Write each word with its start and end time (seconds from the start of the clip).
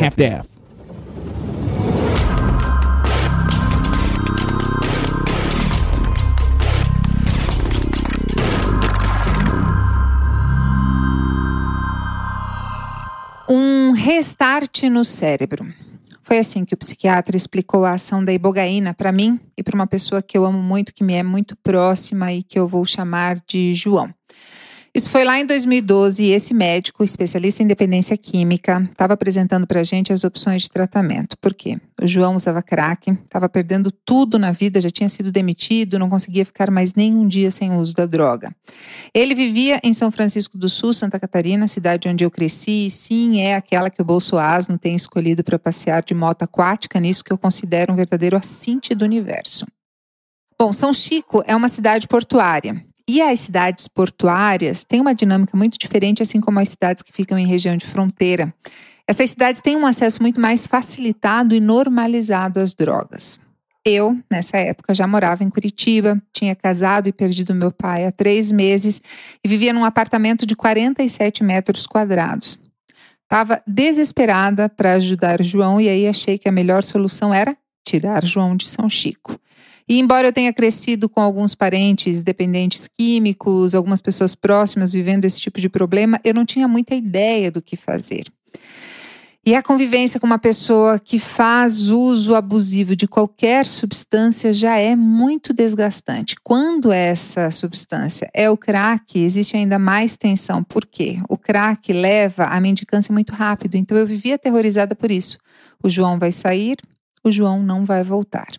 half-daff. 0.00 0.48
Um 13.48 13.92
restart 13.92 14.84
no 14.84 15.04
cérebro. 15.04 15.66
Foi 16.22 16.38
assim 16.38 16.64
que 16.64 16.74
o 16.74 16.76
psiquiatra 16.76 17.36
explicou 17.36 17.84
a 17.84 17.90
ação 17.90 18.24
da 18.24 18.32
ibogaína 18.32 18.94
para 18.94 19.10
mim 19.10 19.40
e 19.56 19.62
para 19.64 19.74
uma 19.74 19.86
pessoa 19.86 20.22
que 20.22 20.38
eu 20.38 20.44
amo 20.44 20.62
muito, 20.62 20.94
que 20.94 21.02
me 21.02 21.14
é 21.14 21.24
muito 21.24 21.56
próxima 21.56 22.32
e 22.32 22.42
que 22.42 22.56
eu 22.56 22.68
vou 22.68 22.84
chamar 22.86 23.40
de 23.48 23.74
João. 23.74 24.14
Isso 24.92 25.08
foi 25.08 25.22
lá 25.22 25.38
em 25.38 25.46
2012 25.46 26.24
e 26.24 26.30
esse 26.32 26.52
médico, 26.52 27.04
especialista 27.04 27.62
em 27.62 27.66
dependência 27.66 28.16
química, 28.16 28.82
estava 28.90 29.14
apresentando 29.14 29.64
para 29.64 29.78
a 29.80 29.84
gente 29.84 30.12
as 30.12 30.24
opções 30.24 30.62
de 30.62 30.68
tratamento. 30.68 31.38
Por 31.40 31.54
quê? 31.54 31.78
O 32.02 32.08
João 32.08 32.34
usava 32.34 32.60
crack, 32.60 33.08
estava 33.08 33.48
perdendo 33.48 33.92
tudo 33.92 34.36
na 34.36 34.50
vida, 34.50 34.80
já 34.80 34.90
tinha 34.90 35.08
sido 35.08 35.30
demitido, 35.30 35.96
não 35.96 36.10
conseguia 36.10 36.44
ficar 36.44 36.72
mais 36.72 36.92
nem 36.94 37.14
um 37.14 37.28
dia 37.28 37.52
sem 37.52 37.70
o 37.70 37.76
uso 37.76 37.94
da 37.94 38.04
droga. 38.04 38.52
Ele 39.14 39.32
vivia 39.32 39.78
em 39.84 39.92
São 39.92 40.10
Francisco 40.10 40.58
do 40.58 40.68
Sul, 40.68 40.92
Santa 40.92 41.20
Catarina, 41.20 41.68
cidade 41.68 42.08
onde 42.08 42.24
eu 42.24 42.30
cresci, 42.30 42.86
e 42.86 42.90
sim, 42.90 43.38
é 43.38 43.54
aquela 43.54 43.90
que 43.90 44.02
o 44.02 44.04
Bolso 44.04 44.38
Asno 44.38 44.76
tem 44.76 44.96
escolhido 44.96 45.44
para 45.44 45.56
passear 45.56 46.02
de 46.02 46.14
moto 46.14 46.42
aquática, 46.42 46.98
nisso 46.98 47.22
que 47.22 47.32
eu 47.32 47.38
considero 47.38 47.92
um 47.92 47.96
verdadeiro 47.96 48.36
assinte 48.36 48.92
do 48.92 49.04
universo. 49.04 49.64
Bom, 50.58 50.72
São 50.72 50.92
Chico 50.92 51.44
é 51.46 51.54
uma 51.54 51.68
cidade 51.68 52.08
portuária 52.08 52.89
e 53.12 53.20
as 53.20 53.40
cidades 53.40 53.88
portuárias 53.88 54.84
têm 54.84 55.00
uma 55.00 55.12
dinâmica 55.12 55.56
muito 55.56 55.76
diferente, 55.76 56.22
assim 56.22 56.40
como 56.40 56.60
as 56.60 56.68
cidades 56.68 57.02
que 57.02 57.12
ficam 57.12 57.36
em 57.36 57.44
região 57.44 57.76
de 57.76 57.84
fronteira. 57.84 58.54
Essas 59.04 59.30
cidades 59.30 59.60
têm 59.60 59.76
um 59.76 59.84
acesso 59.84 60.22
muito 60.22 60.40
mais 60.40 60.64
facilitado 60.64 61.52
e 61.52 61.58
normalizado 61.58 62.60
às 62.60 62.72
drogas. 62.72 63.40
Eu, 63.84 64.16
nessa 64.30 64.58
época, 64.58 64.94
já 64.94 65.08
morava 65.08 65.42
em 65.42 65.50
Curitiba, 65.50 66.22
tinha 66.32 66.54
casado 66.54 67.08
e 67.08 67.12
perdido 67.12 67.52
meu 67.52 67.72
pai 67.72 68.06
há 68.06 68.12
três 68.12 68.52
meses 68.52 69.02
e 69.44 69.48
vivia 69.48 69.72
num 69.72 69.84
apartamento 69.84 70.46
de 70.46 70.54
47 70.54 71.42
metros 71.42 71.88
quadrados. 71.88 72.60
Estava 73.24 73.60
desesperada 73.66 74.68
para 74.68 74.92
ajudar 74.94 75.42
João 75.42 75.80
e 75.80 75.88
aí 75.88 76.06
achei 76.06 76.38
que 76.38 76.48
a 76.48 76.52
melhor 76.52 76.84
solução 76.84 77.34
era 77.34 77.56
tirar 77.84 78.24
João 78.24 78.54
de 78.54 78.68
São 78.68 78.88
Chico. 78.88 79.36
E 79.90 79.98
embora 79.98 80.28
eu 80.28 80.32
tenha 80.32 80.52
crescido 80.52 81.08
com 81.08 81.20
alguns 81.20 81.52
parentes 81.52 82.22
dependentes 82.22 82.86
químicos, 82.86 83.74
algumas 83.74 84.00
pessoas 84.00 84.36
próximas 84.36 84.92
vivendo 84.92 85.24
esse 85.24 85.40
tipo 85.40 85.60
de 85.60 85.68
problema, 85.68 86.20
eu 86.22 86.32
não 86.32 86.46
tinha 86.46 86.68
muita 86.68 86.94
ideia 86.94 87.50
do 87.50 87.60
que 87.60 87.74
fazer. 87.74 88.22
E 89.44 89.52
a 89.52 89.60
convivência 89.60 90.20
com 90.20 90.26
uma 90.28 90.38
pessoa 90.38 91.00
que 91.00 91.18
faz 91.18 91.88
uso 91.88 92.36
abusivo 92.36 92.94
de 92.94 93.08
qualquer 93.08 93.66
substância 93.66 94.52
já 94.52 94.76
é 94.76 94.94
muito 94.94 95.52
desgastante. 95.52 96.36
Quando 96.44 96.92
essa 96.92 97.50
substância 97.50 98.30
é 98.32 98.48
o 98.48 98.56
crack, 98.56 99.18
existe 99.18 99.56
ainda 99.56 99.76
mais 99.76 100.16
tensão. 100.16 100.62
Por 100.62 100.86
quê? 100.86 101.18
O 101.28 101.36
crack 101.36 101.92
leva 101.92 102.44
a 102.44 102.60
mendicância 102.60 103.12
muito 103.12 103.32
rápido. 103.32 103.74
Então 103.74 103.98
eu 103.98 104.06
vivia 104.06 104.36
aterrorizada 104.36 104.94
por 104.94 105.10
isso. 105.10 105.36
O 105.82 105.90
João 105.90 106.16
vai 106.16 106.30
sair, 106.30 106.76
o 107.24 107.32
João 107.32 107.60
não 107.60 107.84
vai 107.84 108.04
voltar. 108.04 108.52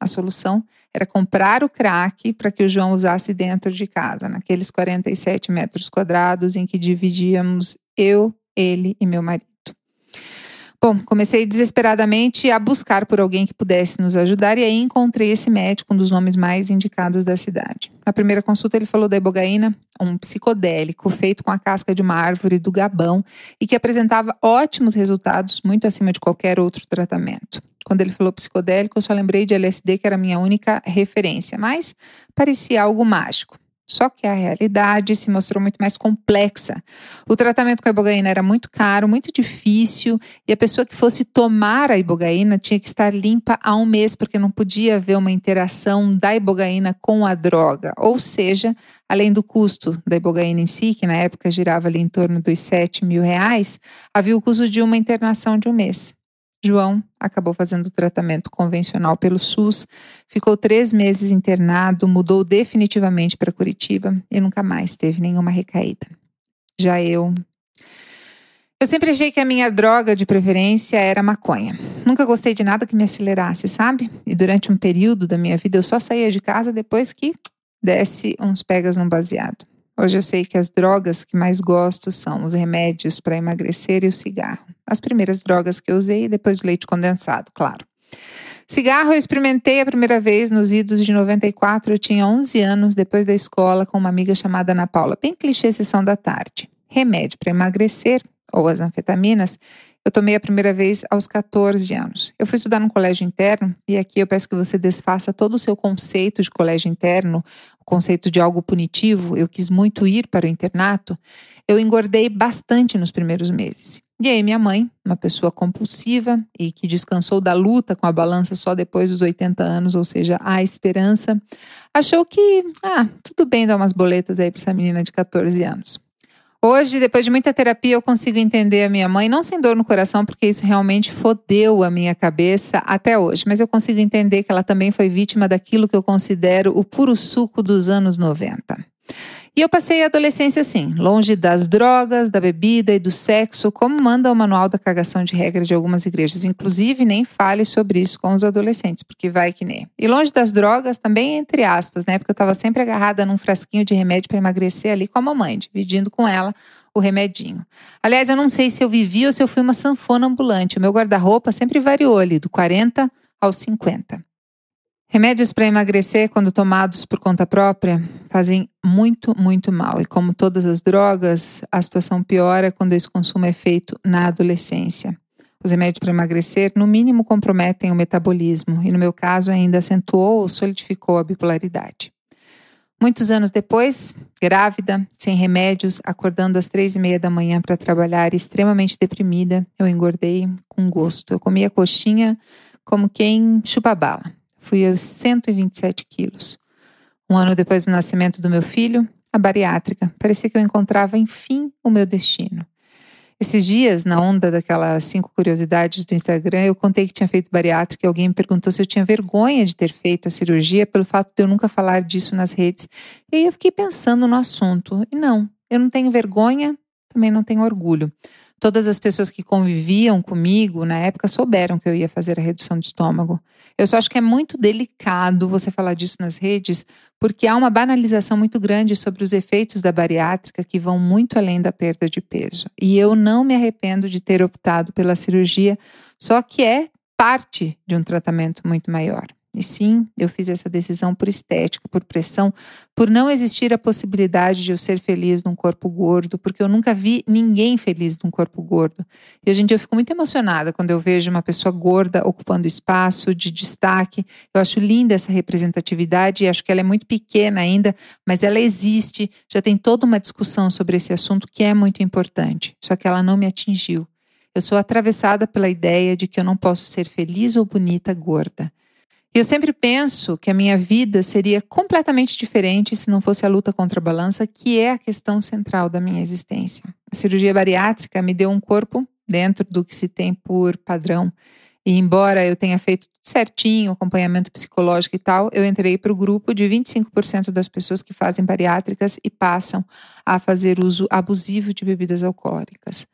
A 0.00 0.06
solução 0.06 0.62
era 0.92 1.06
comprar 1.06 1.62
o 1.62 1.68
crack 1.68 2.32
para 2.32 2.50
que 2.50 2.64
o 2.64 2.68
João 2.68 2.92
usasse 2.92 3.34
dentro 3.34 3.70
de 3.72 3.86
casa, 3.86 4.28
naqueles 4.28 4.70
47 4.70 5.50
metros 5.52 5.88
quadrados 5.88 6.56
em 6.56 6.66
que 6.66 6.78
dividíamos 6.78 7.76
eu, 7.96 8.34
ele 8.56 8.96
e 9.00 9.06
meu 9.06 9.22
marido. 9.22 9.46
Bom, 10.80 10.98
comecei 11.04 11.46
desesperadamente 11.46 12.50
a 12.50 12.58
buscar 12.58 13.06
por 13.06 13.18
alguém 13.20 13.46
que 13.46 13.54
pudesse 13.54 14.00
nos 14.00 14.14
ajudar 14.14 14.58
e 14.58 14.62
aí 14.62 14.74
encontrei 14.74 15.32
esse 15.32 15.50
médico, 15.50 15.92
um 15.92 15.96
dos 15.96 16.10
nomes 16.10 16.36
mais 16.36 16.70
indicados 16.70 17.24
da 17.24 17.36
cidade. 17.36 17.90
Na 18.04 18.12
primeira 18.12 18.42
consulta 18.42 18.76
ele 18.76 18.84
falou 18.84 19.08
da 19.08 19.16
ibogaína, 19.16 19.74
um 20.00 20.16
psicodélico 20.18 21.08
feito 21.10 21.42
com 21.42 21.50
a 21.50 21.58
casca 21.58 21.94
de 21.94 22.02
uma 22.02 22.14
árvore 22.14 22.58
do 22.58 22.70
Gabão 22.70 23.24
e 23.60 23.66
que 23.66 23.74
apresentava 23.74 24.36
ótimos 24.42 24.94
resultados, 24.94 25.60
muito 25.64 25.86
acima 25.86 26.12
de 26.12 26.20
qualquer 26.20 26.60
outro 26.60 26.86
tratamento. 26.86 27.60
Quando 27.86 28.00
ele 28.00 28.10
falou 28.10 28.32
psicodélico, 28.32 28.98
eu 28.98 29.02
só 29.02 29.12
lembrei 29.12 29.46
de 29.46 29.54
LSD, 29.54 29.98
que 29.98 30.06
era 30.08 30.16
a 30.16 30.18
minha 30.18 30.40
única 30.40 30.82
referência, 30.84 31.56
mas 31.56 31.94
parecia 32.34 32.82
algo 32.82 33.04
mágico. 33.04 33.56
Só 33.88 34.10
que 34.10 34.26
a 34.26 34.34
realidade 34.34 35.14
se 35.14 35.30
mostrou 35.30 35.62
muito 35.62 35.76
mais 35.78 35.96
complexa. 35.96 36.82
O 37.28 37.36
tratamento 37.36 37.80
com 37.80 37.88
a 37.88 37.90
ibogaína 37.90 38.28
era 38.28 38.42
muito 38.42 38.68
caro, 38.68 39.06
muito 39.06 39.30
difícil, 39.32 40.18
e 40.48 40.52
a 40.52 40.56
pessoa 40.56 40.84
que 40.84 40.96
fosse 40.96 41.24
tomar 41.24 41.92
a 41.92 41.96
ibogaína 41.96 42.58
tinha 42.58 42.80
que 42.80 42.88
estar 42.88 43.14
limpa 43.14 43.56
há 43.62 43.76
um 43.76 43.86
mês, 43.86 44.16
porque 44.16 44.36
não 44.36 44.50
podia 44.50 44.96
haver 44.96 45.16
uma 45.16 45.30
interação 45.30 46.18
da 46.18 46.34
ibogaína 46.34 46.96
com 47.00 47.24
a 47.24 47.36
droga. 47.36 47.92
Ou 47.96 48.18
seja, 48.18 48.74
além 49.08 49.32
do 49.32 49.44
custo 49.44 50.02
da 50.04 50.16
ibogaína 50.16 50.60
em 50.60 50.66
si, 50.66 50.92
que 50.92 51.06
na 51.06 51.14
época 51.14 51.48
girava 51.52 51.86
ali 51.86 52.00
em 52.00 52.08
torno 52.08 52.42
dos 52.42 52.58
7 52.58 53.04
mil 53.04 53.22
reais, 53.22 53.78
havia 54.12 54.36
o 54.36 54.42
custo 54.42 54.68
de 54.68 54.82
uma 54.82 54.96
internação 54.96 55.56
de 55.56 55.68
um 55.68 55.72
mês. 55.72 56.12
João 56.66 57.02
acabou 57.18 57.54
fazendo 57.54 57.86
o 57.86 57.90
tratamento 57.90 58.50
convencional 58.50 59.16
pelo 59.16 59.38
SUS, 59.38 59.86
ficou 60.28 60.56
três 60.56 60.92
meses 60.92 61.30
internado, 61.30 62.06
mudou 62.08 62.44
definitivamente 62.44 63.36
para 63.36 63.52
Curitiba 63.52 64.14
e 64.30 64.40
nunca 64.40 64.62
mais 64.62 64.96
teve 64.96 65.20
nenhuma 65.20 65.50
recaída. 65.50 66.06
Já 66.78 67.00
eu. 67.00 67.32
Eu 68.78 68.86
sempre 68.86 69.10
achei 69.10 69.32
que 69.32 69.40
a 69.40 69.44
minha 69.44 69.70
droga 69.70 70.14
de 70.14 70.26
preferência 70.26 70.98
era 70.98 71.22
maconha. 71.22 71.78
Nunca 72.04 72.26
gostei 72.26 72.52
de 72.52 72.62
nada 72.62 72.86
que 72.86 72.94
me 72.94 73.04
acelerasse, 73.04 73.66
sabe? 73.68 74.10
E 74.26 74.34
durante 74.34 74.70
um 74.70 74.76
período 74.76 75.26
da 75.26 75.38
minha 75.38 75.56
vida 75.56 75.78
eu 75.78 75.82
só 75.82 75.98
saía 75.98 76.30
de 76.30 76.40
casa 76.40 76.72
depois 76.72 77.12
que 77.12 77.34
desse 77.82 78.36
uns 78.38 78.62
pegas 78.62 78.96
no 78.96 79.08
baseado. 79.08 79.64
Hoje 79.98 80.18
eu 80.18 80.22
sei 80.22 80.44
que 80.44 80.58
as 80.58 80.68
drogas 80.68 81.24
que 81.24 81.36
mais 81.36 81.58
gosto 81.58 82.12
são 82.12 82.44
os 82.44 82.52
remédios 82.52 83.18
para 83.18 83.36
emagrecer 83.36 84.04
e 84.04 84.08
o 84.08 84.12
cigarro. 84.12 84.66
As 84.86 85.00
primeiras 85.00 85.42
drogas 85.42 85.80
que 85.80 85.90
eu 85.90 85.96
usei 85.96 86.28
depois 86.28 86.60
o 86.60 86.66
leite 86.66 86.86
condensado, 86.86 87.50
claro. 87.54 87.86
Cigarro 88.68 89.12
eu 89.12 89.18
experimentei 89.18 89.80
a 89.80 89.86
primeira 89.86 90.20
vez 90.20 90.50
nos 90.50 90.70
idos 90.70 91.04
de 91.04 91.12
94, 91.12 91.94
eu 91.94 91.98
tinha 91.98 92.26
11 92.26 92.60
anos, 92.60 92.94
depois 92.94 93.24
da 93.24 93.32
escola, 93.32 93.86
com 93.86 93.96
uma 93.96 94.08
amiga 94.08 94.34
chamada 94.34 94.72
Ana 94.72 94.86
Paula, 94.86 95.16
bem 95.20 95.34
clichê 95.34 95.72
sessão 95.72 96.04
da 96.04 96.16
tarde. 96.16 96.68
Remédio 96.88 97.38
para 97.38 97.50
emagrecer, 97.50 98.20
ou 98.52 98.68
as 98.68 98.80
anfetaminas, 98.80 99.58
eu 100.06 100.10
tomei 100.12 100.36
a 100.36 100.40
primeira 100.40 100.72
vez 100.72 101.04
aos 101.10 101.26
14 101.26 101.92
anos. 101.92 102.32
Eu 102.38 102.46
fui 102.46 102.58
estudar 102.58 102.78
no 102.78 102.88
colégio 102.88 103.26
interno 103.26 103.74
e 103.88 103.98
aqui 103.98 104.20
eu 104.20 104.26
peço 104.26 104.48
que 104.48 104.54
você 104.54 104.78
desfaça 104.78 105.32
todo 105.32 105.54
o 105.54 105.58
seu 105.58 105.74
conceito 105.74 106.40
de 106.40 106.48
colégio 106.48 106.88
interno, 106.88 107.44
conceito 107.84 108.30
de 108.30 108.40
algo 108.40 108.62
punitivo, 108.62 109.36
eu 109.36 109.48
quis 109.48 109.68
muito 109.68 110.06
ir 110.06 110.28
para 110.28 110.46
o 110.46 110.48
internato, 110.48 111.18
eu 111.66 111.76
engordei 111.76 112.28
bastante 112.28 112.96
nos 112.96 113.10
primeiros 113.10 113.50
meses. 113.50 114.00
E 114.22 114.28
aí, 114.28 114.44
minha 114.44 114.60
mãe, 114.60 114.88
uma 115.04 115.16
pessoa 115.16 115.50
compulsiva 115.50 116.40
e 116.56 116.70
que 116.70 116.86
descansou 116.86 117.40
da 117.40 117.52
luta 117.52 117.96
com 117.96 118.06
a 118.06 118.12
balança 118.12 118.54
só 118.54 118.76
depois 118.76 119.10
dos 119.10 119.22
80 119.22 119.62
anos, 119.62 119.96
ou 119.96 120.04
seja, 120.04 120.38
a 120.40 120.62
esperança, 120.62 121.40
achou 121.92 122.24
que, 122.24 122.62
ah, 122.82 123.08
tudo 123.24 123.44
bem 123.44 123.66
dar 123.66 123.76
umas 123.76 123.92
boletas 123.92 124.38
aí 124.38 124.52
para 124.52 124.60
essa 124.60 124.72
menina 124.72 125.02
de 125.02 125.10
14 125.10 125.64
anos. 125.64 126.05
Hoje, 126.64 126.98
depois 126.98 127.24
de 127.24 127.30
muita 127.30 127.52
terapia, 127.52 127.94
eu 127.94 128.02
consigo 128.02 128.38
entender 128.38 128.84
a 128.84 128.88
minha 128.88 129.08
mãe, 129.08 129.28
não 129.28 129.42
sem 129.42 129.60
dor 129.60 129.76
no 129.76 129.84
coração, 129.84 130.24
porque 130.24 130.46
isso 130.46 130.64
realmente 130.64 131.12
fodeu 131.12 131.82
a 131.82 131.90
minha 131.90 132.14
cabeça 132.14 132.78
até 132.78 133.18
hoje, 133.18 133.44
mas 133.46 133.60
eu 133.60 133.68
consigo 133.68 134.00
entender 134.00 134.42
que 134.42 134.50
ela 134.50 134.62
também 134.62 134.90
foi 134.90 135.08
vítima 135.08 135.46
daquilo 135.46 135.86
que 135.86 135.96
eu 135.96 136.02
considero 136.02 136.76
o 136.76 136.82
puro 136.82 137.14
suco 137.14 137.62
dos 137.62 137.88
anos 137.88 138.16
90. 138.16 138.78
E 139.58 139.62
eu 139.62 139.70
passei 139.70 140.02
a 140.02 140.06
adolescência 140.06 140.60
assim, 140.60 140.94
longe 140.98 141.34
das 141.34 141.66
drogas, 141.66 142.28
da 142.28 142.38
bebida 142.38 142.92
e 142.92 142.98
do 142.98 143.10
sexo, 143.10 143.72
como 143.72 144.02
manda 144.02 144.30
o 144.30 144.36
manual 144.36 144.68
da 144.68 144.78
cagação 144.78 145.24
de 145.24 145.34
regra 145.34 145.64
de 145.64 145.72
algumas 145.72 146.04
igrejas. 146.04 146.44
Inclusive, 146.44 147.06
nem 147.06 147.24
fale 147.24 147.64
sobre 147.64 147.98
isso 147.98 148.20
com 148.20 148.34
os 148.34 148.44
adolescentes, 148.44 149.02
porque 149.02 149.30
vai 149.30 149.54
que 149.54 149.64
nem. 149.64 149.88
E 149.98 150.06
longe 150.06 150.30
das 150.30 150.52
drogas, 150.52 150.98
também 150.98 151.38
entre 151.38 151.64
aspas, 151.64 152.04
né? 152.04 152.18
Porque 152.18 152.30
eu 152.30 152.34
estava 152.34 152.52
sempre 152.52 152.82
agarrada 152.82 153.24
num 153.24 153.38
frasquinho 153.38 153.82
de 153.82 153.94
remédio 153.94 154.28
para 154.28 154.36
emagrecer 154.36 154.92
ali 154.92 155.08
com 155.08 155.18
a 155.20 155.22
mamãe, 155.22 155.58
dividindo 155.58 156.10
com 156.10 156.28
ela 156.28 156.54
o 156.94 157.00
remedinho. 157.00 157.64
Aliás, 158.02 158.28
eu 158.28 158.36
não 158.36 158.50
sei 158.50 158.68
se 158.68 158.84
eu 158.84 158.90
vivi 158.90 159.24
ou 159.24 159.32
se 159.32 159.42
eu 159.42 159.48
fui 159.48 159.62
uma 159.62 159.72
sanfona 159.72 160.26
ambulante. 160.26 160.76
O 160.76 160.80
meu 160.82 160.92
guarda-roupa 160.92 161.50
sempre 161.50 161.80
variou 161.80 162.18
ali, 162.18 162.38
do 162.38 162.50
40 162.50 163.10
aos 163.40 163.56
50. 163.56 164.22
Remédios 165.08 165.52
para 165.52 165.66
emagrecer, 165.66 166.28
quando 166.28 166.50
tomados 166.50 167.06
por 167.06 167.20
conta 167.20 167.46
própria, 167.46 168.02
fazem 168.28 168.68
muito, 168.84 169.34
muito 169.38 169.70
mal. 169.70 170.00
E 170.00 170.04
como 170.04 170.34
todas 170.34 170.66
as 170.66 170.80
drogas, 170.80 171.62
a 171.70 171.80
situação 171.80 172.22
piora 172.22 172.72
quando 172.72 172.92
esse 172.92 173.08
consumo 173.08 173.46
é 173.46 173.52
feito 173.52 173.98
na 174.04 174.26
adolescência. 174.26 175.16
Os 175.64 175.70
remédios 175.70 176.00
para 176.00 176.10
emagrecer, 176.10 176.72
no 176.76 176.86
mínimo, 176.86 177.24
comprometem 177.24 177.90
o 177.90 177.94
metabolismo 177.94 178.82
e, 178.82 178.90
no 178.90 178.98
meu 178.98 179.12
caso, 179.12 179.50
ainda 179.50 179.78
acentuou 179.78 180.40
ou 180.40 180.48
solidificou 180.48 181.18
a 181.18 181.24
bipolaridade. 181.24 182.12
Muitos 183.00 183.30
anos 183.30 183.50
depois, 183.50 184.14
grávida, 184.40 185.06
sem 185.16 185.36
remédios, 185.36 186.00
acordando 186.04 186.58
às 186.58 186.66
três 186.66 186.96
e 186.96 186.98
meia 186.98 187.18
da 187.18 187.30
manhã 187.30 187.60
para 187.60 187.76
trabalhar, 187.76 188.34
extremamente 188.34 188.96
deprimida, 188.98 189.66
eu 189.78 189.86
engordei 189.86 190.48
com 190.68 190.90
gosto. 190.90 191.34
Eu 191.34 191.38
comia 191.38 191.70
coxinha 191.70 192.36
como 192.84 193.08
quem 193.08 193.62
chupa 193.64 193.94
bala. 193.94 194.35
Fui 194.66 194.84
aos 194.84 195.00
127 195.00 196.04
quilos. 196.10 196.58
Um 197.30 197.36
ano 197.36 197.54
depois 197.54 197.84
do 197.84 197.92
nascimento 197.92 198.42
do 198.42 198.50
meu 198.50 198.60
filho, 198.60 199.08
a 199.32 199.38
bariátrica. 199.38 200.12
Parecia 200.18 200.50
que 200.50 200.56
eu 200.56 200.60
encontrava, 200.60 201.16
enfim, 201.16 201.72
o 201.84 201.88
meu 201.88 202.04
destino. 202.04 202.66
Esses 203.38 203.64
dias, 203.64 204.04
na 204.04 204.20
onda 204.20 204.50
daquelas 204.50 205.04
cinco 205.04 205.30
curiosidades 205.32 206.04
do 206.04 206.16
Instagram, 206.16 206.64
eu 206.64 206.74
contei 206.74 207.06
que 207.06 207.14
tinha 207.14 207.28
feito 207.28 207.48
bariátrica 207.48 208.04
e 208.04 208.08
alguém 208.08 208.26
me 208.26 208.34
perguntou 208.34 208.72
se 208.72 208.82
eu 208.82 208.86
tinha 208.86 209.04
vergonha 209.04 209.64
de 209.64 209.76
ter 209.76 209.92
feito 209.92 210.26
a 210.26 210.32
cirurgia 210.32 210.84
pelo 210.84 211.04
fato 211.04 211.30
de 211.36 211.44
eu 211.44 211.46
nunca 211.46 211.68
falar 211.68 212.02
disso 212.02 212.34
nas 212.34 212.50
redes. 212.50 212.88
E 213.32 213.36
aí 213.36 213.46
eu 213.46 213.52
fiquei 213.52 213.70
pensando 213.70 214.26
no 214.26 214.34
assunto. 214.34 215.06
E 215.12 215.14
não, 215.14 215.48
eu 215.70 215.78
não 215.78 215.88
tenho 215.88 216.10
vergonha, 216.10 216.76
também 217.08 217.30
não 217.30 217.44
tenho 217.44 217.62
orgulho. 217.62 218.12
Todas 218.58 218.88
as 218.88 218.98
pessoas 218.98 219.28
que 219.28 219.42
conviviam 219.42 220.22
comigo 220.22 220.84
na 220.86 220.98
época 220.98 221.28
souberam 221.28 221.78
que 221.78 221.88
eu 221.88 221.94
ia 221.94 222.08
fazer 222.08 222.40
a 222.40 222.42
redução 222.42 222.78
de 222.78 222.86
estômago. 222.86 223.38
Eu 223.78 223.86
só 223.86 223.98
acho 223.98 224.08
que 224.08 224.16
é 224.16 224.22
muito 224.22 224.56
delicado 224.56 225.46
você 225.46 225.70
falar 225.70 225.92
disso 225.92 226.16
nas 226.18 226.38
redes, 226.38 226.86
porque 227.20 227.46
há 227.46 227.54
uma 227.54 227.68
banalização 227.68 228.34
muito 228.36 228.58
grande 228.58 228.96
sobre 228.96 229.22
os 229.22 229.34
efeitos 229.34 229.82
da 229.82 229.92
bariátrica 229.92 230.64
que 230.64 230.78
vão 230.78 230.98
muito 230.98 231.38
além 231.38 231.60
da 231.60 231.70
perda 231.70 232.08
de 232.08 232.22
peso. 232.22 232.66
E 232.80 232.96
eu 232.96 233.14
não 233.14 233.44
me 233.44 233.54
arrependo 233.54 234.08
de 234.08 234.20
ter 234.20 234.42
optado 234.42 234.90
pela 234.92 235.14
cirurgia, 235.14 235.78
só 236.18 236.40
que 236.40 236.62
é 236.62 236.88
parte 237.16 237.78
de 237.86 237.94
um 237.94 238.02
tratamento 238.02 238.62
muito 238.66 238.90
maior. 238.90 239.26
E 239.56 239.62
sim, 239.62 240.06
eu 240.18 240.28
fiz 240.28 240.50
essa 240.50 240.68
decisão 240.68 241.14
por 241.14 241.30
estética, 241.30 241.88
por 241.90 242.04
pressão, 242.04 242.52
por 242.94 243.08
não 243.08 243.30
existir 243.30 243.72
a 243.72 243.78
possibilidade 243.78 244.62
de 244.62 244.70
eu 244.70 244.76
ser 244.76 244.98
feliz 244.98 245.42
num 245.42 245.56
corpo 245.56 245.88
gordo, 245.88 246.36
porque 246.36 246.62
eu 246.62 246.68
nunca 246.68 246.92
vi 246.92 247.24
ninguém 247.26 247.78
feliz 247.78 248.18
num 248.22 248.30
corpo 248.30 248.60
gordo. 248.62 249.02
E 249.44 249.50
hoje 249.50 249.62
em 249.62 249.66
dia 249.66 249.76
eu 249.76 249.78
fico 249.78 249.94
muito 249.94 250.10
emocionada 250.10 250.74
quando 250.74 250.90
eu 250.90 251.00
vejo 251.00 251.30
uma 251.30 251.40
pessoa 251.40 251.72
gorda 251.72 252.22
ocupando 252.28 252.66
espaço 252.66 253.34
de 253.34 253.50
destaque. 253.50 254.26
Eu 254.54 254.60
acho 254.60 254.78
linda 254.78 255.14
essa 255.14 255.32
representatividade 255.32 256.44
e 256.44 256.48
acho 256.48 256.62
que 256.62 256.70
ela 256.70 256.82
é 256.82 256.84
muito 256.84 257.06
pequena 257.06 257.62
ainda, 257.62 257.96
mas 258.28 258.42
ela 258.42 258.60
existe. 258.60 259.30
Já 259.50 259.62
tem 259.62 259.78
toda 259.78 260.04
uma 260.04 260.20
discussão 260.20 260.70
sobre 260.70 260.98
esse 260.98 261.14
assunto 261.14 261.48
que 261.50 261.64
é 261.64 261.72
muito 261.72 262.02
importante, 262.02 262.76
só 262.78 262.94
que 262.94 263.08
ela 263.08 263.22
não 263.22 263.38
me 263.38 263.46
atingiu. 263.46 264.06
Eu 264.54 264.60
sou 264.60 264.76
atravessada 264.76 265.46
pela 265.46 265.68
ideia 265.68 266.14
de 266.14 266.26
que 266.26 266.38
eu 266.38 266.44
não 266.44 266.58
posso 266.58 266.84
ser 266.84 267.06
feliz 267.06 267.56
ou 267.56 267.64
bonita 267.64 268.12
gorda. 268.12 268.70
Eu 269.36 269.44
sempre 269.44 269.70
penso 269.70 270.38
que 270.38 270.50
a 270.50 270.54
minha 270.54 270.78
vida 270.78 271.22
seria 271.22 271.60
completamente 271.60 272.38
diferente 272.38 272.96
se 272.96 273.10
não 273.10 273.20
fosse 273.20 273.44
a 273.44 273.50
luta 273.50 273.70
contra 273.70 274.00
a 274.00 274.02
balança, 274.02 274.46
que 274.46 274.80
é 274.80 274.92
a 274.92 274.98
questão 274.98 275.42
central 275.42 275.90
da 275.90 276.00
minha 276.00 276.22
existência. 276.22 276.82
A 277.12 277.14
cirurgia 277.14 277.52
bariátrica 277.52 278.22
me 278.22 278.32
deu 278.32 278.48
um 278.48 278.58
corpo 278.58 279.06
dentro 279.28 279.66
do 279.68 279.84
que 279.84 279.94
se 279.94 280.08
tem 280.08 280.32
por 280.32 280.78
padrão. 280.78 281.30
E 281.84 281.98
embora 281.98 282.46
eu 282.46 282.56
tenha 282.56 282.78
feito 282.78 283.08
certinho, 283.22 283.92
acompanhamento 283.92 284.50
psicológico 284.50 285.16
e 285.16 285.18
tal, 285.18 285.50
eu 285.52 285.66
entrei 285.66 285.98
para 285.98 286.10
o 286.10 286.16
grupo 286.16 286.54
de 286.54 286.64
25% 286.64 287.50
das 287.50 287.68
pessoas 287.68 288.00
que 288.00 288.14
fazem 288.14 288.42
bariátricas 288.42 289.18
e 289.22 289.28
passam 289.28 289.84
a 290.24 290.38
fazer 290.38 290.82
uso 290.82 291.06
abusivo 291.10 291.74
de 291.74 291.84
bebidas 291.84 292.24
alcoólicas. 292.24 293.06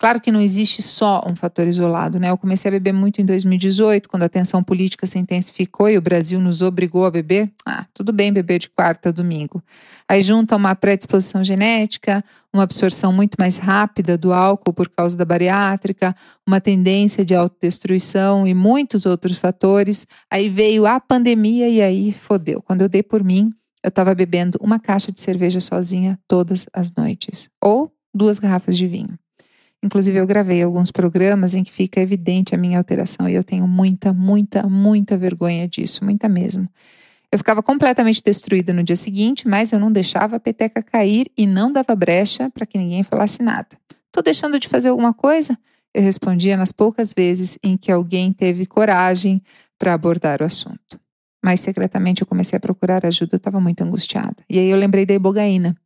Claro 0.00 0.18
que 0.18 0.32
não 0.32 0.40
existe 0.40 0.80
só 0.80 1.22
um 1.26 1.36
fator 1.36 1.68
isolado, 1.68 2.18
né? 2.18 2.30
Eu 2.30 2.38
comecei 2.38 2.70
a 2.70 2.72
beber 2.72 2.94
muito 2.94 3.20
em 3.20 3.26
2018, 3.26 4.08
quando 4.08 4.22
a 4.22 4.30
tensão 4.30 4.64
política 4.64 5.06
se 5.06 5.18
intensificou 5.18 5.90
e 5.90 5.98
o 5.98 6.00
Brasil 6.00 6.40
nos 6.40 6.62
obrigou 6.62 7.04
a 7.04 7.10
beber. 7.10 7.52
Ah, 7.66 7.84
tudo 7.92 8.10
bem 8.10 8.32
beber 8.32 8.60
de 8.60 8.70
quarta 8.70 9.10
a 9.10 9.12
domingo. 9.12 9.62
Aí 10.08 10.22
junta 10.22 10.56
uma 10.56 10.74
predisposição 10.74 11.44
genética, 11.44 12.24
uma 12.50 12.62
absorção 12.62 13.12
muito 13.12 13.36
mais 13.38 13.58
rápida 13.58 14.16
do 14.16 14.32
álcool 14.32 14.72
por 14.72 14.88
causa 14.88 15.14
da 15.14 15.26
bariátrica, 15.26 16.16
uma 16.48 16.62
tendência 16.62 17.22
de 17.22 17.34
autodestruição 17.34 18.46
e 18.46 18.54
muitos 18.54 19.04
outros 19.04 19.36
fatores. 19.36 20.06
Aí 20.30 20.48
veio 20.48 20.86
a 20.86 20.98
pandemia 20.98 21.68
e 21.68 21.82
aí 21.82 22.10
fodeu. 22.10 22.62
Quando 22.62 22.80
eu 22.80 22.88
dei 22.88 23.02
por 23.02 23.22
mim, 23.22 23.50
eu 23.84 23.88
estava 23.88 24.14
bebendo 24.14 24.58
uma 24.62 24.80
caixa 24.80 25.12
de 25.12 25.20
cerveja 25.20 25.60
sozinha 25.60 26.18
todas 26.26 26.64
as 26.72 26.90
noites, 26.90 27.50
ou 27.62 27.92
duas 28.14 28.38
garrafas 28.38 28.78
de 28.78 28.86
vinho. 28.86 29.18
Inclusive, 29.82 30.18
eu 30.18 30.26
gravei 30.26 30.62
alguns 30.62 30.90
programas 30.90 31.54
em 31.54 31.64
que 31.64 31.72
fica 31.72 32.00
evidente 32.00 32.54
a 32.54 32.58
minha 32.58 32.76
alteração 32.76 33.28
e 33.28 33.34
eu 33.34 33.42
tenho 33.42 33.66
muita, 33.66 34.12
muita, 34.12 34.68
muita 34.68 35.16
vergonha 35.16 35.66
disso, 35.66 36.04
muita 36.04 36.28
mesmo. 36.28 36.68
Eu 37.32 37.38
ficava 37.38 37.62
completamente 37.62 38.22
destruída 38.22 38.72
no 38.72 38.82
dia 38.82 38.96
seguinte, 38.96 39.46
mas 39.46 39.72
eu 39.72 39.78
não 39.78 39.90
deixava 39.90 40.36
a 40.36 40.40
peteca 40.40 40.82
cair 40.82 41.30
e 41.36 41.46
não 41.46 41.72
dava 41.72 41.94
brecha 41.94 42.50
para 42.50 42.66
que 42.66 42.76
ninguém 42.76 43.02
falasse 43.02 43.42
nada. 43.42 43.68
Tô 44.12 44.20
deixando 44.20 44.58
de 44.58 44.68
fazer 44.68 44.88
alguma 44.88 45.14
coisa? 45.14 45.56
Eu 45.94 46.02
respondia 46.02 46.56
nas 46.56 46.72
poucas 46.72 47.14
vezes 47.16 47.58
em 47.62 47.76
que 47.76 47.90
alguém 47.90 48.32
teve 48.32 48.66
coragem 48.66 49.40
para 49.78 49.94
abordar 49.94 50.42
o 50.42 50.44
assunto. 50.44 51.00
Mas 51.42 51.60
secretamente 51.60 52.20
eu 52.20 52.26
comecei 52.26 52.56
a 52.56 52.60
procurar 52.60 53.06
ajuda, 53.06 53.36
eu 53.36 53.38
estava 53.38 53.60
muito 53.60 53.80
angustiada. 53.82 54.36
E 54.48 54.58
aí 54.58 54.68
eu 54.68 54.76
lembrei 54.76 55.06
da 55.06 55.14
ibogaína. 55.14 55.76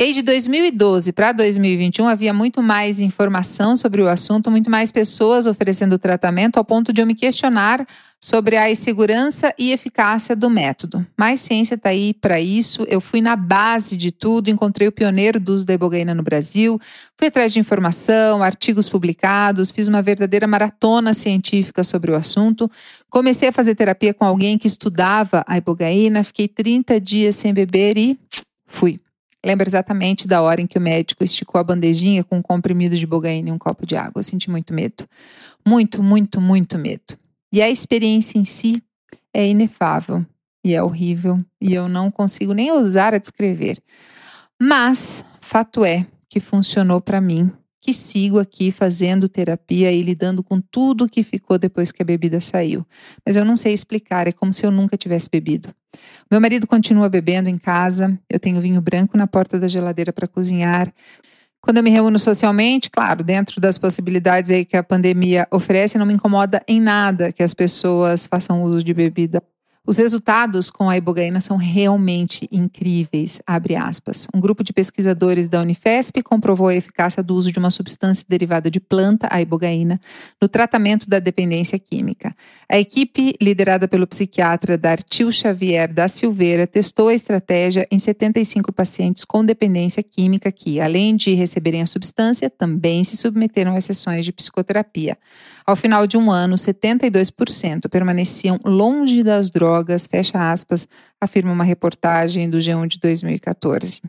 E 0.00 0.02
aí, 0.02 0.12
de 0.14 0.22
2012 0.22 1.12
para 1.12 1.30
2021, 1.30 2.08
havia 2.08 2.32
muito 2.32 2.62
mais 2.62 3.02
informação 3.02 3.76
sobre 3.76 4.00
o 4.00 4.08
assunto, 4.08 4.50
muito 4.50 4.70
mais 4.70 4.90
pessoas 4.90 5.46
oferecendo 5.46 5.98
tratamento, 5.98 6.56
ao 6.56 6.64
ponto 6.64 6.90
de 6.90 7.02
eu 7.02 7.06
me 7.06 7.14
questionar 7.14 7.86
sobre 8.18 8.56
a 8.56 8.74
segurança 8.74 9.54
e 9.58 9.72
eficácia 9.72 10.34
do 10.34 10.48
método. 10.48 11.06
Mas 11.18 11.40
ciência 11.40 11.74
está 11.74 11.90
aí 11.90 12.14
para 12.14 12.40
isso. 12.40 12.82
Eu 12.88 12.98
fui 12.98 13.20
na 13.20 13.36
base 13.36 13.94
de 13.98 14.10
tudo, 14.10 14.48
encontrei 14.48 14.88
o 14.88 14.92
pioneiro 14.92 15.38
do 15.38 15.52
uso 15.52 15.66
da 15.66 15.74
ibogaína 15.74 16.14
no 16.14 16.22
Brasil, 16.22 16.80
fui 17.14 17.28
atrás 17.28 17.52
de 17.52 17.58
informação, 17.58 18.42
artigos 18.42 18.88
publicados, 18.88 19.70
fiz 19.70 19.86
uma 19.86 20.00
verdadeira 20.00 20.46
maratona 20.46 21.12
científica 21.12 21.84
sobre 21.84 22.10
o 22.10 22.16
assunto. 22.16 22.70
Comecei 23.10 23.50
a 23.50 23.52
fazer 23.52 23.74
terapia 23.74 24.14
com 24.14 24.24
alguém 24.24 24.56
que 24.56 24.66
estudava 24.66 25.44
a 25.46 25.58
ibogaína, 25.58 26.24
fiquei 26.24 26.48
30 26.48 26.98
dias 26.98 27.34
sem 27.34 27.52
beber 27.52 27.98
e 27.98 28.18
fui. 28.66 28.98
Lembro 29.44 29.66
exatamente 29.66 30.28
da 30.28 30.42
hora 30.42 30.60
em 30.60 30.66
que 30.66 30.76
o 30.76 30.80
médico 30.80 31.24
esticou 31.24 31.58
a 31.58 31.64
bandejinha 31.64 32.22
com 32.22 32.38
um 32.38 32.42
comprimido 32.42 32.96
de 32.96 33.06
bogaína 33.06 33.48
e 33.48 33.52
um 33.52 33.58
copo 33.58 33.86
de 33.86 33.96
água. 33.96 34.20
Eu 34.20 34.22
senti 34.22 34.50
muito 34.50 34.74
medo. 34.74 35.08
Muito, 35.66 36.02
muito, 36.02 36.40
muito 36.40 36.78
medo. 36.78 37.16
E 37.52 37.62
a 37.62 37.70
experiência 37.70 38.38
em 38.38 38.44
si 38.44 38.82
é 39.34 39.48
inefável 39.48 40.24
e 40.64 40.74
é 40.74 40.82
horrível 40.82 41.42
e 41.60 41.72
eu 41.72 41.88
não 41.88 42.10
consigo 42.10 42.52
nem 42.52 42.70
ousar 42.70 43.14
a 43.14 43.18
descrever. 43.18 43.78
Mas 44.60 45.24
fato 45.40 45.84
é 45.84 46.06
que 46.28 46.38
funcionou 46.38 47.00
para 47.00 47.20
mim 47.20 47.50
que 47.80 47.92
sigo 47.92 48.38
aqui 48.38 48.70
fazendo 48.70 49.28
terapia 49.28 49.90
e 49.90 50.02
lidando 50.02 50.42
com 50.42 50.60
tudo 50.60 51.08
que 51.08 51.22
ficou 51.22 51.58
depois 51.58 51.90
que 51.90 52.02
a 52.02 52.04
bebida 52.04 52.40
saiu. 52.40 52.86
Mas 53.24 53.36
eu 53.36 53.44
não 53.44 53.56
sei 53.56 53.72
explicar, 53.72 54.28
é 54.28 54.32
como 54.32 54.52
se 54.52 54.66
eu 54.66 54.70
nunca 54.70 54.96
tivesse 54.96 55.28
bebido. 55.30 55.70
Meu 56.30 56.40
marido 56.40 56.66
continua 56.66 57.08
bebendo 57.08 57.48
em 57.48 57.58
casa, 57.58 58.18
eu 58.28 58.38
tenho 58.38 58.60
vinho 58.60 58.80
branco 58.80 59.16
na 59.16 59.26
porta 59.26 59.58
da 59.58 59.66
geladeira 59.66 60.12
para 60.12 60.28
cozinhar. 60.28 60.92
Quando 61.62 61.78
eu 61.78 61.82
me 61.82 61.90
reúno 61.90 62.18
socialmente, 62.18 62.90
claro, 62.90 63.24
dentro 63.24 63.60
das 63.60 63.76
possibilidades 63.78 64.50
aí 64.50 64.64
que 64.64 64.76
a 64.76 64.82
pandemia 64.82 65.46
oferece, 65.50 65.98
não 65.98 66.06
me 66.06 66.14
incomoda 66.14 66.62
em 66.66 66.80
nada 66.80 67.32
que 67.32 67.42
as 67.42 67.52
pessoas 67.52 68.26
façam 68.26 68.62
uso 68.62 68.82
de 68.82 68.94
bebida 68.94 69.42
os 69.90 69.96
resultados 69.96 70.70
com 70.70 70.88
a 70.88 70.96
ibogaína 70.96 71.40
são 71.40 71.56
realmente 71.56 72.48
incríveis. 72.52 73.42
Um 74.32 74.38
grupo 74.38 74.62
de 74.62 74.72
pesquisadores 74.72 75.48
da 75.48 75.60
Unifesp 75.60 76.22
comprovou 76.22 76.68
a 76.68 76.74
eficácia 76.76 77.24
do 77.24 77.34
uso 77.34 77.50
de 77.50 77.58
uma 77.58 77.72
substância 77.72 78.24
derivada 78.28 78.70
de 78.70 78.78
planta, 78.78 79.26
a 79.28 79.42
ibogaína, 79.42 80.00
no 80.40 80.48
tratamento 80.48 81.10
da 81.10 81.18
dependência 81.18 81.76
química. 81.76 82.32
A 82.70 82.78
equipe, 82.78 83.34
liderada 83.42 83.88
pelo 83.88 84.06
psiquiatra 84.06 84.78
Dartil 84.78 85.32
Xavier 85.32 85.92
da 85.92 86.06
Silveira, 86.06 86.68
testou 86.68 87.08
a 87.08 87.14
estratégia 87.14 87.84
em 87.90 87.98
75 87.98 88.72
pacientes 88.72 89.24
com 89.24 89.44
dependência 89.44 90.04
química 90.04 90.52
que, 90.52 90.80
além 90.80 91.16
de 91.16 91.34
receberem 91.34 91.82
a 91.82 91.86
substância, 91.86 92.48
também 92.48 93.02
se 93.02 93.16
submeteram 93.16 93.74
a 93.74 93.80
sessões 93.80 94.24
de 94.24 94.30
psicoterapia. 94.30 95.18
Ao 95.70 95.76
final 95.76 96.04
de 96.04 96.16
um 96.16 96.32
ano, 96.32 96.56
72% 96.56 97.88
permaneciam 97.88 98.58
longe 98.64 99.22
das 99.22 99.50
drogas, 99.50 99.79
fecha 100.06 100.52
aspas, 100.52 100.86
afirma 101.20 101.52
uma 101.52 101.64
reportagem 101.64 102.48
do 102.48 102.58
G1 102.58 102.86
de 102.86 102.98
2014. 102.98 104.00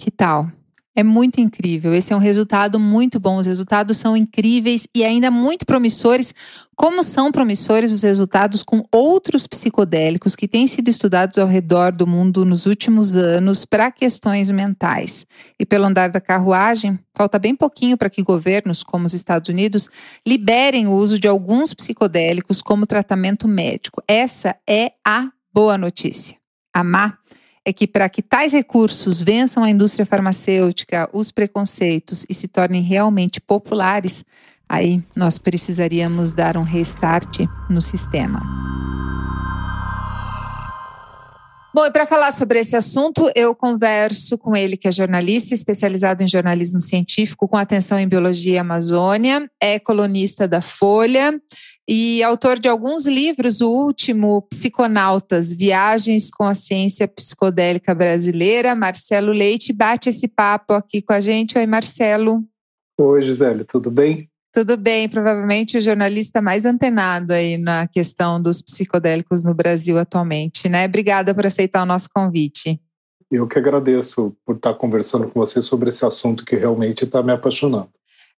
Que 0.00 0.10
tal? 0.10 0.50
É 0.96 1.02
muito 1.02 1.40
incrível. 1.40 1.92
Esse 1.92 2.12
é 2.12 2.16
um 2.16 2.20
resultado 2.20 2.78
muito 2.78 3.18
bom. 3.18 3.38
Os 3.38 3.46
resultados 3.46 3.96
são 3.96 4.16
incríveis 4.16 4.86
e 4.94 5.02
ainda 5.02 5.28
muito 5.28 5.66
promissores, 5.66 6.32
como 6.76 7.02
são 7.02 7.32
promissores 7.32 7.92
os 7.92 8.04
resultados 8.04 8.62
com 8.62 8.86
outros 8.92 9.44
psicodélicos 9.44 10.36
que 10.36 10.46
têm 10.46 10.68
sido 10.68 10.88
estudados 10.88 11.36
ao 11.36 11.48
redor 11.48 11.90
do 11.90 12.06
mundo 12.06 12.44
nos 12.44 12.64
últimos 12.64 13.16
anos 13.16 13.64
para 13.64 13.90
questões 13.90 14.52
mentais. 14.52 15.26
E 15.58 15.66
pelo 15.66 15.84
andar 15.84 16.10
da 16.10 16.20
carruagem, 16.20 16.96
falta 17.12 17.40
bem 17.40 17.56
pouquinho 17.56 17.98
para 17.98 18.10
que 18.10 18.22
governos, 18.22 18.84
como 18.84 19.06
os 19.06 19.14
Estados 19.14 19.48
Unidos, 19.48 19.88
liberem 20.24 20.86
o 20.86 20.92
uso 20.92 21.18
de 21.18 21.26
alguns 21.26 21.74
psicodélicos 21.74 22.62
como 22.62 22.86
tratamento 22.86 23.48
médico. 23.48 24.00
Essa 24.06 24.54
é 24.68 24.92
a 25.04 25.28
boa 25.52 25.76
notícia. 25.76 26.36
amar 26.72 27.18
é 27.64 27.72
que 27.72 27.86
para 27.86 28.08
que 28.08 28.20
tais 28.20 28.52
recursos 28.52 29.22
vençam 29.22 29.64
a 29.64 29.70
indústria 29.70 30.04
farmacêutica, 30.04 31.08
os 31.12 31.30
preconceitos 31.30 32.26
e 32.28 32.34
se 32.34 32.46
tornem 32.46 32.82
realmente 32.82 33.40
populares, 33.40 34.24
aí 34.68 35.02
nós 35.16 35.38
precisaríamos 35.38 36.32
dar 36.32 36.56
um 36.56 36.62
restart 36.62 37.40
no 37.70 37.80
sistema. 37.80 38.42
Bom, 41.74 41.86
e 41.86 41.90
para 41.90 42.06
falar 42.06 42.30
sobre 42.30 42.60
esse 42.60 42.76
assunto, 42.76 43.28
eu 43.34 43.52
converso 43.52 44.38
com 44.38 44.54
ele, 44.54 44.76
que 44.76 44.86
é 44.86 44.92
jornalista 44.92 45.54
especializado 45.54 46.22
em 46.22 46.28
jornalismo 46.28 46.80
científico, 46.80 47.48
com 47.48 47.56
atenção 47.56 47.98
em 47.98 48.06
biologia 48.06 48.54
e 48.54 48.58
Amazônia, 48.58 49.50
é 49.60 49.80
colunista 49.80 50.46
da 50.46 50.60
Folha 50.60 51.36
e 51.88 52.22
autor 52.22 52.58
de 52.58 52.68
alguns 52.68 53.06
livros, 53.06 53.60
o 53.60 53.70
último, 53.70 54.42
Psiconautas, 54.42 55.52
Viagens 55.52 56.30
com 56.30 56.44
a 56.44 56.54
Ciência 56.54 57.06
Psicodélica 57.06 57.94
Brasileira. 57.94 58.74
Marcelo 58.74 59.32
Leite 59.32 59.72
bate 59.72 60.08
esse 60.08 60.26
papo 60.26 60.72
aqui 60.72 61.02
com 61.02 61.12
a 61.12 61.20
gente. 61.20 61.58
Oi, 61.58 61.66
Marcelo. 61.66 62.42
Oi, 62.98 63.22
Gisele, 63.22 63.64
tudo 63.64 63.90
bem? 63.90 64.30
Tudo 64.52 64.76
bem, 64.76 65.08
provavelmente 65.08 65.76
o 65.76 65.80
jornalista 65.80 66.40
mais 66.40 66.64
antenado 66.64 67.32
aí 67.32 67.58
na 67.58 67.88
questão 67.88 68.40
dos 68.40 68.62
psicodélicos 68.62 69.42
no 69.42 69.52
Brasil 69.52 69.98
atualmente, 69.98 70.68
né? 70.68 70.86
Obrigada 70.86 71.34
por 71.34 71.44
aceitar 71.44 71.82
o 71.82 71.86
nosso 71.86 72.08
convite. 72.14 72.80
Eu 73.28 73.48
que 73.48 73.58
agradeço 73.58 74.32
por 74.46 74.54
estar 74.54 74.72
conversando 74.74 75.26
com 75.26 75.40
você 75.40 75.60
sobre 75.60 75.88
esse 75.88 76.06
assunto 76.06 76.44
que 76.44 76.54
realmente 76.54 77.04
está 77.04 77.20
me 77.20 77.32
apaixonando. 77.32 77.90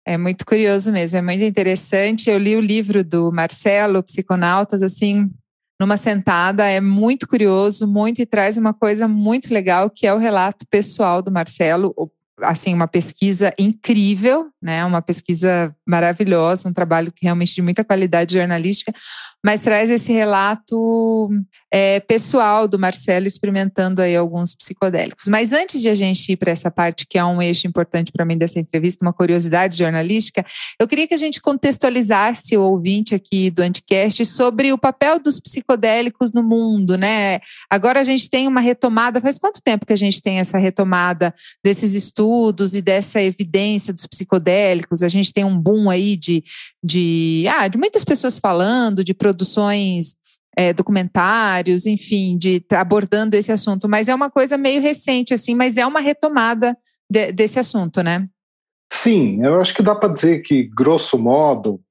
É 0.08 0.18
muito 0.18 0.46
curioso 0.46 0.92
mesmo, 0.92 1.18
é 1.18 1.22
muito 1.22 1.44
interessante. 1.44 2.30
Eu 2.30 2.38
li 2.38 2.56
o 2.56 2.62
livro 2.62 3.04
do 3.04 3.32
Marcelo, 3.32 4.04
Psiconautas, 4.04 4.84
assim, 4.84 5.32
numa 5.80 5.98
sentada, 5.98 6.66
é 6.66 6.80
muito 6.80 7.28
curioso, 7.28 7.88
muito 7.88 8.22
e 8.22 8.26
traz 8.26 8.56
uma 8.56 8.74
coisa 8.74 9.08
muito 9.08 9.54
legal 9.54 9.90
que 9.90 10.06
é 10.06 10.14
o 10.14 10.18
relato 10.18 10.66
pessoal 10.70 11.22
do 11.22 11.32
Marcelo, 11.32 11.94
assim 12.42 12.74
uma 12.74 12.88
pesquisa 12.88 13.54
incrível, 13.58 14.48
né? 14.62 14.86
Uma 14.86 15.02
pesquisa 15.02 15.76
maravilhosa, 15.88 16.70
um 16.70 16.74
trabalho 16.74 17.12
que 17.12 17.26
realmente 17.26 17.56
de 17.56 17.62
muita 17.62 17.84
qualidade 17.84 18.34
jornalística, 18.34 18.94
mas 19.44 19.62
traz 19.62 19.90
esse 19.90 20.14
relato 20.14 21.30
é, 21.78 22.00
pessoal 22.00 22.70
do 22.70 22.80
Marcelo 22.80 23.28
experimentando 23.28 24.02
aí 24.02 24.16
alguns 24.16 24.56
psicodélicos. 24.56 25.28
Mas 25.28 25.52
antes 25.52 25.82
de 25.82 25.90
a 25.90 25.94
gente 25.94 26.32
ir 26.32 26.38
para 26.38 26.50
essa 26.50 26.72
parte 26.72 27.06
que 27.06 27.18
é 27.18 27.26
um 27.26 27.42
eixo 27.42 27.68
importante 27.68 28.14
para 28.14 28.24
mim 28.24 28.38
dessa 28.38 28.58
entrevista, 28.58 29.04
uma 29.04 29.12
curiosidade 29.12 29.78
jornalística, 29.78 30.46
eu 30.80 30.88
queria 30.88 31.06
que 31.06 31.14
a 31.14 31.18
gente 31.18 31.42
contextualizasse 31.42 32.56
o 32.56 32.62
ouvinte 32.62 33.14
aqui 33.14 33.50
do 33.52 33.62
Anticast 33.62 34.24
sobre 34.24 34.72
o 34.72 34.78
papel 34.78 35.20
dos 35.20 35.38
psicodélicos 35.38 36.32
no 36.34 36.42
mundo, 36.42 36.98
né? 36.98 37.42
Agora 37.70 38.00
a 38.00 38.06
gente 38.06 38.30
tem 38.30 38.48
uma 38.48 38.62
retomada. 38.62 39.20
Faz 39.20 39.38
quanto 39.38 39.62
tempo 39.62 39.86
que 39.86 39.92
a 39.92 39.98
gente 39.98 40.22
tem 40.22 40.40
essa 40.40 40.58
retomada 40.58 41.36
desses 41.62 41.94
estudos 41.94 42.74
e 42.74 42.82
dessa 42.82 43.22
evidência 43.22 43.94
dos 43.94 44.08
psicodélicos? 44.08 45.04
A 45.04 45.10
gente 45.10 45.34
tem 45.34 45.44
um 45.44 45.60
boom 45.60 45.90
aí 45.90 46.16
de, 46.16 46.42
de, 46.82 47.44
ah, 47.50 47.68
de 47.68 47.78
muitas 47.78 48.06
pessoas 48.06 48.40
falando, 48.40 49.04
de 49.04 49.14
produções 49.14 50.16
é, 50.56 50.74
documentários, 50.74 51.86
enfim, 51.86 52.38
de 52.38 52.60
tá 52.60 52.82
abordando 52.82 53.36
esse 53.36 53.52
assunto. 53.52 53.90
Mas 53.90 54.08
é 54.08 54.16
uma 54.16 54.30
coisa 54.30 54.58
meio 54.58 54.82
recente, 54.82 55.34
assim, 55.34 55.56
mas 55.56 55.78
é 55.78 55.86
uma 55.86 56.00
retomada 56.00 56.78
de, 57.10 57.32
desse 57.32 57.60
assunto, 57.60 58.02
né? 58.02 58.28
Sim, 58.92 59.44
eu 59.44 59.60
acho 59.60 59.74
que 59.74 59.84
dá 59.84 59.96
para 59.96 60.14
dizer 60.14 60.42
que, 60.42 60.64
grosso 60.64 61.18
modo, 61.18 61.82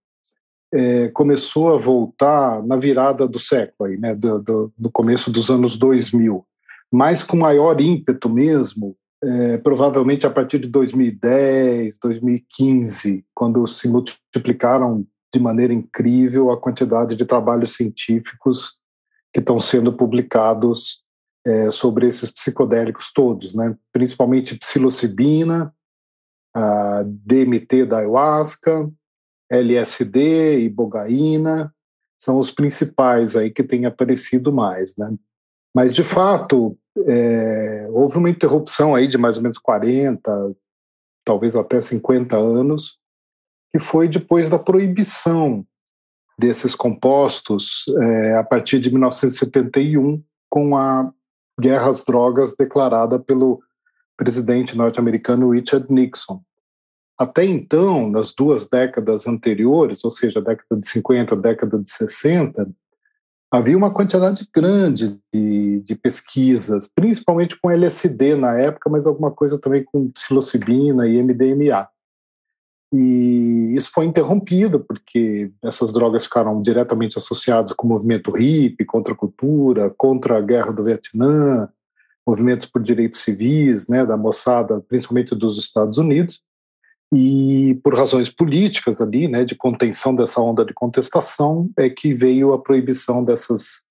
é, 0.73 1.09
começou 1.09 1.73
a 1.73 1.79
voltar 1.79 2.63
na 2.65 2.77
virada 2.77 3.29
do 3.29 3.39
século, 3.39 3.91
aí, 3.91 3.97
né, 3.97 4.15
do, 4.15 4.41
do, 4.41 4.73
do 4.77 4.91
começo 4.91 5.31
dos 5.31 5.51
anos 5.51 5.79
2000, 5.79 6.45
mas 6.91 7.23
com 7.23 7.37
maior 7.37 7.81
ímpeto 7.81 8.29
mesmo, 8.29 8.97
é, 9.23 9.59
provavelmente 9.59 10.27
a 10.27 10.31
partir 10.31 10.59
de 10.59 10.69
2010, 10.69 11.99
2015, 11.99 13.25
quando 13.35 13.67
se 13.67 13.89
multiplicaram 13.89 15.07
de 15.35 15.41
maneira 15.41 15.73
incrível 15.73 16.53
a 16.53 16.61
quantidade 16.61 17.17
de 17.17 17.25
trabalhos 17.25 17.75
científicos 17.75 18.79
que 19.33 19.41
estão 19.41 19.59
sendo 19.59 19.93
publicados 19.93 21.03
é, 21.45 21.71
sobre 21.73 22.07
esses 22.07 22.31
psicodélicos 22.31 23.13
todos, 23.13 23.53
né? 23.53 23.77
principalmente 23.93 24.57
psilocibina, 24.57 25.75
DMT 27.05 27.85
da 27.85 27.99
ayahuasca, 27.99 28.89
LSD, 29.51 30.61
ibogaína, 30.61 31.75
são 32.17 32.39
os 32.39 32.53
principais 32.53 33.35
aí 33.35 33.51
que 33.51 33.65
têm 33.65 33.87
aparecido 33.87 34.53
mais. 34.53 34.97
Né? 34.97 35.13
Mas, 35.75 35.97
de 35.97 36.05
fato, 36.05 36.79
é, 37.09 37.89
houve 37.91 38.19
uma 38.19 38.31
interrupção 38.31 38.95
aí 38.95 39.09
de 39.09 39.19
mais 39.19 39.37
ou 39.37 39.43
menos 39.43 39.59
40, 39.59 40.55
talvez 41.25 41.57
até 41.57 41.81
50 41.81 42.37
anos, 42.37 43.01
que 43.75 43.81
foi 43.81 44.07
depois 44.07 44.49
da 44.49 44.57
proibição 44.57 45.67
desses 46.39 46.77
compostos 46.77 47.85
é, 48.01 48.37
a 48.37 48.45
partir 48.45 48.79
de 48.79 48.89
1971, 48.89 50.23
com 50.49 50.77
a 50.77 51.13
guerra 51.61 51.89
às 51.89 52.05
drogas 52.05 52.55
declarada 52.57 53.19
pelo 53.19 53.61
presidente 54.17 54.77
norte-americano 54.77 55.51
Richard 55.51 55.93
Nixon. 55.93 56.41
Até 57.19 57.45
então, 57.45 58.09
nas 58.09 58.33
duas 58.33 58.69
décadas 58.69 59.27
anteriores, 59.27 60.05
ou 60.05 60.11
seja, 60.13 60.41
década 60.41 60.81
de 60.81 60.89
50, 60.89 61.35
a 61.35 61.39
década 61.39 61.77
de 61.77 61.91
60, 61.91 62.71
havia 63.51 63.77
uma 63.77 63.93
quantidade 63.93 64.49
grande 64.55 65.21
de, 65.33 65.81
de, 65.81 65.97
pesquisas, 65.97 66.89
principalmente 66.95 67.61
com 67.61 67.73
LSD 67.73 68.37
na 68.37 68.57
época, 68.57 68.89
mas 68.89 69.05
alguma 69.05 69.33
coisa 69.33 69.59
também 69.59 69.83
com 69.83 70.13
psilocibina 70.13 71.09
e 71.09 71.21
MDMA. 71.21 71.89
E 72.97 73.75
isso 73.75 73.91
foi 73.93 74.07
interrompido 74.07 74.79
porque 74.79 75.51
essas 75.61 75.93
drogas 75.93 76.25
ficaram 76.25 76.63
diretamente 76.63 77.19
associadas 77.19 77.73
com 77.73 77.89
o 77.89 77.91
movimento 77.91 78.31
hippie, 78.31 78.85
contra 78.85 79.13
a 79.13 79.17
cultura, 79.17 79.93
contra 79.99 80.39
a 80.39 80.41
guerra 80.41 80.73
do 80.73 80.85
Vietnã, 80.85 81.69
movimentos 82.25 82.69
por 82.69 82.81
direitos 82.81 83.19
civis, 83.19 83.89
né, 83.89 84.07
da 84.07 84.17
moçada, 84.17 84.81
principalmente 84.89 85.35
dos 85.35 85.59
Estados 85.59 85.99
Unidos, 85.99 86.41
e 87.13 87.81
por 87.83 87.97
razões 87.97 88.31
políticas 88.31 89.01
ali, 89.01 89.27
né, 89.27 89.45
de 89.45 89.57
contenção 89.57 90.15
dessa 90.15 90.41
onda 90.41 90.65
de 90.65 90.73
contestação, 90.73 91.69
é 91.77 91.91
que 91.91 92.15
veio 92.15 92.53
a 92.53 92.63
proibição 92.63 93.25
dessas 93.25 93.85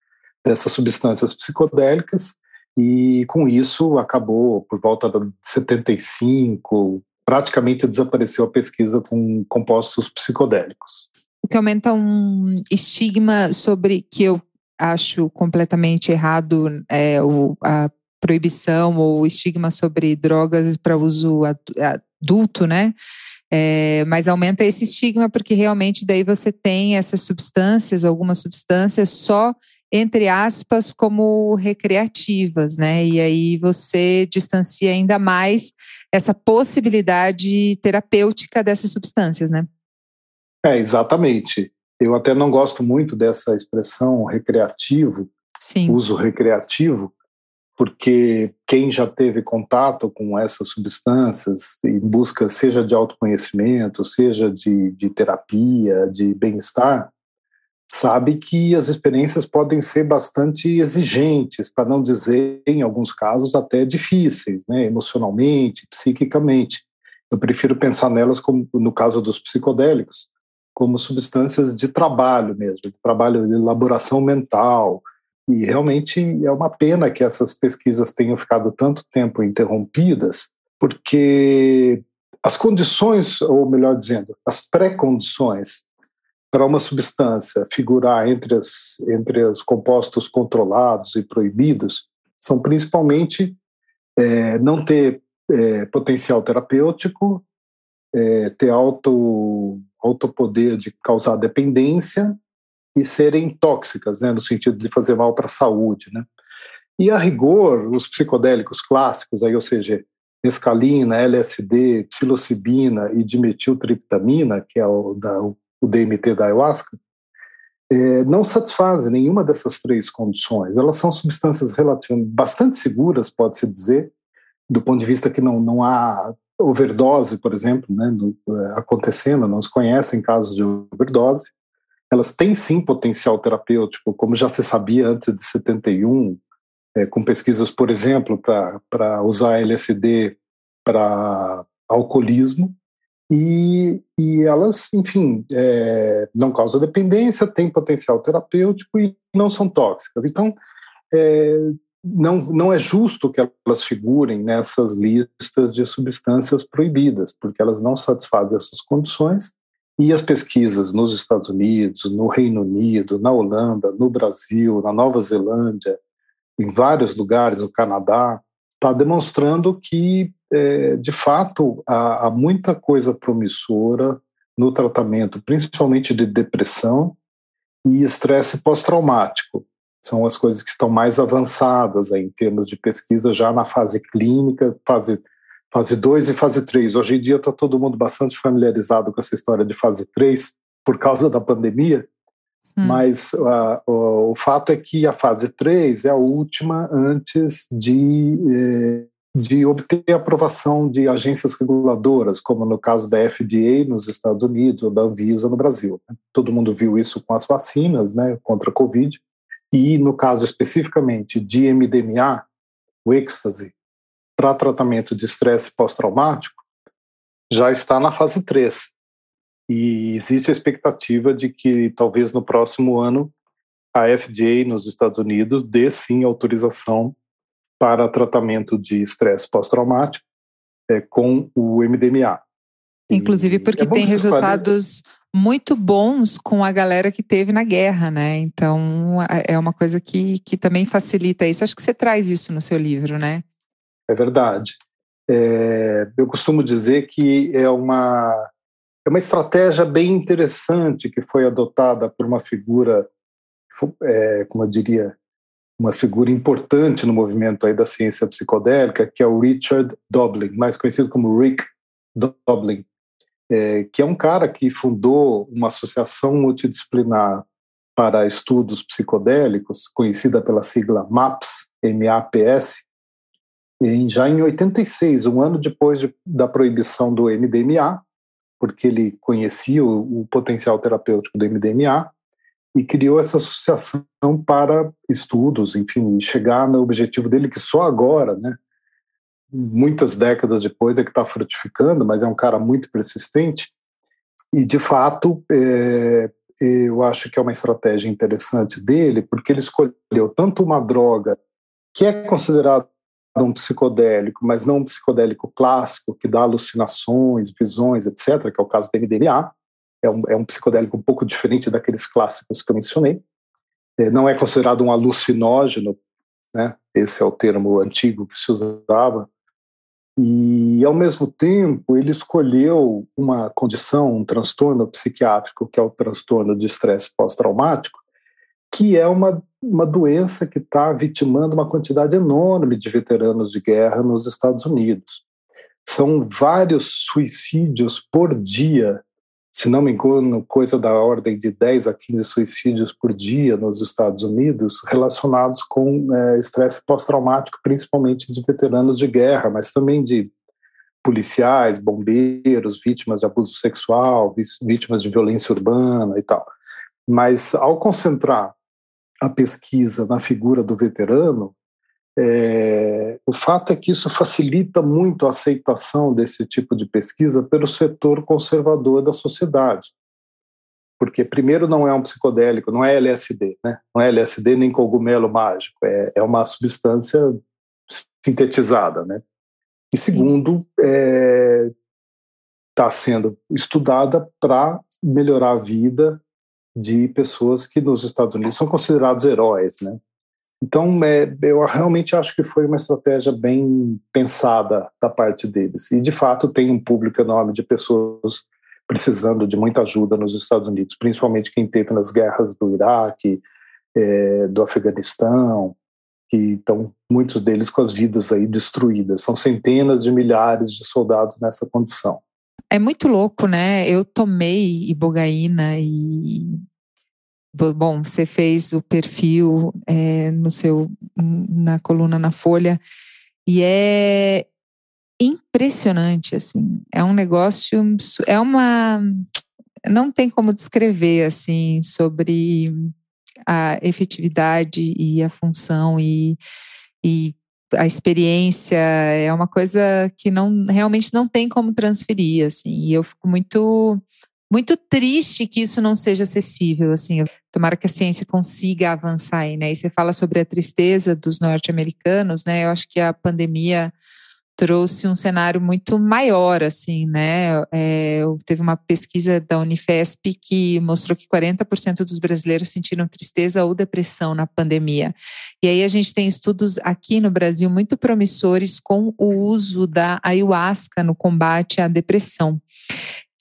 dessas 0.45 0.71
substâncias 0.71 1.33
psicodélicas. 1.33 2.37
E 2.77 3.25
com 3.27 3.47
isso 3.47 3.97
acabou 3.97 4.61
por 4.61 4.79
volta 4.79 5.09
de 5.09 5.31
75, 5.43 7.01
praticamente 7.25 7.87
desapareceu 7.87 8.45
a 8.45 8.51
pesquisa 8.51 9.01
com 9.01 9.43
compostos 9.47 10.09
psicodélicos. 10.09 11.07
O 11.41 11.47
que 11.47 11.57
aumenta 11.57 11.93
um 11.93 12.61
estigma 12.71 13.51
sobre 13.51 14.05
que 14.09 14.23
eu 14.23 14.41
acho 14.79 15.29
completamente 15.29 16.11
errado 16.11 16.83
é 16.89 17.21
o, 17.21 17.57
a 17.63 17.89
proibição 18.21 18.97
ou 18.97 19.25
estigma 19.25 19.69
sobre 19.69 20.15
drogas 20.15 20.77
para 20.77 20.97
uso 20.97 21.41
adulto, 21.45 22.65
né? 22.65 22.93
É, 23.51 24.03
mas 24.07 24.27
aumenta 24.27 24.63
esse 24.63 24.83
estigma 24.85 25.29
porque 25.29 25.53
realmente 25.53 26.05
daí 26.05 26.23
você 26.23 26.51
tem 26.51 26.97
essas 26.97 27.21
substâncias, 27.21 28.03
algumas 28.03 28.39
substâncias 28.39 29.09
só 29.09 29.53
entre 29.91 30.27
aspas 30.27 30.91
como 30.91 31.53
recreativas, 31.53 32.77
né? 32.77 33.05
E 33.05 33.19
aí 33.19 33.57
você 33.57 34.27
distancia 34.31 34.89
ainda 34.89 35.19
mais 35.19 35.71
essa 36.13 36.31
possibilidade 36.31 37.75
terapêutica 37.77 38.63
dessas 38.63 38.91
substâncias, 38.91 39.49
né? 39.49 39.67
É, 40.63 40.77
exatamente. 40.77 41.73
Eu 41.99 42.13
até 42.13 42.35
não 42.35 42.51
gosto 42.51 42.83
muito 42.83 43.15
dessa 43.15 43.55
expressão 43.55 44.23
recreativo, 44.25 45.27
Sim. 45.59 45.89
uso 45.89 46.15
recreativo, 46.15 47.11
porque 47.75 48.53
quem 48.67 48.91
já 48.91 49.07
teve 49.07 49.41
contato 49.41 50.07
com 50.11 50.37
essas 50.37 50.69
substâncias 50.69 51.79
em 51.83 51.99
busca 51.99 52.47
seja 52.47 52.85
de 52.85 52.93
autoconhecimento, 52.93 54.05
seja 54.05 54.51
de, 54.51 54.91
de 54.91 55.09
terapia, 55.09 56.07
de 56.11 56.31
bem-estar, 56.35 57.11
sabe 57.93 58.37
que 58.37 58.73
as 58.73 58.87
experiências 58.87 59.45
podem 59.45 59.79
ser 59.79 60.03
bastante 60.03 60.79
exigentes, 60.79 61.69
para 61.69 61.87
não 61.87 62.01
dizer, 62.01 62.63
em 62.65 62.81
alguns 62.81 63.13
casos, 63.13 63.53
até 63.53 63.85
difíceis, 63.85 64.63
né, 64.67 64.85
emocionalmente, 64.85 65.85
psiquicamente. 65.87 66.83
Eu 67.31 67.37
prefiro 67.37 67.75
pensar 67.75 68.09
nelas, 68.09 68.39
como 68.39 68.67
no 68.73 68.91
caso 68.91 69.21
dos 69.21 69.39
psicodélicos, 69.39 70.27
como 70.73 70.97
substâncias 70.97 71.75
de 71.75 71.87
trabalho 71.87 72.55
mesmo, 72.57 72.77
de 72.83 72.91
trabalho 73.01 73.47
de 73.47 73.53
elaboração 73.53 74.19
mental. 74.19 75.03
E 75.47 75.63
realmente 75.63 76.19
é 76.43 76.51
uma 76.51 76.71
pena 76.71 77.11
que 77.11 77.23
essas 77.23 77.53
pesquisas 77.53 78.11
tenham 78.11 78.35
ficado 78.35 78.71
tanto 78.71 79.03
tempo 79.11 79.43
interrompidas, 79.43 80.49
porque 80.79 82.01
as 82.41 82.57
condições, 82.57 83.39
ou 83.39 83.69
melhor 83.69 83.95
dizendo, 83.95 84.35
as 84.47 84.67
pré-condições 84.67 85.83
para 86.53 86.67
uma 86.67 86.79
substância 86.79 87.67
figurar 87.71 88.29
entre, 88.29 88.53
as, 88.53 88.99
entre 89.09 89.43
os 89.43 89.63
compostos 89.63 90.27
controlados 90.27 91.15
e 91.15 91.23
proibidos 91.23 92.07
são 92.39 92.61
principalmente 92.61 93.57
é, 94.15 94.59
não 94.59 94.85
ter 94.85 95.23
é, 95.49 95.87
potencial 95.87 96.43
terapêutico, 96.43 97.43
é, 98.13 98.51
ter 98.51 98.69
alto, 98.69 99.81
alto 99.99 100.29
poder 100.29 100.77
de 100.77 100.95
causar 101.03 101.37
dependência 101.37 102.37
e 102.95 103.03
serem 103.03 103.49
tóxicas, 103.49 104.21
né, 104.21 104.31
no 104.31 104.39
sentido 104.39 104.77
de 104.77 104.89
fazer 104.89 105.15
mal 105.15 105.33
para 105.33 105.47
a 105.47 105.49
saúde, 105.49 106.11
né. 106.13 106.23
E 106.99 107.09
a 107.09 107.17
rigor, 107.17 107.87
os 107.91 108.07
psicodélicos 108.07 108.79
clássicos, 108.79 109.41
aí, 109.41 109.55
ou 109.55 109.61
seja, 109.61 110.05
mescalina, 110.45 111.17
LSD, 111.17 112.03
psilocibina 112.03 113.11
e 113.11 113.23
dimetiltriptamina, 113.23 114.63
que 114.69 114.79
é 114.79 114.85
o, 114.85 115.15
da, 115.15 115.41
o 115.41 115.57
DMT 115.87 116.35
da 116.35 116.45
ayahuasca, 116.45 116.97
é, 117.91 118.23
não 118.23 118.43
satisfazem 118.43 119.11
nenhuma 119.11 119.43
dessas 119.43 119.79
três 119.79 120.09
condições. 120.09 120.77
Elas 120.77 120.95
são 120.95 121.11
substâncias 121.11 121.73
relativamente 121.73 122.29
bastante 122.29 122.77
seguras, 122.77 123.29
pode-se 123.29 123.67
dizer, 123.67 124.11
do 124.69 124.81
ponto 124.81 124.99
de 124.99 125.05
vista 125.05 125.29
que 125.29 125.41
não, 125.41 125.59
não 125.59 125.83
há 125.83 126.33
overdose, 126.59 127.37
por 127.37 127.53
exemplo, 127.53 127.93
né, 127.93 128.09
no, 128.09 128.35
é, 128.49 128.79
acontecendo, 128.79 129.47
não 129.47 129.61
se 129.61 129.69
conhecem 129.69 130.21
casos 130.21 130.55
de 130.55 130.63
overdose. 130.63 131.51
Elas 132.11 132.35
têm 132.35 132.55
sim 132.55 132.79
potencial 132.79 133.37
terapêutico, 133.39 134.13
como 134.13 134.35
já 134.35 134.49
se 134.49 134.63
sabia 134.63 135.07
antes 135.07 135.35
de 135.35 135.43
71, 135.43 136.37
é, 136.95 137.05
com 137.05 137.23
pesquisas, 137.23 137.71
por 137.71 137.89
exemplo, 137.89 138.39
para 138.89 139.21
usar 139.23 139.59
LSD 139.59 140.37
para 140.83 141.65
alcoolismo, 141.89 142.73
e, 143.31 144.01
e 144.17 144.43
elas, 144.43 144.93
enfim, 144.93 145.45
é, 145.51 146.29
não 146.35 146.51
causam 146.51 146.79
dependência, 146.79 147.47
têm 147.47 147.69
potencial 147.69 148.19
terapêutico 148.19 148.99
e 148.99 149.15
não 149.33 149.49
são 149.49 149.67
tóxicas. 149.69 150.25
Então, 150.25 150.53
é, 151.13 151.71
não, 152.03 152.37
não 152.37 152.73
é 152.73 152.77
justo 152.77 153.31
que 153.31 153.39
elas 153.39 153.83
figurem 153.83 154.43
nessas 154.43 154.95
listas 154.95 155.73
de 155.73 155.85
substâncias 155.85 156.63
proibidas, 156.63 157.33
porque 157.39 157.61
elas 157.61 157.81
não 157.81 157.95
satisfazem 157.95 158.57
essas 158.57 158.81
condições. 158.81 159.53
E 159.97 160.11
as 160.11 160.21
pesquisas 160.21 160.91
nos 160.91 161.13
Estados 161.13 161.49
Unidos, 161.49 162.03
no 162.11 162.27
Reino 162.27 162.61
Unido, 162.61 163.19
na 163.19 163.31
Holanda, 163.31 163.91
no 163.91 164.09
Brasil, 164.09 164.81
na 164.81 164.91
Nova 164.91 165.21
Zelândia, 165.21 165.97
em 166.59 166.67
vários 166.67 167.15
lugares, 167.15 167.59
no 167.59 167.71
Canadá, 167.71 168.41
está 168.73 168.91
demonstrando 168.91 169.79
que 169.81 170.33
é, 170.53 170.97
de 170.97 171.11
fato, 171.11 171.83
há, 171.87 172.27
há 172.27 172.31
muita 172.31 172.75
coisa 172.75 173.13
promissora 173.13 174.21
no 174.57 174.71
tratamento, 174.71 175.41
principalmente 175.41 176.13
de 176.13 176.25
depressão 176.25 177.17
e 177.85 178.03
estresse 178.03 178.61
pós-traumático. 178.61 179.65
São 180.01 180.25
as 180.25 180.37
coisas 180.37 180.61
que 180.61 180.69
estão 180.69 180.89
mais 180.89 181.19
avançadas 181.19 182.11
aí, 182.11 182.23
em 182.23 182.29
termos 182.29 182.67
de 182.67 182.75
pesquisa, 182.75 183.33
já 183.33 183.51
na 183.51 183.65
fase 183.65 184.01
clínica, 184.01 184.77
fase 184.85 185.21
fase 185.73 185.95
2 185.95 186.29
e 186.29 186.33
fase 186.35 186.65
3. 186.67 186.95
Hoje 186.95 187.15
em 187.15 187.21
dia 187.21 187.37
está 187.37 187.51
todo 187.51 187.79
mundo 187.79 187.97
bastante 187.97 188.37
familiarizado 188.37 189.11
com 189.11 189.19
essa 189.19 189.33
história 189.33 189.65
de 189.65 189.73
fase 189.73 190.07
3 190.13 190.53
por 190.85 190.99
causa 190.99 191.31
da 191.31 191.41
pandemia, 191.41 192.07
hum. 192.77 192.85
mas 192.85 193.33
uh, 193.33 193.81
o, 193.87 194.31
o, 194.31 194.35
fato 194.35 194.71
é 194.71 194.77
que 194.77 195.07
a 195.07 195.13
fase 195.13 195.49
3 195.49 196.05
é 196.05 196.09
a 196.11 196.15
última 196.15 196.87
antes 196.93 197.67
de 197.71 198.37
eh, 198.51 199.05
de 199.35 199.65
obter 199.65 200.03
aprovação 200.13 200.87
de 200.87 201.07
agências 201.07 201.55
reguladoras, 201.55 202.39
como 202.39 202.65
no 202.65 202.77
caso 202.77 203.09
da 203.09 203.17
FDA 203.29 203.83
nos 203.87 204.07
Estados 204.07 204.43
Unidos 204.43 204.83
ou 204.83 204.91
da 204.91 205.01
Anvisa 205.01 205.49
no 205.49 205.57
Brasil. 205.57 205.99
Né? 206.07 206.15
Todo 206.31 206.53
mundo 206.53 206.75
viu 206.75 206.99
isso 206.99 207.23
com 207.23 207.33
as 207.33 207.47
vacinas 207.47 208.13
né, 208.13 208.37
contra 208.43 208.69
a 208.69 208.73
Covid. 208.73 209.19
E 209.73 209.97
no 209.97 210.15
caso 210.15 210.45
especificamente 210.45 211.39
de 211.39 211.73
MDMA, 211.73 212.45
o 213.03 213.11
êxtase, 213.11 213.73
para 214.35 214.53
tratamento 214.53 215.15
de 215.15 215.25
estresse 215.25 215.75
pós-traumático, 215.75 216.63
já 217.51 217.71
está 217.71 217.99
na 217.99 218.11
fase 218.11 218.43
3. 218.43 218.91
E 219.67 220.15
existe 220.15 220.51
a 220.51 220.53
expectativa 220.53 221.33
de 221.33 221.49
que 221.49 221.89
talvez 221.91 222.33
no 222.33 222.43
próximo 222.43 222.99
ano 222.99 223.33
a 223.95 224.05
FDA 224.17 224.63
nos 224.67 224.85
Estados 224.85 225.17
Unidos 225.17 225.63
dê 225.63 225.89
sim 225.89 226.23
autorização 226.23 227.15
para 227.83 228.07
tratamento 228.07 228.77
de 228.77 229.03
estresse 229.03 229.45
pós-traumático 229.49 230.25
é, 230.89 231.01
com 231.01 231.51
o 231.53 231.83
MDMA. 231.83 232.39
Inclusive 233.11 233.59
porque 233.59 233.83
é 233.83 233.85
tem 233.85 234.07
resultados 234.07 235.03
muito 235.35 235.75
bons 235.75 236.37
com 236.37 236.63
a 236.63 236.71
galera 236.71 237.11
que 237.11 237.21
teve 237.21 237.51
na 237.51 237.65
guerra, 237.65 238.09
né? 238.09 238.37
Então 238.37 239.17
é 239.45 239.59
uma 239.59 239.73
coisa 239.73 239.99
que, 239.99 240.39
que 240.39 240.55
também 240.55 240.85
facilita 240.85 241.45
isso. 241.45 241.61
Acho 241.61 241.75
que 241.75 241.81
você 241.81 241.93
traz 241.93 242.29
isso 242.29 242.53
no 242.53 242.61
seu 242.61 242.77
livro, 242.77 243.19
né? 243.19 243.43
É 244.09 244.15
verdade. 244.15 244.77
É, 245.29 246.09
eu 246.17 246.25
costumo 246.25 246.63
dizer 246.63 247.09
que 247.09 247.51
é 247.53 247.67
uma, 247.67 248.49
é 249.05 249.09
uma 249.09 249.19
estratégia 249.19 249.83
bem 249.83 250.09
interessante 250.09 251.09
que 251.09 251.21
foi 251.21 251.45
adotada 251.45 252.09
por 252.09 252.25
uma 252.25 252.39
figura, 252.39 253.09
é, 254.03 254.45
como 254.45 254.63
eu 254.63 254.69
diria, 254.69 255.17
uma 255.83 255.91
figura 255.91 256.31
importante 256.31 257.05
no 257.05 257.11
movimento 257.11 257.67
aí 257.67 257.73
da 257.73 257.85
ciência 257.85 258.25
psicodélica, 258.25 259.05
que 259.05 259.21
é 259.21 259.27
o 259.27 259.37
Richard 259.37 259.93
Doblin, 260.09 260.51
mais 260.55 260.77
conhecido 260.77 261.09
como 261.09 261.37
Rick 261.37 261.61
Doblin, 262.15 262.85
é, 263.51 263.83
que 263.83 264.01
é 264.01 264.05
um 264.05 264.15
cara 264.15 264.47
que 264.47 264.69
fundou 264.69 265.43
uma 265.51 265.67
associação 265.67 266.35
multidisciplinar 266.35 267.43
para 267.93 268.25
estudos 268.25 268.81
psicodélicos, 268.81 269.89
conhecida 269.93 270.41
pela 270.41 270.61
sigla 270.61 271.05
MAPS, 271.11 271.69
M-A-P-S, 271.83 272.85
em, 273.81 274.09
já 274.09 274.29
em 274.29 274.41
86, 274.41 275.25
um 275.25 275.41
ano 275.41 275.59
depois 275.59 275.99
de, 275.99 276.15
da 276.25 276.47
proibição 276.47 277.13
do 277.13 277.23
MDMA, 277.23 278.01
porque 278.57 278.87
ele 278.87 279.17
conhecia 279.19 279.83
o, 279.83 280.21
o 280.21 280.27
potencial 280.31 280.79
terapêutico 280.79 281.37
do 281.37 281.45
MDMA, 281.45 282.09
e 282.75 282.83
criou 282.83 283.19
essa 283.19 283.37
associação 283.37 284.03
para 284.45 284.91
estudos, 285.09 285.75
enfim, 285.75 286.19
chegar 286.19 286.67
no 286.67 286.81
objetivo 286.81 287.29
dele 287.29 287.47
que 287.47 287.59
só 287.59 287.83
agora, 287.83 288.35
né, 288.35 288.55
muitas 289.51 290.17
décadas 290.17 290.63
depois 290.63 290.97
é 290.97 291.03
que 291.03 291.11
está 291.11 291.23
frutificando, 291.23 292.03
mas 292.03 292.23
é 292.23 292.27
um 292.27 292.35
cara 292.35 292.57
muito 292.57 292.89
persistente 292.91 293.71
e 294.51 294.65
de 294.65 294.79
fato 294.79 295.43
é, 295.51 296.31
eu 296.59 297.03
acho 297.03 297.29
que 297.29 297.37
é 297.37 297.41
uma 297.41 297.51
estratégia 297.51 298.09
interessante 298.09 298.83
dele 298.83 299.21
porque 299.21 299.51
ele 299.51 299.59
escolheu 299.59 300.29
tanto 300.35 300.63
uma 300.63 300.79
droga 300.79 301.37
que 301.93 302.05
é 302.05 302.23
considerada 302.23 302.87
um 303.37 303.51
psicodélico, 303.51 304.45
mas 304.45 304.65
não 304.65 304.77
um 304.77 304.85
psicodélico 304.85 305.51
clássico 305.55 306.15
que 306.15 306.27
dá 306.27 306.41
alucinações, 306.41 307.51
visões, 307.59 308.05
etc., 308.05 308.51
que 308.51 308.61
é 308.61 308.63
o 308.63 308.67
caso 308.67 308.89
do 308.93 308.99
MDMA, 308.99 309.51
é 310.03 310.09
um, 310.09 310.21
é 310.27 310.35
um 310.35 310.45
psicodélico 310.45 310.97
um 310.97 311.01
pouco 311.01 311.25
diferente 311.25 311.69
daqueles 311.69 312.05
clássicos 312.05 312.61
que 312.61 312.71
eu 312.71 312.75
mencionei. 312.75 313.23
É, 313.97 314.09
não 314.09 314.27
é 314.27 314.35
considerado 314.35 314.83
um 314.83 314.91
alucinógeno, 314.91 315.97
né? 316.53 316.75
esse 316.93 317.21
é 317.21 317.25
o 317.25 317.31
termo 317.31 317.79
antigo 317.79 318.27
que 318.27 318.37
se 318.37 318.51
usava. 318.51 319.29
E, 320.17 320.83
ao 320.85 320.93
mesmo 320.93 321.25
tempo, 321.25 321.97
ele 321.97 322.11
escolheu 322.11 323.07
uma 323.17 323.49
condição, 323.49 324.15
um 324.15 324.25
transtorno 324.25 324.87
psiquiátrico, 324.87 325.67
que 325.67 325.79
é 325.79 325.83
o 325.83 325.89
transtorno 325.89 326.55
de 326.55 326.67
estresse 326.67 327.09
pós-traumático, 327.17 327.99
que 328.71 328.95
é 328.95 329.07
uma, 329.07 329.41
uma 329.61 329.85
doença 329.85 330.45
que 330.45 330.59
está 330.59 330.91
vitimando 330.93 331.55
uma 331.55 331.67
quantidade 331.67 332.15
enorme 332.15 332.77
de 332.77 332.89
veteranos 332.89 333.51
de 333.51 333.59
guerra 333.59 334.03
nos 334.03 334.27
Estados 334.27 334.65
Unidos. 334.65 335.23
São 335.87 336.27
vários 336.29 337.05
suicídios 337.11 337.99
por 337.99 338.35
dia 338.35 339.03
se 339.53 339.69
não 339.69 339.83
me 339.83 339.91
engano, 339.91 340.43
coisa 340.43 340.79
da 340.79 340.91
ordem 340.91 341.37
de 341.37 341.51
10 341.51 341.87
a 341.87 341.93
15 341.93 342.23
suicídios 342.23 342.91
por 342.91 343.13
dia 343.13 343.55
nos 343.55 343.83
Estados 343.83 344.23
Unidos 344.23 344.81
relacionados 344.87 345.61
com 345.61 346.11
é, 346.11 346.39
estresse 346.39 346.81
pós-traumático, 346.83 347.59
principalmente 347.61 348.33
de 348.33 348.41
veteranos 348.41 348.97
de 348.97 349.05
guerra, 349.05 349.51
mas 349.51 349.71
também 349.71 350.03
de 350.03 350.31
policiais, 351.03 351.77
bombeiros, 351.77 352.81
vítimas 352.83 353.19
de 353.19 353.27
abuso 353.27 353.53
sexual, 353.53 354.33
vítimas 354.63 355.03
de 355.03 355.09
violência 355.09 355.53
urbana 355.53 356.15
e 356.17 356.23
tal. 356.23 356.43
Mas 357.07 357.53
ao 357.53 357.77
concentrar 357.77 358.55
a 359.21 359.29
pesquisa 359.29 360.07
na 360.07 360.19
figura 360.19 360.63
do 360.63 360.75
veterano, 360.75 361.53
é, 362.17 363.19
o 363.25 363.33
fato 363.33 363.73
é 363.73 363.75
que 363.75 363.91
isso 363.91 364.09
facilita 364.09 364.81
muito 364.81 365.25
a 365.25 365.29
aceitação 365.29 366.13
desse 366.13 366.45
tipo 366.45 366.75
de 366.75 366.85
pesquisa 366.85 367.41
pelo 367.41 367.65
setor 367.65 368.23
conservador 368.23 369.01
da 369.01 369.11
sociedade. 369.11 369.91
Porque, 370.99 371.25
primeiro, 371.25 371.67
não 371.67 371.87
é 371.87 371.93
um 371.93 372.01
psicodélico, 372.01 372.71
não 372.71 372.85
é 372.85 372.95
LSD, 372.95 373.57
né? 373.63 373.79
não 373.93 374.01
é 374.01 374.09
LSD 374.09 374.55
nem 374.55 374.71
cogumelo 374.71 375.27
mágico, 375.27 375.77
é, 375.83 376.13
é 376.15 376.21
uma 376.21 376.45
substância 376.45 377.19
sintetizada. 378.23 379.03
Né? 379.03 379.21
E, 379.93 379.97
segundo, 379.97 380.59
está 380.59 380.83
é, 380.83 381.71
tá 382.75 382.91
sendo 382.91 383.37
estudada 383.49 384.29
para 384.39 384.79
melhorar 385.01 385.51
a 385.51 385.59
vida 385.59 386.21
de 386.75 387.07
pessoas 387.07 387.67
que 387.67 387.81
nos 387.81 388.03
Estados 388.03 388.35
Unidos 388.35 388.55
são 388.55 388.67
considerados 388.67 389.25
heróis, 389.25 389.79
né? 389.81 389.99
Então, 390.63 391.03
é, 391.03 391.35
eu 391.41 391.65
realmente 391.65 392.15
acho 392.15 392.33
que 392.33 392.41
foi 392.41 392.65
uma 392.65 392.77
estratégia 392.77 393.33
bem 393.33 393.99
pensada 394.13 394.89
da 395.01 395.09
parte 395.09 395.45
deles. 395.45 395.91
E, 395.91 395.99
de 395.99 396.11
fato, 396.11 396.47
tem 396.47 396.71
um 396.71 396.81
público 396.81 397.19
enorme 397.19 397.51
de 397.51 397.61
pessoas 397.61 398.45
precisando 398.87 399.45
de 399.45 399.57
muita 399.57 399.81
ajuda 399.81 400.15
nos 400.15 400.33
Estados 400.33 400.69
Unidos, 400.69 400.95
principalmente 400.97 401.51
quem 401.53 401.67
teve 401.67 401.93
nas 401.93 402.13
guerras 402.13 402.55
do 402.55 402.73
Iraque, 402.73 403.41
é, 403.93 404.47
do 404.47 404.61
Afeganistão, 404.61 405.75
que 406.29 406.37
estão 406.53 406.93
muitos 407.11 407.41
deles 407.41 407.69
com 407.69 407.81
as 407.81 407.91
vidas 407.91 408.31
aí 408.31 408.47
destruídas. 408.47 409.19
São 409.19 409.35
centenas 409.35 410.01
de 410.01 410.13
milhares 410.13 410.71
de 410.71 410.85
soldados 410.85 411.41
nessa 411.41 411.67
condição. 411.69 412.21
É 412.71 412.79
muito 412.79 413.09
louco, 413.09 413.47
né? 413.47 413.85
Eu 413.89 414.05
tomei 414.05 414.89
ibogaína 414.89 415.77
e 415.77 416.57
bom, 417.53 418.01
você 418.01 418.25
fez 418.25 418.73
o 418.73 418.81
perfil 418.81 419.73
é, 419.85 420.31
no 420.31 420.49
seu 420.49 420.89
na 421.15 421.79
coluna 421.79 422.17
na 422.17 422.31
Folha 422.31 422.79
e 423.47 423.61
é 423.61 424.47
impressionante, 425.21 426.35
assim. 426.35 426.81
É 426.93 427.03
um 427.03 427.13
negócio, 427.13 427.95
é 428.25 428.39
uma, 428.39 429.01
não 429.87 430.11
tem 430.11 430.29
como 430.29 430.53
descrever 430.53 431.25
assim 431.25 431.81
sobre 431.81 432.73
a 433.47 433.77
efetividade 433.81 434.93
e 434.97 435.21
a 435.21 435.29
função 435.29 435.99
e, 435.99 436.37
e 437.03 437.35
a 437.73 437.85
experiência 437.85 438.77
é 438.77 439.33
uma 439.33 439.47
coisa 439.47 439.81
que 440.17 440.29
não 440.29 440.65
realmente 440.65 441.13
não 441.13 441.27
tem 441.27 441.49
como 441.49 441.73
transferir 441.73 442.45
assim 442.45 442.69
e 442.69 442.93
eu 442.93 443.03
fico 443.03 443.27
muito 443.27 443.99
muito 444.53 444.77
triste 444.77 445.47
que 445.47 445.61
isso 445.61 445.81
não 445.81 445.95
seja 445.95 446.23
acessível 446.23 446.91
assim 446.91 447.23
tomara 447.51 447.75
que 447.75 447.87
a 447.87 447.89
ciência 447.89 448.23
consiga 448.23 448.91
avançar 448.91 449.39
aí 449.39 449.57
né 449.57 449.71
e 449.71 449.75
você 449.75 449.89
fala 449.89 450.13
sobre 450.13 450.39
a 450.39 450.45
tristeza 450.45 451.15
dos 451.15 451.39
norte-americanos 451.39 452.45
né 452.45 452.65
eu 452.65 452.69
acho 452.69 452.87
que 452.87 452.99
a 452.99 453.11
pandemia 453.11 453.91
trouxe 454.55 455.07
um 455.07 455.15
cenário 455.15 455.59
muito 455.59 455.97
maior, 455.97 456.63
assim, 456.63 457.07
né? 457.07 457.63
É, 457.71 458.21
teve 458.45 458.61
uma 458.61 458.77
pesquisa 458.77 459.39
da 459.39 459.59
Unifesp 459.59 460.37
que 460.39 460.79
mostrou 460.79 461.15
que 461.15 461.27
40% 461.27 461.97
dos 461.97 462.19
brasileiros 462.19 462.69
sentiram 462.69 463.07
tristeza 463.07 463.65
ou 463.65 463.73
depressão 463.73 464.35
na 464.35 464.45
pandemia. 464.45 465.13
E 465.61 465.67
aí 465.67 465.83
a 465.83 465.87
gente 465.87 466.13
tem 466.13 466.27
estudos 466.27 466.77
aqui 466.83 467.19
no 467.19 467.31
Brasil 467.31 467.69
muito 467.69 467.97
promissores 467.97 468.79
com 468.79 469.13
o 469.17 469.33
uso 469.47 469.87
da 469.87 470.19
ayahuasca 470.23 471.01
no 471.03 471.15
combate 471.15 471.81
à 471.81 471.87
depressão. 471.87 472.61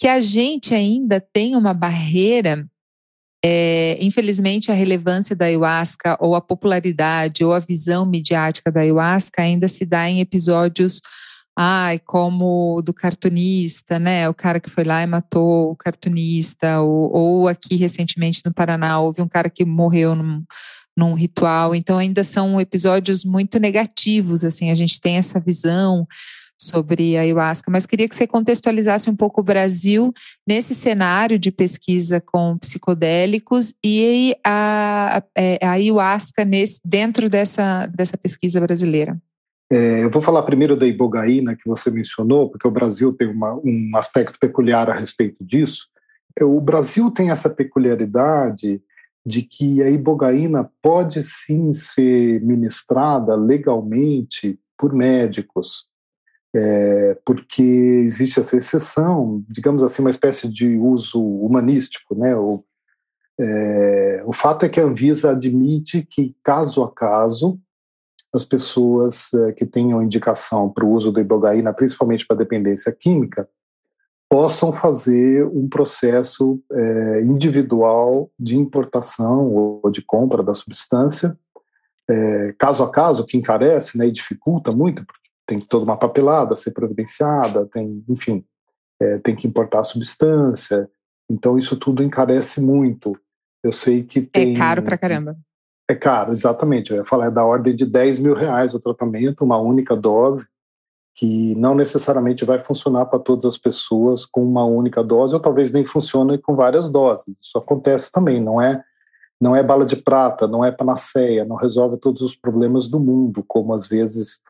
Que 0.02 0.08
a 0.08 0.20
gente 0.20 0.74
ainda 0.74 1.20
tem 1.20 1.54
uma 1.54 1.72
barreira 1.72 2.68
é, 3.44 3.96
infelizmente, 4.00 4.72
a 4.72 4.74
relevância 4.74 5.36
da 5.36 5.44
ayahuasca, 5.44 6.18
ou 6.20 6.34
a 6.34 6.40
popularidade, 6.40 7.44
ou 7.44 7.52
a 7.52 7.60
visão 7.60 8.04
midiática 8.04 8.72
da 8.72 8.80
ayahuasca 8.80 9.42
ainda 9.42 9.68
se 9.68 9.86
dá 9.86 10.10
em 10.10 10.18
episódios, 10.18 11.00
ai, 11.56 12.00
como 12.00 12.82
do 12.82 12.92
cartunista, 12.92 14.00
né? 14.00 14.28
O 14.28 14.34
cara 14.34 14.58
que 14.58 14.68
foi 14.68 14.82
lá 14.82 15.04
e 15.04 15.06
matou 15.06 15.70
o 15.70 15.76
cartunista, 15.76 16.80
ou, 16.80 17.14
ou 17.14 17.48
aqui 17.48 17.76
recentemente 17.76 18.42
no 18.44 18.52
Paraná 18.52 18.98
houve 18.98 19.22
um 19.22 19.28
cara 19.28 19.48
que 19.48 19.64
morreu 19.64 20.16
num, 20.16 20.42
num 20.98 21.14
ritual. 21.14 21.76
Então, 21.76 21.96
ainda 21.96 22.24
são 22.24 22.60
episódios 22.60 23.24
muito 23.24 23.60
negativos, 23.60 24.42
assim, 24.42 24.68
a 24.68 24.74
gente 24.74 25.00
tem 25.00 25.18
essa 25.18 25.38
visão 25.38 26.08
sobre 26.62 27.16
a 27.16 27.20
ayahuasca, 27.20 27.70
mas 27.70 27.86
queria 27.86 28.08
que 28.08 28.14
você 28.14 28.26
contextualizasse 28.26 29.10
um 29.10 29.16
pouco 29.16 29.40
o 29.40 29.44
Brasil 29.44 30.12
nesse 30.46 30.74
cenário 30.74 31.38
de 31.38 31.50
pesquisa 31.50 32.20
com 32.20 32.56
psicodélicos 32.58 33.74
e 33.84 34.36
a, 34.44 35.18
a, 35.18 35.22
é, 35.36 35.58
a 35.62 35.72
ayahuasca 35.72 36.44
nesse, 36.44 36.80
dentro 36.84 37.28
dessa, 37.28 37.86
dessa 37.86 38.16
pesquisa 38.16 38.60
brasileira. 38.60 39.16
É, 39.70 40.04
eu 40.04 40.10
vou 40.10 40.20
falar 40.20 40.42
primeiro 40.42 40.76
da 40.76 40.86
ibogaína 40.86 41.56
que 41.56 41.66
você 41.66 41.90
mencionou, 41.90 42.50
porque 42.50 42.68
o 42.68 42.70
Brasil 42.70 43.12
tem 43.12 43.28
uma, 43.28 43.54
um 43.64 43.90
aspecto 43.94 44.38
peculiar 44.38 44.90
a 44.90 44.94
respeito 44.94 45.42
disso. 45.42 45.86
É, 46.38 46.44
o 46.44 46.60
Brasil 46.60 47.10
tem 47.10 47.30
essa 47.30 47.48
peculiaridade 47.48 48.82
de 49.24 49.42
que 49.42 49.82
a 49.82 49.88
ibogaína 49.88 50.70
pode 50.82 51.22
sim 51.22 51.72
ser 51.72 52.42
ministrada 52.42 53.34
legalmente 53.34 54.58
por 54.76 54.92
médicos, 54.92 55.88
é, 56.54 57.18
porque 57.24 57.62
existe 57.62 58.38
essa 58.38 58.56
exceção, 58.56 59.42
digamos 59.48 59.82
assim, 59.82 60.02
uma 60.02 60.10
espécie 60.10 60.48
de 60.48 60.76
uso 60.76 61.22
humanístico, 61.22 62.14
né? 62.14 62.36
O, 62.36 62.62
é, 63.40 64.22
o 64.26 64.32
fato 64.32 64.66
é 64.66 64.68
que 64.68 64.78
a 64.78 64.84
Anvisa 64.84 65.30
admite 65.30 66.06
que, 66.08 66.36
caso 66.42 66.82
a 66.82 66.92
caso, 66.92 67.58
as 68.34 68.44
pessoas 68.44 69.32
é, 69.34 69.52
que 69.52 69.66
tenham 69.66 70.02
indicação 70.02 70.70
para 70.70 70.84
o 70.84 70.90
uso 70.90 71.12
da 71.12 71.20
ibogaína, 71.20 71.72
principalmente 71.72 72.26
para 72.26 72.36
dependência 72.36 72.92
química, 72.92 73.48
possam 74.28 74.72
fazer 74.72 75.44
um 75.46 75.68
processo 75.68 76.58
é, 76.72 77.20
individual 77.20 78.30
de 78.38 78.56
importação 78.56 79.52
ou 79.52 79.90
de 79.90 80.02
compra 80.02 80.42
da 80.42 80.54
substância, 80.54 81.38
é, 82.08 82.54
caso 82.58 82.82
a 82.82 82.90
caso, 82.90 83.26
que 83.26 83.36
encarece 83.36 83.98
né, 83.98 84.06
e 84.06 84.12
dificulta 84.12 84.72
muito, 84.72 85.04
porque 85.04 85.21
tem 85.52 85.60
toda 85.60 85.84
uma 85.84 85.96
papelada 85.96 86.54
a 86.54 86.56
ser 86.56 86.72
providenciada, 86.72 87.66
tem, 87.66 88.02
enfim, 88.08 88.42
é, 89.00 89.18
tem 89.18 89.36
que 89.36 89.46
importar 89.46 89.80
a 89.80 89.84
substância. 89.84 90.88
Então, 91.30 91.58
isso 91.58 91.76
tudo 91.76 92.02
encarece 92.02 92.60
muito. 92.60 93.18
Eu 93.62 93.70
sei 93.70 94.02
que 94.02 94.20
é 94.20 94.22
tem. 94.22 94.54
É 94.54 94.56
caro 94.56 94.82
pra 94.82 94.96
caramba. 94.96 95.36
É 95.88 95.94
caro, 95.94 96.32
exatamente. 96.32 96.90
Eu 96.90 96.98
ia 96.98 97.04
falar, 97.04 97.26
é 97.26 97.30
da 97.30 97.44
ordem 97.44 97.74
de 97.74 97.84
10 97.84 98.20
mil 98.20 98.34
reais 98.34 98.72
o 98.72 98.80
tratamento, 98.80 99.44
uma 99.44 99.58
única 99.58 99.94
dose, 99.94 100.46
que 101.14 101.54
não 101.56 101.74
necessariamente 101.74 102.44
vai 102.44 102.58
funcionar 102.58 103.04
para 103.06 103.18
todas 103.18 103.44
as 103.44 103.58
pessoas 103.58 104.24
com 104.24 104.42
uma 104.42 104.64
única 104.64 105.04
dose, 105.04 105.34
ou 105.34 105.40
talvez 105.40 105.70
nem 105.70 105.84
funcione 105.84 106.38
com 106.38 106.56
várias 106.56 106.90
doses. 106.90 107.36
Isso 107.40 107.58
acontece 107.58 108.10
também, 108.10 108.40
não 108.40 108.60
é. 108.60 108.82
Não 109.38 109.54
é 109.56 109.62
bala 109.62 109.84
de 109.84 109.96
prata, 109.96 110.46
não 110.46 110.64
é 110.64 110.70
panaceia, 110.70 111.44
não 111.44 111.56
resolve 111.56 111.98
todos 111.98 112.22
os 112.22 112.34
problemas 112.34 112.88
do 112.88 113.00
mundo, 113.00 113.44
como 113.46 113.74
às 113.74 113.88
vezes 113.88 114.40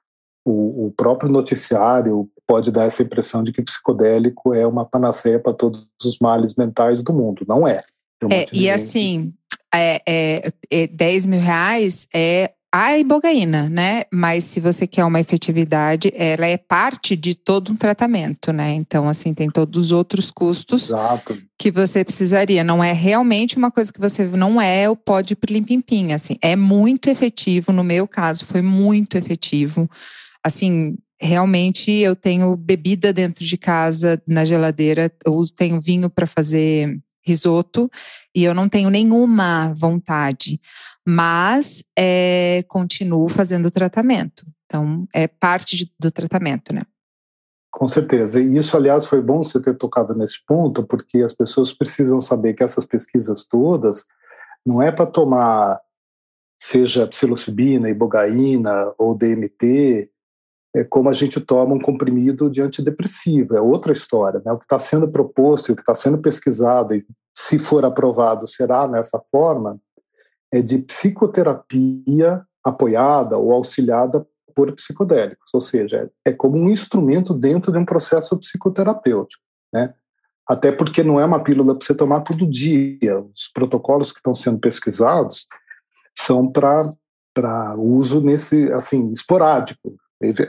o, 0.44 0.86
o, 0.86 0.90
próprio 0.96 1.30
noticiário 1.30 2.28
pode 2.46 2.70
dar 2.70 2.84
essa 2.84 3.02
impressão 3.02 3.42
de 3.42 3.52
que 3.52 3.62
psicodélico 3.62 4.54
é 4.54 4.66
uma 4.66 4.84
panaceia 4.84 5.38
para 5.38 5.52
todos 5.52 5.86
os 6.04 6.18
males 6.20 6.54
mentais 6.54 7.02
do 7.02 7.12
mundo. 7.12 7.44
Não 7.46 7.66
é. 7.66 7.82
é 8.30 8.46
e 8.52 8.68
assim, 8.68 9.32
é, 9.72 10.02
é, 10.06 10.52
é 10.70 10.86
10 10.86 11.26
mil 11.26 11.40
reais 11.40 12.08
é 12.12 12.52
a 12.74 12.96
ibogaína, 12.96 13.68
né? 13.68 14.04
Mas 14.10 14.44
se 14.44 14.58
você 14.58 14.86
quer 14.86 15.04
uma 15.04 15.20
efetividade, 15.20 16.10
ela 16.16 16.46
é 16.46 16.56
parte 16.56 17.14
de 17.14 17.34
todo 17.34 17.70
um 17.70 17.76
tratamento, 17.76 18.50
né? 18.50 18.72
Então, 18.72 19.06
assim, 19.06 19.34
tem 19.34 19.50
todos 19.50 19.78
os 19.78 19.92
outros 19.92 20.30
custos 20.30 20.88
Exato. 20.88 21.38
que 21.58 21.70
você 21.70 22.02
precisaria. 22.02 22.64
Não 22.64 22.82
é 22.82 22.92
realmente 22.92 23.58
uma 23.58 23.70
coisa 23.70 23.92
que 23.92 24.00
você 24.00 24.24
não 24.24 24.58
é 24.58 24.88
o 24.88 24.96
pó 24.96 25.20
de 25.20 25.36
plim-pim-pim, 25.36 26.14
assim. 26.14 26.38
É 26.40 26.56
muito 26.56 27.10
efetivo, 27.10 27.72
no 27.72 27.84
meu 27.84 28.08
caso, 28.08 28.46
foi 28.46 28.62
muito 28.62 29.18
efetivo 29.18 29.86
assim, 30.44 30.96
realmente 31.20 31.90
eu 31.90 32.16
tenho 32.16 32.56
bebida 32.56 33.12
dentro 33.12 33.44
de 33.44 33.56
casa 33.56 34.20
na 34.26 34.44
geladeira, 34.44 35.12
eu 35.24 35.42
tenho 35.56 35.80
vinho 35.80 36.10
para 36.10 36.26
fazer 36.26 37.00
risoto 37.24 37.88
e 38.34 38.42
eu 38.44 38.52
não 38.52 38.68
tenho 38.68 38.90
nenhuma 38.90 39.72
vontade, 39.76 40.60
mas 41.06 41.84
é, 41.96 42.64
continuo 42.68 43.28
fazendo 43.28 43.66
o 43.66 43.70
tratamento. 43.70 44.44
Então, 44.66 45.06
é 45.14 45.28
parte 45.28 45.76
de, 45.76 45.92
do 46.00 46.10
tratamento, 46.10 46.74
né? 46.74 46.82
Com 47.70 47.88
certeza. 47.88 48.40
E 48.40 48.56
isso, 48.56 48.76
aliás, 48.76 49.06
foi 49.06 49.22
bom 49.22 49.42
você 49.42 49.60
ter 49.60 49.76
tocado 49.76 50.14
nesse 50.14 50.44
ponto, 50.46 50.84
porque 50.84 51.18
as 51.18 51.32
pessoas 51.32 51.72
precisam 51.72 52.20
saber 52.20 52.54
que 52.54 52.62
essas 52.62 52.84
pesquisas 52.84 53.46
todas 53.46 54.06
não 54.64 54.82
é 54.82 54.92
para 54.92 55.06
tomar, 55.06 55.80
seja 56.60 57.06
psilocibina, 57.06 57.88
ibogaína 57.88 58.92
ou 58.98 59.16
DMT, 59.16 60.11
é 60.74 60.84
como 60.84 61.08
a 61.08 61.12
gente 61.12 61.40
toma 61.40 61.74
um 61.74 61.80
comprimido 61.80 62.50
de 62.50 62.62
antidepressivo, 62.62 63.54
é 63.54 63.60
outra 63.60 63.92
história. 63.92 64.40
Né? 64.44 64.52
O 64.52 64.58
que 64.58 64.64
está 64.64 64.78
sendo 64.78 65.06
proposto, 65.08 65.72
o 65.72 65.74
que 65.74 65.82
está 65.82 65.94
sendo 65.94 66.18
pesquisado, 66.18 66.94
e 66.94 67.04
se 67.34 67.58
for 67.58 67.84
aprovado 67.84 68.46
será 68.46 68.88
nessa 68.88 69.22
forma, 69.30 69.78
é 70.52 70.62
de 70.62 70.78
psicoterapia 70.78 72.42
apoiada 72.64 73.36
ou 73.36 73.52
auxiliada 73.52 74.26
por 74.54 74.72
psicodélicos, 74.72 75.52
ou 75.54 75.60
seja, 75.60 76.10
é 76.24 76.32
como 76.32 76.58
um 76.58 76.70
instrumento 76.70 77.32
dentro 77.32 77.72
de 77.72 77.78
um 77.78 77.86
processo 77.86 78.38
psicoterapêutico, 78.38 79.42
né? 79.72 79.94
Até 80.46 80.70
porque 80.70 81.02
não 81.02 81.18
é 81.18 81.24
uma 81.24 81.42
pílula 81.42 81.74
para 81.74 81.86
você 81.86 81.94
tomar 81.94 82.20
todo 82.22 82.50
dia. 82.50 83.20
Os 83.20 83.48
protocolos 83.54 84.12
que 84.12 84.18
estão 84.18 84.34
sendo 84.34 84.58
pesquisados 84.58 85.46
são 86.14 86.50
para 86.50 86.90
para 87.34 87.74
uso 87.76 88.20
nesse 88.20 88.70
assim 88.72 89.10
esporádico, 89.10 89.96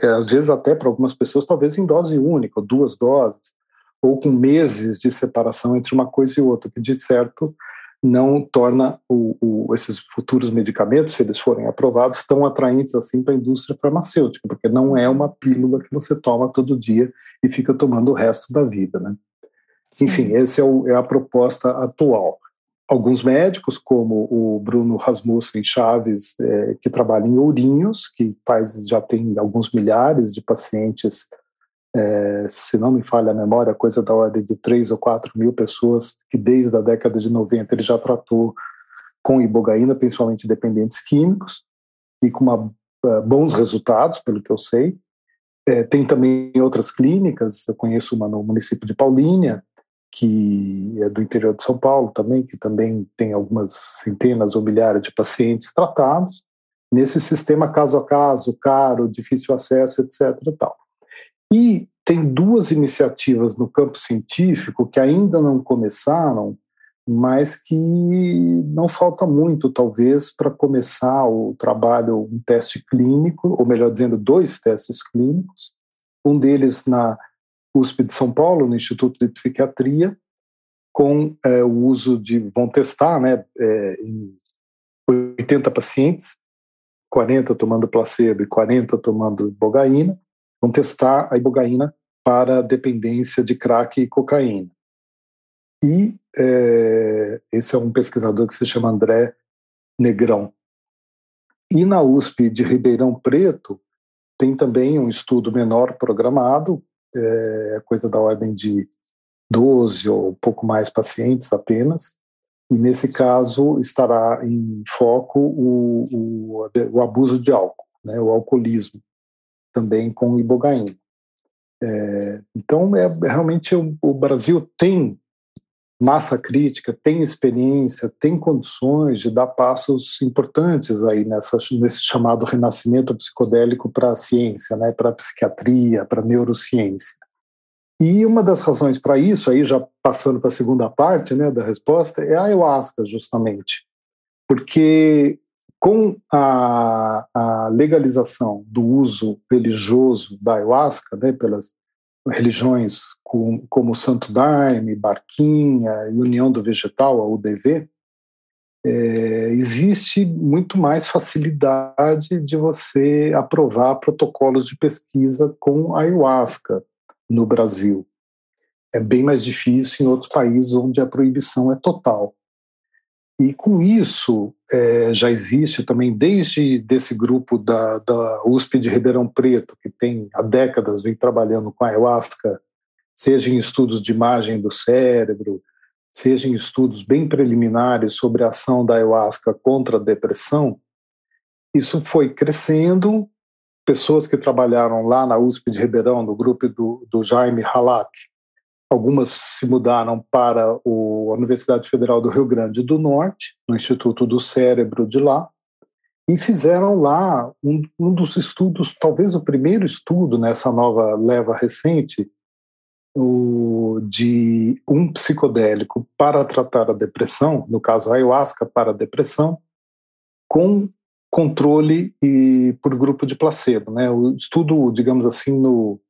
às 0.02 0.26
vezes 0.26 0.50
até 0.50 0.74
para 0.74 0.88
algumas 0.88 1.14
pessoas, 1.14 1.44
talvez 1.44 1.76
em 1.78 1.86
dose 1.86 2.18
única, 2.18 2.60
ou 2.60 2.66
duas 2.66 2.96
doses, 2.96 3.52
ou 4.00 4.20
com 4.20 4.30
meses 4.30 4.98
de 4.98 5.10
separação 5.10 5.76
entre 5.76 5.94
uma 5.94 6.06
coisa 6.06 6.38
e 6.38 6.42
outra, 6.42 6.70
que 6.70 6.80
de 6.80 7.00
certo 7.00 7.54
não 8.02 8.42
torna 8.42 9.00
o, 9.08 9.34
o, 9.40 9.74
esses 9.74 9.98
futuros 10.12 10.50
medicamentos, 10.50 11.14
se 11.14 11.22
eles 11.22 11.40
forem 11.40 11.66
aprovados, 11.66 12.26
tão 12.26 12.44
atraentes 12.44 12.94
assim 12.94 13.22
para 13.22 13.32
a 13.32 13.36
indústria 13.36 13.78
farmacêutica, 13.80 14.46
porque 14.46 14.68
não 14.68 14.94
é 14.94 15.08
uma 15.08 15.30
pílula 15.30 15.82
que 15.82 15.88
você 15.90 16.14
toma 16.14 16.52
todo 16.52 16.78
dia 16.78 17.10
e 17.42 17.48
fica 17.48 17.72
tomando 17.72 18.10
o 18.10 18.14
resto 18.14 18.52
da 18.52 18.62
vida, 18.62 19.00
né? 19.00 19.16
Enfim, 20.02 20.34
essa 20.34 20.60
é, 20.60 20.64
é, 20.88 20.94
a 20.96 21.02
proposta 21.02 21.70
atual. 21.70 22.38
Alguns 22.94 23.24
médicos, 23.24 23.76
como 23.76 24.28
o 24.30 24.60
Bruno 24.60 24.94
Rasmussen 24.94 25.64
Chaves, 25.64 26.38
é, 26.40 26.76
que 26.80 26.88
trabalha 26.88 27.26
em 27.26 27.36
Ourinhos, 27.36 28.06
que 28.06 28.36
faz, 28.46 28.86
já 28.86 29.00
tem 29.00 29.36
alguns 29.36 29.72
milhares 29.72 30.32
de 30.32 30.40
pacientes 30.40 31.28
é, 31.96 32.46
se 32.48 32.78
não 32.78 32.92
me 32.92 33.02
falha 33.02 33.32
a 33.32 33.34
memória, 33.34 33.74
coisa 33.74 34.00
da 34.00 34.14
ordem 34.14 34.44
de 34.44 34.54
3 34.54 34.92
ou 34.92 34.98
4 34.98 35.32
mil 35.34 35.52
pessoas 35.52 36.14
que 36.30 36.38
desde 36.38 36.76
a 36.76 36.80
década 36.80 37.18
de 37.18 37.28
90 37.28 37.74
ele 37.74 37.82
já 37.82 37.98
tratou 37.98 38.54
com 39.20 39.40
ibogaína, 39.40 39.96
principalmente 39.96 40.46
dependentes 40.46 41.02
químicos, 41.02 41.64
e 42.22 42.30
com 42.30 42.44
uma, 42.44 42.66
uh, 43.04 43.22
bons 43.26 43.54
resultados, 43.54 44.20
pelo 44.20 44.40
que 44.40 44.52
eu 44.52 44.56
sei. 44.56 44.96
É, 45.66 45.82
tem 45.82 46.06
também 46.06 46.52
outras 46.60 46.92
clínicas, 46.92 47.66
eu 47.66 47.74
conheço 47.74 48.14
uma 48.14 48.28
no 48.28 48.40
município 48.44 48.86
de 48.86 48.94
Paulínia, 48.94 49.64
que 50.14 50.96
é 51.02 51.08
do 51.08 51.20
interior 51.20 51.54
de 51.54 51.64
São 51.64 51.76
Paulo 51.76 52.12
também, 52.14 52.44
que 52.44 52.56
também 52.56 53.06
tem 53.16 53.32
algumas 53.32 53.72
centenas 53.72 54.54
ou 54.54 54.62
milhares 54.62 55.02
de 55.02 55.12
pacientes 55.12 55.72
tratados, 55.72 56.42
nesse 56.92 57.20
sistema 57.20 57.72
caso 57.72 57.98
a 57.98 58.06
caso, 58.06 58.56
caro, 58.60 59.08
difícil 59.08 59.54
acesso, 59.54 60.02
etc. 60.02 60.38
E 60.46 60.52
tal. 60.52 60.76
E 61.52 61.88
tem 62.04 62.32
duas 62.32 62.70
iniciativas 62.70 63.56
no 63.56 63.68
campo 63.68 63.98
científico 63.98 64.86
que 64.86 65.00
ainda 65.00 65.40
não 65.40 65.60
começaram, 65.60 66.56
mas 67.06 67.60
que 67.60 67.76
não 67.76 68.88
falta 68.88 69.26
muito, 69.26 69.70
talvez, 69.70 70.34
para 70.34 70.50
começar 70.50 71.26
o 71.26 71.56
trabalho, 71.58 72.28
um 72.32 72.40
teste 72.46 72.84
clínico, 72.84 73.56
ou 73.58 73.66
melhor 73.66 73.90
dizendo, 73.90 74.16
dois 74.16 74.60
testes 74.60 75.02
clínicos, 75.02 75.72
um 76.24 76.38
deles 76.38 76.86
na 76.86 77.18
USP 77.74 78.04
de 78.04 78.14
São 78.14 78.32
Paulo, 78.32 78.66
no 78.66 78.76
Instituto 78.76 79.18
de 79.18 79.28
Psiquiatria, 79.32 80.16
com 80.92 81.36
é, 81.44 81.64
o 81.64 81.86
uso 81.86 82.18
de, 82.18 82.38
vão 82.38 82.68
testar, 82.68 83.20
né, 83.20 83.44
é, 83.58 83.94
em 84.00 84.36
80 85.08 85.70
pacientes, 85.70 86.38
40 87.10 87.54
tomando 87.54 87.88
placebo 87.88 88.42
e 88.42 88.46
40 88.46 88.96
tomando 88.98 89.50
bogaína, 89.50 90.18
vão 90.60 90.70
testar 90.70 91.28
a 91.32 91.36
ibogaína 91.36 91.94
para 92.24 92.62
dependência 92.62 93.44
de 93.44 93.54
crack 93.54 94.00
e 94.00 94.08
cocaína. 94.08 94.70
E 95.82 96.16
é, 96.36 97.40
esse 97.52 97.74
é 97.74 97.78
um 97.78 97.92
pesquisador 97.92 98.46
que 98.46 98.54
se 98.54 98.64
chama 98.64 98.88
André 98.88 99.34
Negrão. 99.98 100.52
E 101.70 101.84
na 101.84 102.02
USP 102.02 102.48
de 102.48 102.62
Ribeirão 102.62 103.14
Preto 103.14 103.80
tem 104.38 104.56
também 104.56 104.98
um 104.98 105.08
estudo 105.08 105.52
menor 105.52 105.96
programado, 105.98 106.82
é, 107.16 107.82
coisa 107.84 108.08
da 108.08 108.18
ordem 108.18 108.54
de 108.54 108.88
12 109.50 110.08
ou 110.08 110.30
um 110.30 110.34
pouco 110.34 110.66
mais 110.66 110.90
pacientes 110.90 111.52
apenas, 111.52 112.16
e 112.70 112.78
nesse 112.78 113.12
caso 113.12 113.78
estará 113.78 114.40
em 114.44 114.82
foco 114.88 115.38
o, 115.38 116.08
o, 116.10 116.70
o 116.92 117.02
abuso 117.02 117.40
de 117.40 117.52
álcool, 117.52 117.84
né, 118.04 118.18
o 118.20 118.30
alcoolismo 118.30 119.00
também 119.72 120.12
com 120.12 120.38
ibogaína. 120.38 120.94
É, 121.82 122.40
então, 122.54 122.94
é, 122.96 123.06
realmente 123.24 123.74
o, 123.74 123.96
o, 124.00 124.14
Brasil 124.14 124.70
tem 124.78 125.18
massa 126.04 126.36
crítica, 126.36 126.96
tem 127.02 127.22
experiência, 127.22 128.12
tem 128.20 128.38
condições 128.38 129.20
de 129.20 129.30
dar 129.30 129.46
passos 129.46 130.20
importantes 130.20 131.02
aí 131.02 131.24
nessa, 131.24 131.56
nesse 131.80 132.02
chamado 132.02 132.44
renascimento 132.44 133.14
psicodélico 133.14 133.90
para 133.90 134.12
a 134.12 134.16
ciência, 134.16 134.76
né, 134.76 134.92
para 134.92 135.08
a 135.08 135.14
psiquiatria, 135.14 136.04
para 136.04 136.20
a 136.20 136.24
neurociência. 136.24 137.16
E 138.00 138.26
uma 138.26 138.42
das 138.42 138.60
razões 138.60 138.98
para 138.98 139.16
isso, 139.16 139.50
aí 139.50 139.64
já 139.64 139.82
passando 140.02 140.40
para 140.40 140.48
a 140.48 140.52
segunda 140.52 140.90
parte 140.90 141.34
né, 141.34 141.50
da 141.50 141.64
resposta, 141.64 142.22
é 142.22 142.36
a 142.36 142.44
ayahuasca, 142.44 143.02
justamente. 143.06 143.86
Porque 144.46 145.38
com 145.80 146.16
a, 146.30 147.26
a, 147.32 147.68
legalização 147.68 148.64
do 148.66 148.82
uso 148.82 149.40
religioso 149.50 150.38
da 150.42 150.56
ayahuasca, 150.56 151.16
né, 151.16 151.32
pelas 151.32 151.72
religiões 152.26 153.00
com, 153.22 153.66
como 153.68 153.94
Santo 153.94 154.32
Daime, 154.32 154.94
Barquinha 154.94 156.08
e 156.10 156.14
União 156.14 156.50
do 156.50 156.62
Vegetal, 156.62 157.20
a 157.20 157.26
UDV, 157.26 157.88
é, 158.86 159.48
existe 159.52 160.26
muito 160.26 160.76
mais 160.76 161.08
facilidade 161.08 162.40
de 162.40 162.56
você 162.56 163.32
aprovar 163.34 163.96
protocolos 163.96 164.66
de 164.66 164.76
pesquisa 164.76 165.56
com 165.58 165.96
ayahuasca 165.96 166.84
no 167.28 167.46
Brasil. 167.46 168.06
É 168.94 169.00
bem 169.00 169.22
mais 169.22 169.42
difícil 169.42 170.04
em 170.04 170.08
outros 170.08 170.30
países 170.30 170.74
onde 170.74 171.00
a 171.00 171.06
proibição 171.06 171.72
é 171.72 171.76
total. 171.76 172.34
E 173.40 173.52
com 173.52 173.82
isso, 173.82 174.54
é, 174.70 175.12
já 175.12 175.30
existe 175.30 175.82
também, 175.82 176.16
desde 176.16 176.78
desse 176.78 177.16
grupo 177.16 177.58
da, 177.58 177.98
da 177.98 178.42
USP 178.46 178.78
de 178.78 178.88
Ribeirão 178.88 179.26
Preto, 179.26 179.76
que 179.82 179.90
tem 179.90 180.28
há 180.32 180.42
décadas 180.42 181.02
vem 181.02 181.16
trabalhando 181.16 181.72
com 181.72 181.84
a 181.84 181.88
ayahuasca, 181.88 182.60
seja 183.14 183.50
em 183.50 183.58
estudos 183.58 184.00
de 184.00 184.12
imagem 184.12 184.60
do 184.60 184.70
cérebro, 184.70 185.60
seja 186.12 186.48
em 186.48 186.54
estudos 186.54 187.02
bem 187.02 187.28
preliminares 187.28 188.14
sobre 188.14 188.44
a 188.44 188.48
ação 188.48 188.86
da 188.86 188.94
ayahuasca 188.94 189.52
contra 189.52 189.96
a 189.96 190.00
depressão, 190.00 190.80
isso 191.74 192.00
foi 192.04 192.32
crescendo. 192.32 193.28
Pessoas 193.84 194.26
que 194.28 194.38
trabalharam 194.38 195.02
lá 195.02 195.26
na 195.26 195.36
USP 195.36 195.70
de 195.72 195.80
Ribeirão, 195.80 196.22
no 196.22 196.36
grupo 196.36 196.68
do, 196.68 197.06
do 197.10 197.22
Jaime 197.22 197.62
Halak, 197.62 198.10
Algumas 198.94 199.32
se 199.32 199.66
mudaram 199.66 200.24
para 200.30 200.64
a 200.66 200.80
Universidade 200.84 201.90
Federal 201.90 202.22
do 202.22 202.28
Rio 202.28 202.46
Grande 202.46 202.80
do 202.80 202.96
Norte, 202.96 203.56
no 203.68 203.74
Instituto 203.74 204.24
do 204.24 204.38
Cérebro 204.38 205.04
de 205.04 205.18
lá, 205.18 205.48
e 206.30 206.36
fizeram 206.36 207.00
lá 207.00 207.52
um, 207.60 207.82
um 207.98 208.14
dos 208.14 208.36
estudos, 208.36 208.94
talvez 208.94 209.34
o 209.34 209.42
primeiro 209.42 209.84
estudo 209.84 210.38
nessa 210.38 210.70
nova 210.70 211.16
leva 211.16 211.56
recente, 211.56 212.30
o, 213.16 213.98
de 214.04 214.80
um 214.88 215.12
psicodélico 215.12 216.06
para 216.16 216.44
tratar 216.44 216.88
a 216.88 216.94
depressão, 216.94 217.66
no 217.68 217.80
caso 217.80 218.12
ayahuasca 218.12 218.64
para 218.64 218.92
a 218.92 218.94
depressão, 218.94 219.58
com 220.48 220.88
controle 221.32 222.14
e 222.22 222.76
por 222.80 222.94
grupo 222.94 223.26
de 223.26 223.34
placebo, 223.34 223.90
né? 223.90 224.08
O 224.08 224.36
estudo, 224.36 224.92
digamos 224.92 225.24
assim, 225.24 225.50
no 225.50 226.00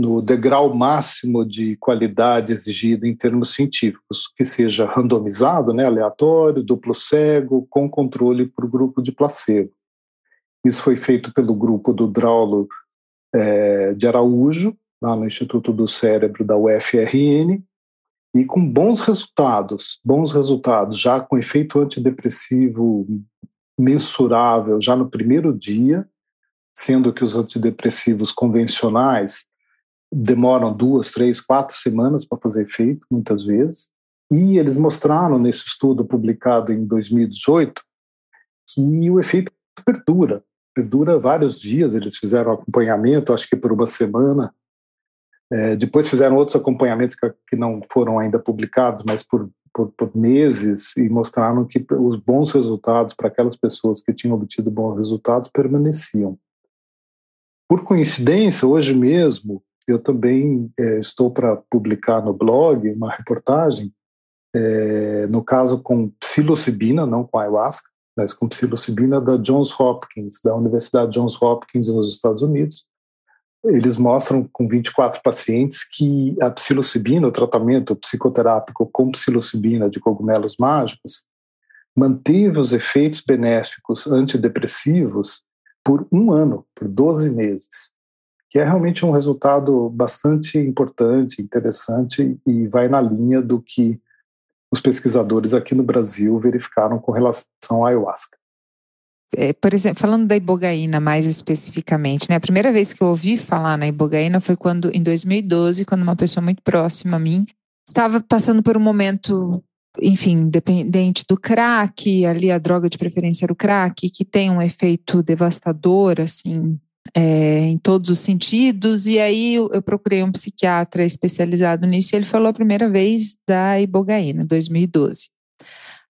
no 0.00 0.22
degrau 0.22 0.74
máximo 0.74 1.44
de 1.44 1.76
qualidade 1.76 2.52
exigido 2.52 3.06
em 3.06 3.14
termos 3.14 3.52
científicos, 3.52 4.32
que 4.34 4.46
seja 4.46 4.86
randomizado, 4.86 5.74
né, 5.74 5.84
aleatório, 5.84 6.62
duplo 6.62 6.94
cego, 6.94 7.66
com 7.68 7.88
controle 7.88 8.46
por 8.46 8.66
grupo 8.66 9.02
de 9.02 9.12
placebo. 9.12 9.70
Isso 10.64 10.82
foi 10.82 10.96
feito 10.96 11.34
pelo 11.34 11.54
grupo 11.54 11.92
do 11.92 12.06
Draulo 12.06 12.66
é, 13.34 13.92
de 13.92 14.06
Araújo, 14.06 14.74
lá 15.02 15.14
no 15.14 15.26
Instituto 15.26 15.70
do 15.70 15.86
Cérebro 15.86 16.44
da 16.46 16.56
UFRN, 16.56 17.62
e 18.34 18.44
com 18.46 18.66
bons 18.66 19.00
resultados, 19.00 20.00
bons 20.02 20.32
resultados, 20.32 20.98
já 20.98 21.20
com 21.20 21.36
efeito 21.36 21.78
antidepressivo 21.78 23.06
mensurável 23.78 24.80
já 24.80 24.96
no 24.96 25.10
primeiro 25.10 25.52
dia, 25.52 26.08
sendo 26.74 27.12
que 27.12 27.24
os 27.24 27.36
antidepressivos 27.36 28.32
convencionais 28.32 29.49
demoram 30.12 30.76
duas, 30.76 31.12
três, 31.12 31.40
quatro 31.40 31.76
semanas 31.76 32.24
para 32.24 32.38
fazer 32.38 32.64
efeito, 32.64 33.06
muitas 33.10 33.44
vezes. 33.44 33.90
E 34.32 34.58
eles 34.58 34.76
mostraram 34.76 35.38
nesse 35.38 35.64
estudo 35.66 36.04
publicado 36.04 36.72
em 36.72 36.84
2018 36.84 37.82
que 38.68 39.10
o 39.10 39.18
efeito 39.18 39.52
perdura, 39.84 40.44
perdura 40.74 41.18
vários 41.18 41.58
dias. 41.58 41.94
Eles 41.94 42.16
fizeram 42.16 42.52
acompanhamento, 42.52 43.32
acho 43.32 43.48
que 43.48 43.56
por 43.56 43.72
uma 43.72 43.86
semana. 43.86 44.54
É, 45.52 45.74
depois 45.74 46.08
fizeram 46.08 46.36
outros 46.36 46.54
acompanhamentos 46.54 47.16
que, 47.16 47.28
que, 47.48 47.56
não 47.56 47.82
foram 47.92 48.20
ainda 48.20 48.38
publicados, 48.38 49.02
mas 49.04 49.24
por, 49.24 49.50
por, 49.74 49.90
por 49.92 50.16
meses, 50.16 50.96
e 50.96 51.08
mostraram 51.08 51.66
que 51.66 51.84
os 51.92 52.16
bons 52.16 52.52
resultados 52.52 53.16
para 53.16 53.26
aquelas 53.26 53.56
pessoas 53.56 54.00
que 54.00 54.14
tinham 54.14 54.36
obtido 54.36 54.70
bons 54.70 54.96
resultados 54.96 55.50
permaneciam. 55.50 56.38
Por 57.68 57.82
coincidência, 57.82 58.66
hoje 58.66 58.94
mesmo, 58.94 59.60
eu 59.90 59.98
também 59.98 60.70
é, 60.78 60.98
estou 60.98 61.30
para 61.30 61.56
publicar 61.70 62.22
no 62.22 62.32
blog 62.32 62.90
uma 62.92 63.10
reportagem, 63.10 63.92
é, 64.54 65.26
no 65.26 65.44
caso 65.44 65.80
com 65.82 66.10
psilocibina, 66.20 67.06
não 67.06 67.24
com 67.24 67.38
ayahuasca, 67.38 67.90
mas 68.16 68.32
com 68.32 68.48
psilocibina 68.48 69.20
da 69.20 69.36
Johns 69.36 69.78
Hopkins, 69.78 70.40
da 70.44 70.54
Universidade 70.54 71.12
Johns 71.12 71.40
Hopkins 71.40 71.88
nos 71.88 72.12
Estados 72.12 72.42
Unidos, 72.42 72.84
eles 73.64 73.96
mostram 73.96 74.48
com 74.52 74.66
24 74.66 75.20
pacientes 75.22 75.84
que 75.84 76.34
a 76.40 76.50
psilocibina, 76.50 77.28
o 77.28 77.32
tratamento 77.32 77.94
psicoterápico 77.94 78.88
com 78.90 79.10
psilocibina 79.10 79.90
de 79.90 80.00
cogumelos 80.00 80.56
mágicos, 80.58 81.26
manteve 81.94 82.58
os 82.58 82.72
efeitos 82.72 83.20
benéficos 83.20 84.06
antidepressivos 84.06 85.44
por 85.84 86.06
um 86.10 86.32
ano, 86.32 86.64
por 86.74 86.88
12 86.88 87.34
meses, 87.34 87.90
que 88.50 88.58
é 88.58 88.64
realmente 88.64 89.06
um 89.06 89.12
resultado 89.12 89.88
bastante 89.90 90.58
importante, 90.58 91.40
interessante 91.40 92.36
e 92.44 92.66
vai 92.66 92.88
na 92.88 93.00
linha 93.00 93.40
do 93.40 93.62
que 93.62 94.00
os 94.72 94.80
pesquisadores 94.80 95.54
aqui 95.54 95.74
no 95.74 95.84
Brasil 95.84 96.38
verificaram 96.38 96.98
com 96.98 97.12
relação 97.12 97.46
à 97.84 97.88
ayahuasca. 97.88 98.36
É, 99.36 99.52
por 99.52 99.72
exemplo, 99.72 100.00
falando 100.00 100.26
da 100.26 100.34
ibogaína 100.34 100.98
mais 100.98 101.24
especificamente, 101.24 102.28
né? 102.28 102.34
A 102.34 102.40
primeira 102.40 102.72
vez 102.72 102.92
que 102.92 103.00
eu 103.00 103.06
ouvi 103.06 103.36
falar 103.36 103.78
na 103.78 103.86
ibogaína 103.86 104.40
foi 104.40 104.56
quando, 104.56 104.90
em 104.92 105.02
2012, 105.02 105.84
quando 105.84 106.02
uma 106.02 106.16
pessoa 106.16 106.42
muito 106.42 106.62
próxima 106.62 107.16
a 107.16 107.20
mim 107.20 107.46
estava 107.88 108.20
passando 108.20 108.60
por 108.60 108.76
um 108.76 108.80
momento, 108.80 109.62
enfim, 110.00 110.48
dependente 110.48 111.24
do 111.28 111.38
crack, 111.38 112.26
ali 112.26 112.50
a 112.50 112.58
droga 112.58 112.88
de 112.88 112.98
preferência 112.98 113.44
era 113.44 113.52
o 113.52 113.56
crack, 113.56 114.10
que 114.10 114.24
tem 114.24 114.50
um 114.50 114.60
efeito 114.60 115.22
devastador, 115.22 116.20
assim, 116.20 116.76
é, 117.14 117.66
em 117.66 117.78
todos 117.78 118.10
os 118.10 118.18
sentidos. 118.18 119.06
E 119.06 119.18
aí 119.18 119.54
eu, 119.54 119.82
procurei 119.82 120.22
um 120.22 120.32
psiquiatra 120.32 121.04
especializado 121.04 121.86
nisso 121.86 122.14
e 122.14 122.16
ele 122.16 122.24
falou 122.24 122.48
a 122.48 122.52
primeira 122.52 122.88
vez 122.88 123.36
da 123.46 123.80
ibogaína, 123.80 124.44
2012. 124.44 125.28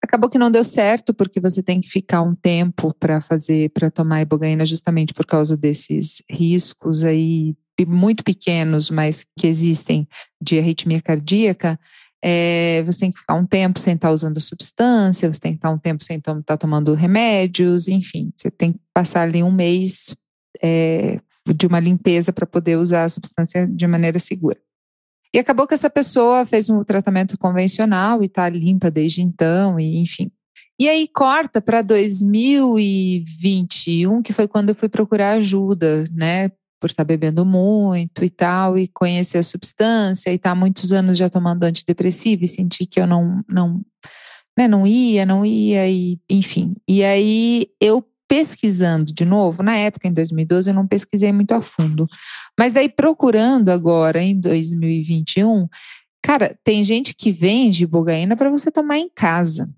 Acabou 0.03 0.31
que 0.31 0.39
não 0.39 0.51
deu 0.51 0.65
certo, 0.65 1.13
porque 1.13 1.41
você 1.41 1.63
tem 1.63 1.81
que 1.81 1.89
ficar 1.89 2.23
um 2.23 2.35
tempo 2.35 2.95
para 2.99 3.21
fazer, 3.21 3.71
para 3.71 3.91
tomar 3.91 4.23
ibogaína, 4.23 4.65
justamente 4.65 5.13
por 5.13 5.27
causa 5.27 5.57
desses 5.57 6.23
riscos 6.31 7.05
aí 7.05 7.55
muito 7.87 8.23
pequenos, 8.23 8.91
mas 8.91 9.25
que 9.39 9.47
existem 9.47 10.07
de 10.41 10.59
arritmia 10.59 11.01
cardíaca. 11.01 11.79
É, 12.23 12.83
você 12.85 13.01
tem 13.01 13.13
que 13.13 13.19
ficar 13.19 13.35
um 13.35 13.47
tempo 13.47 13.79
sem 13.79 13.95
estar 13.95 14.11
usando 14.11 14.37
a 14.37 14.41
substância, 14.41 15.33
você 15.33 15.41
tem 15.41 15.53
que 15.53 15.59
estar 15.59 15.71
um 15.71 15.79
tempo 15.79 16.05
sem 16.05 16.19
estar 16.19 16.57
tomando 16.59 16.93
remédios, 16.93 17.89
enfim, 17.89 18.31
você 18.37 18.51
tem 18.51 18.73
que 18.73 18.81
passar 18.93 19.23
ali 19.23 19.43
um 19.43 19.51
mês 19.51 20.15
é, 20.63 21.21
de 21.47 21.67
uma 21.67 21.81
limpeza 21.81 22.33
para 22.33 22.47
poder 22.47 22.77
usar 22.77 23.05
a 23.05 23.09
substância 23.09 23.67
de 23.67 23.87
maneira 23.87 24.19
segura. 24.19 24.59
E 25.33 25.39
acabou 25.39 25.67
que 25.67 25.73
essa 25.75 25.89
pessoa 25.89 26.45
fez 26.45 26.69
um 26.69 26.83
tratamento 26.83 27.39
convencional 27.39 28.21
e 28.23 28.27
está 28.27 28.49
limpa 28.49 28.91
desde 28.91 29.23
então, 29.23 29.79
e 29.79 29.99
enfim. 29.99 30.29
E 30.79 30.89
aí 30.89 31.07
corta 31.07 31.61
para 31.61 31.83
2021, 31.83 34.23
que 34.23 34.33
foi 34.33 34.49
quando 34.49 34.71
eu 34.71 34.75
fui 34.75 34.89
procurar 34.89 35.33
ajuda, 35.33 36.05
né? 36.11 36.49
Por 36.81 36.89
estar 36.89 37.05
tá 37.05 37.09
bebendo 37.09 37.45
muito 37.45 38.25
e 38.25 38.31
tal, 38.31 38.79
e 38.79 38.89
conhecer 38.89 39.39
a 39.39 39.43
substância, 39.43 40.31
e 40.31 40.37
estar 40.37 40.51
tá 40.51 40.55
muitos 40.55 40.93
anos 40.93 41.19
já 41.19 41.29
tomando 41.29 41.65
antidepressivo, 41.65 42.45
e 42.45 42.49
sentir 42.49 42.87
que 42.87 42.99
eu 42.99 43.07
não, 43.07 43.45
não, 43.49 43.83
né, 44.59 44.67
não 44.67 44.87
ia, 44.87 45.27
não 45.27 45.45
ia, 45.45 45.87
e 45.89 46.19
enfim. 46.29 46.75
E 46.89 47.05
aí 47.05 47.67
eu 47.81 48.05
pesquisando 48.31 49.13
de 49.13 49.25
novo, 49.25 49.61
na 49.61 49.77
época, 49.77 50.07
em 50.07 50.13
2012, 50.13 50.71
eu 50.71 50.75
não 50.75 50.87
pesquisei 50.87 51.33
muito 51.33 51.51
a 51.51 51.61
fundo. 51.61 52.07
Mas 52.57 52.73
daí, 52.73 52.89
procurando 52.89 53.71
agora, 53.71 54.23
em 54.23 54.39
2021, 54.39 55.67
cara, 56.23 56.57
tem 56.63 56.85
gente 56.85 57.13
que 57.13 57.33
vende 57.33 57.85
bogaína 57.85 58.37
para 58.37 58.49
você 58.49 58.71
tomar 58.71 58.99
em 58.99 59.11
casa. 59.13 59.69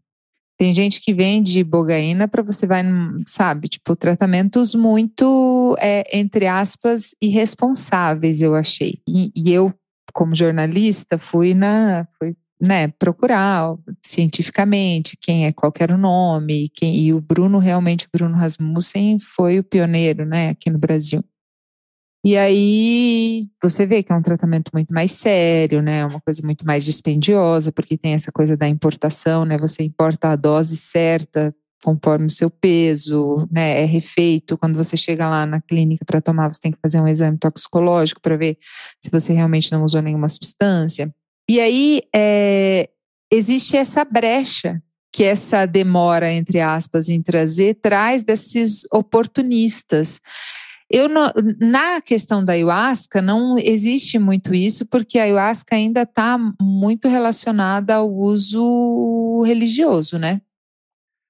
Tem 0.58 0.70
gente 0.74 1.00
que 1.00 1.14
vende 1.14 1.64
bogaína 1.64 2.28
para 2.28 2.42
você 2.42 2.66
vai, 2.66 2.84
sabe, 3.26 3.68
tipo, 3.68 3.96
tratamentos 3.96 4.74
muito, 4.74 5.74
é, 5.80 6.04
entre 6.14 6.46
aspas, 6.46 7.14
irresponsáveis, 7.22 8.42
eu 8.42 8.54
achei. 8.54 8.98
E, 9.08 9.32
e 9.34 9.50
eu, 9.50 9.72
como 10.12 10.34
jornalista, 10.34 11.16
fui 11.16 11.54
na, 11.54 12.06
fui 12.18 12.36
né, 12.62 12.86
procurar 12.86 13.76
cientificamente 14.00 15.16
quem 15.20 15.46
é, 15.46 15.52
qual 15.52 15.72
era 15.80 15.96
o 15.96 15.98
nome, 15.98 16.68
quem, 16.72 16.94
e 16.94 17.12
o 17.12 17.20
Bruno, 17.20 17.58
realmente, 17.58 18.06
o 18.06 18.10
Bruno 18.16 18.36
Rasmussen 18.36 19.18
foi 19.18 19.58
o 19.58 19.64
pioneiro, 19.64 20.24
né, 20.24 20.50
aqui 20.50 20.70
no 20.70 20.78
Brasil. 20.78 21.24
E 22.24 22.36
aí 22.36 23.40
você 23.60 23.84
vê 23.84 24.00
que 24.00 24.12
é 24.12 24.14
um 24.14 24.22
tratamento 24.22 24.70
muito 24.72 24.94
mais 24.94 25.10
sério, 25.10 25.82
né? 25.82 26.06
Uma 26.06 26.20
coisa 26.20 26.40
muito 26.44 26.64
mais 26.64 26.84
dispendiosa, 26.84 27.72
porque 27.72 27.98
tem 27.98 28.14
essa 28.14 28.30
coisa 28.30 28.56
da 28.56 28.68
importação, 28.68 29.44
né? 29.44 29.58
Você 29.58 29.82
importa 29.82 30.28
a 30.28 30.36
dose 30.36 30.76
certa 30.76 31.52
conforme 31.82 32.26
o 32.26 32.30
seu 32.30 32.48
peso, 32.48 33.48
né? 33.50 33.82
É 33.82 33.84
refeito. 33.84 34.56
Quando 34.56 34.76
você 34.76 34.96
chega 34.96 35.28
lá 35.28 35.44
na 35.44 35.60
clínica 35.60 36.04
para 36.04 36.20
tomar, 36.20 36.52
você 36.52 36.60
tem 36.60 36.70
que 36.70 36.78
fazer 36.80 37.00
um 37.00 37.08
exame 37.08 37.36
toxicológico 37.38 38.20
para 38.20 38.36
ver 38.36 38.56
se 39.00 39.10
você 39.10 39.32
realmente 39.32 39.72
não 39.72 39.82
usou 39.82 40.00
nenhuma 40.00 40.28
substância. 40.28 41.12
E 41.52 41.60
aí 41.60 42.00
é, 42.16 42.88
existe 43.30 43.76
essa 43.76 44.06
brecha 44.06 44.82
que 45.12 45.22
essa 45.22 45.66
demora, 45.66 46.32
entre 46.32 46.60
aspas, 46.60 47.10
em 47.10 47.20
trazer, 47.20 47.74
traz 47.74 48.22
desses 48.22 48.86
oportunistas. 48.90 50.18
Eu 50.90 51.10
não, 51.10 51.30
na 51.60 52.00
questão 52.00 52.42
da 52.42 52.54
ayahuasca 52.54 53.20
não 53.20 53.58
existe 53.58 54.18
muito 54.18 54.54
isso, 54.54 54.86
porque 54.86 55.18
a 55.18 55.24
ayahuasca 55.24 55.76
ainda 55.76 56.04
está 56.04 56.38
muito 56.58 57.06
relacionada 57.06 57.96
ao 57.96 58.10
uso 58.10 59.42
religioso, 59.44 60.18
né? 60.18 60.40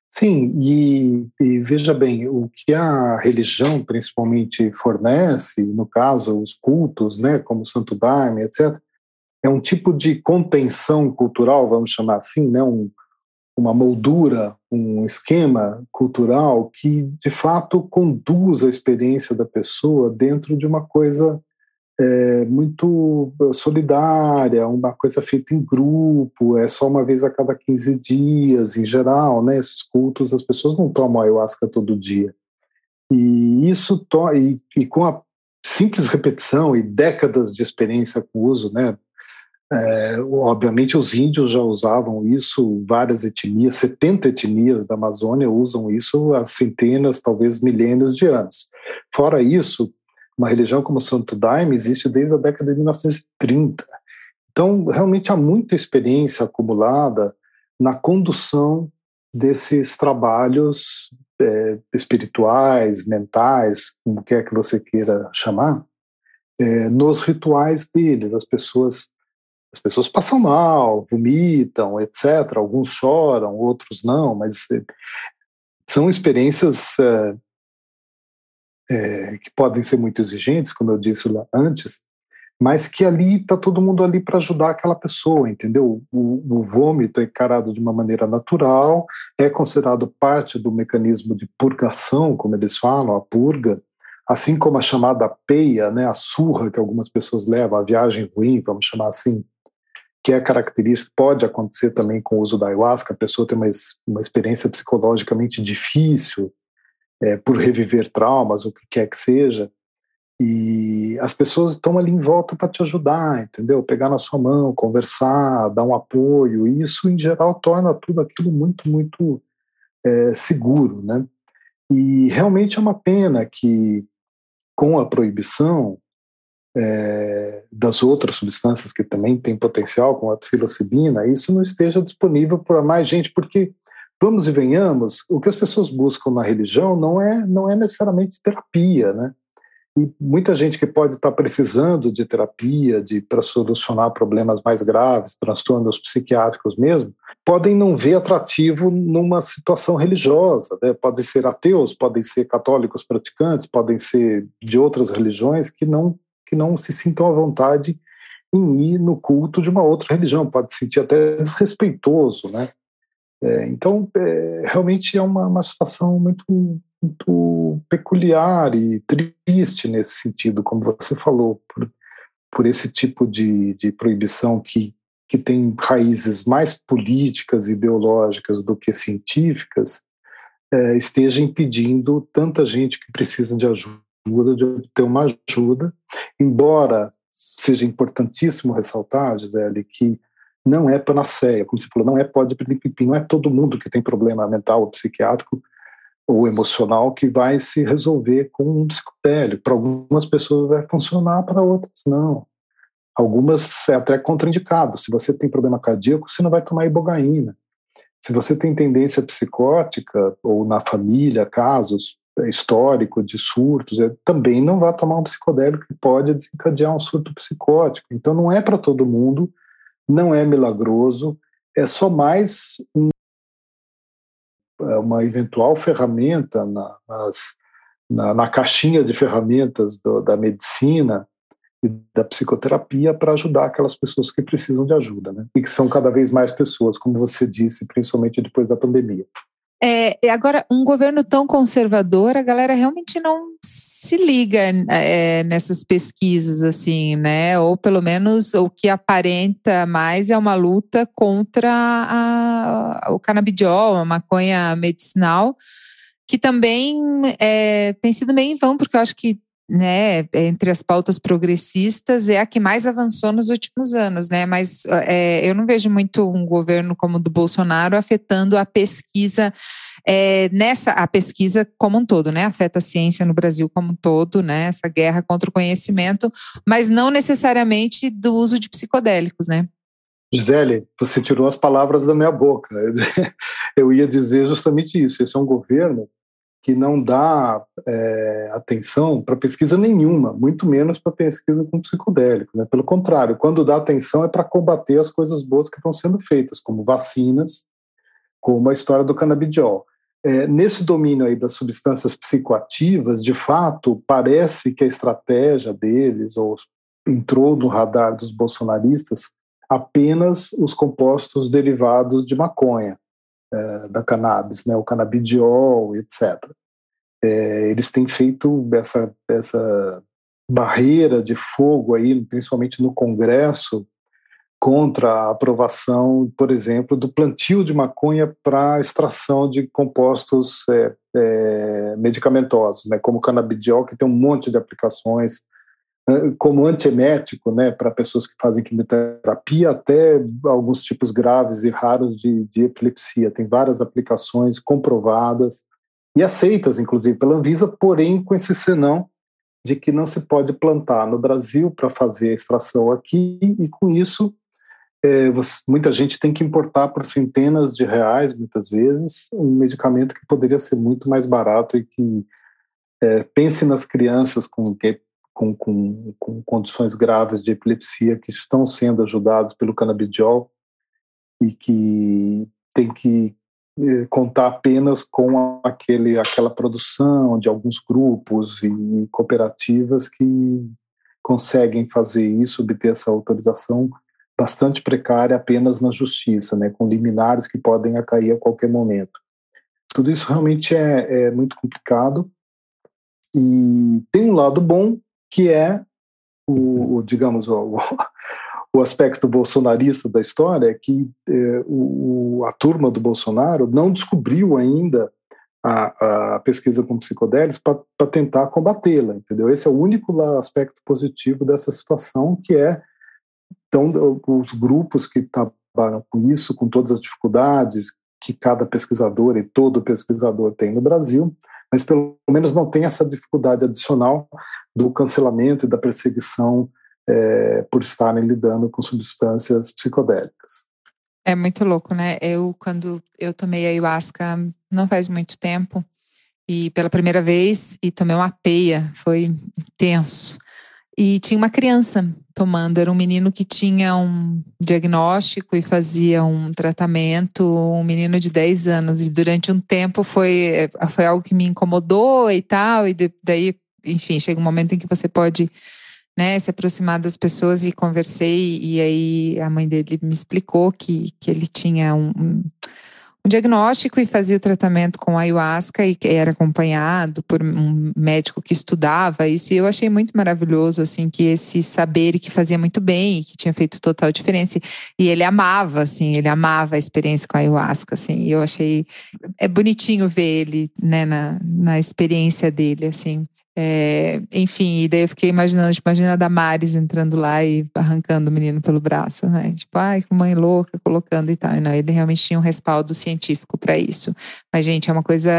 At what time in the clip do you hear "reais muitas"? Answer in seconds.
357.85-358.69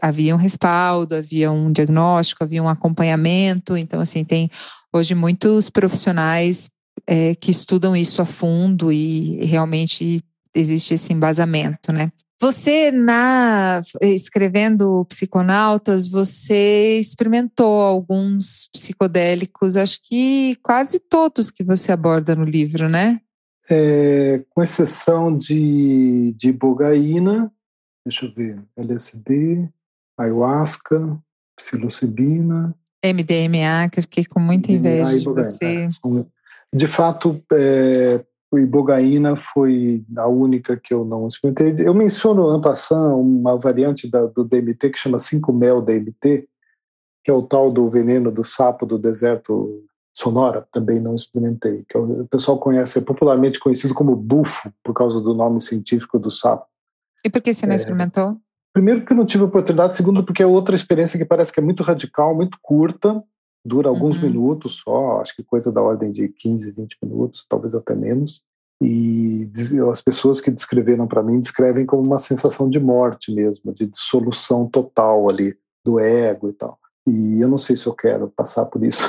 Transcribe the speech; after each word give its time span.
Havia 0.00 0.34
um 0.34 0.38
respaldo, 0.38 1.14
havia 1.14 1.52
um 1.52 1.70
diagnóstico, 1.70 2.42
havia 2.42 2.62
um 2.62 2.68
acompanhamento. 2.68 3.76
Então, 3.76 4.00
assim, 4.00 4.24
tem 4.24 4.50
hoje 4.92 5.14
muitos 5.14 5.70
profissionais 5.70 6.68
é, 7.06 7.34
que 7.36 7.52
estudam 7.52 7.96
isso 7.96 8.20
a 8.20 8.26
fundo 8.26 8.90
e 8.90 9.44
realmente 9.44 10.20
existe 10.54 10.94
esse 10.94 11.12
embasamento, 11.12 11.92
né? 11.92 12.10
Você, 12.40 12.90
na 12.90 13.80
escrevendo 14.00 15.04
Psiconautas, 15.08 16.08
você 16.08 16.98
experimentou 16.98 17.80
alguns 17.80 18.68
psicodélicos, 18.72 19.76
acho 19.76 20.00
que 20.02 20.56
quase 20.62 20.98
todos 20.98 21.50
que 21.50 21.62
você 21.62 21.92
aborda 21.92 22.34
no 22.34 22.44
livro, 22.44 22.88
né? 22.88 23.20
É, 23.70 24.44
com 24.50 24.62
exceção 24.62 25.38
de, 25.38 26.34
de 26.36 26.52
bogaína, 26.52 27.50
deixa 28.04 28.26
eu 28.26 28.34
ver, 28.34 28.60
LSD, 28.76 29.68
ayahuasca, 30.18 31.18
psilocibina. 31.56 32.74
MDMA, 33.04 33.88
que 33.90 33.98
eu 33.98 34.02
fiquei 34.02 34.24
com 34.24 34.40
muita 34.40 34.72
inveja 34.72 35.18
de 35.18 35.24
você. 35.24 35.86
É, 35.86 36.76
de 36.76 36.86
fato, 36.86 37.42
é, 37.52 38.24
o 38.52 38.58
ibogaína 38.58 39.34
foi 39.34 40.04
a 40.14 40.28
única 40.28 40.76
que 40.76 40.92
eu 40.92 41.06
não 41.06 41.26
experimentei. 41.26 41.86
Eu 41.86 41.94
menciono 41.94 42.50
Ampassan, 42.50 43.14
uma 43.14 43.58
variante 43.58 44.10
da, 44.10 44.26
do 44.26 44.44
DMT 44.44 44.90
que 44.90 44.98
chama 44.98 45.16
5-mel 45.16 45.80
DMT, 45.80 46.46
que 47.24 47.30
é 47.30 47.32
o 47.32 47.42
tal 47.42 47.72
do 47.72 47.88
veneno 47.88 48.30
do 48.30 48.44
sapo 48.44 48.84
do 48.84 48.98
deserto 48.98 49.82
sonora, 50.12 50.68
também 50.70 51.00
não 51.00 51.14
experimentei. 51.14 51.86
Que 51.88 51.96
o 51.96 52.26
pessoal 52.28 52.58
conhece, 52.58 52.98
é 52.98 53.02
popularmente 53.02 53.58
conhecido 53.58 53.94
como 53.94 54.14
bufo, 54.14 54.70
por 54.82 54.92
causa 54.92 55.18
do 55.22 55.32
nome 55.32 55.58
científico 55.62 56.18
do 56.18 56.30
sapo. 56.30 56.66
E 57.24 57.30
por 57.30 57.40
que 57.40 57.54
você 57.54 57.64
não 57.64 57.72
é, 57.72 57.76
experimentou? 57.76 58.36
Primeiro 58.74 59.00
porque 59.00 59.14
eu 59.14 59.16
não 59.16 59.24
tive 59.24 59.44
oportunidade, 59.44 59.94
segundo 59.94 60.22
porque 60.22 60.42
é 60.42 60.46
outra 60.46 60.76
experiência 60.76 61.18
que 61.18 61.24
parece 61.24 61.50
que 61.50 61.60
é 61.60 61.62
muito 61.62 61.82
radical, 61.82 62.34
muito 62.34 62.58
curta, 62.60 63.22
dura 63.64 63.88
alguns 63.88 64.16
uhum. 64.16 64.24
minutos 64.24 64.80
só, 64.84 65.20
acho 65.20 65.34
que 65.36 65.42
coisa 65.42 65.72
da 65.72 65.82
ordem 65.82 66.10
de 66.10 66.28
15, 66.28 66.72
20 66.72 66.98
minutos, 67.02 67.46
talvez 67.48 67.74
até 67.74 67.94
menos. 67.94 68.42
E 68.82 69.48
as 69.90 70.00
pessoas 70.00 70.40
que 70.40 70.50
descreveram 70.50 71.06
para 71.06 71.22
mim 71.22 71.40
descrevem 71.40 71.86
como 71.86 72.02
uma 72.02 72.18
sensação 72.18 72.68
de 72.68 72.80
morte 72.80 73.32
mesmo, 73.32 73.72
de 73.72 73.86
dissolução 73.86 74.66
total 74.66 75.28
ali 75.28 75.54
do 75.84 76.00
ego 76.00 76.48
e 76.48 76.52
tal. 76.52 76.78
E 77.06 77.40
eu 77.42 77.48
não 77.48 77.58
sei 77.58 77.74
se 77.74 77.86
eu 77.86 77.94
quero 77.94 78.28
passar 78.28 78.66
por 78.66 78.84
isso. 78.84 79.02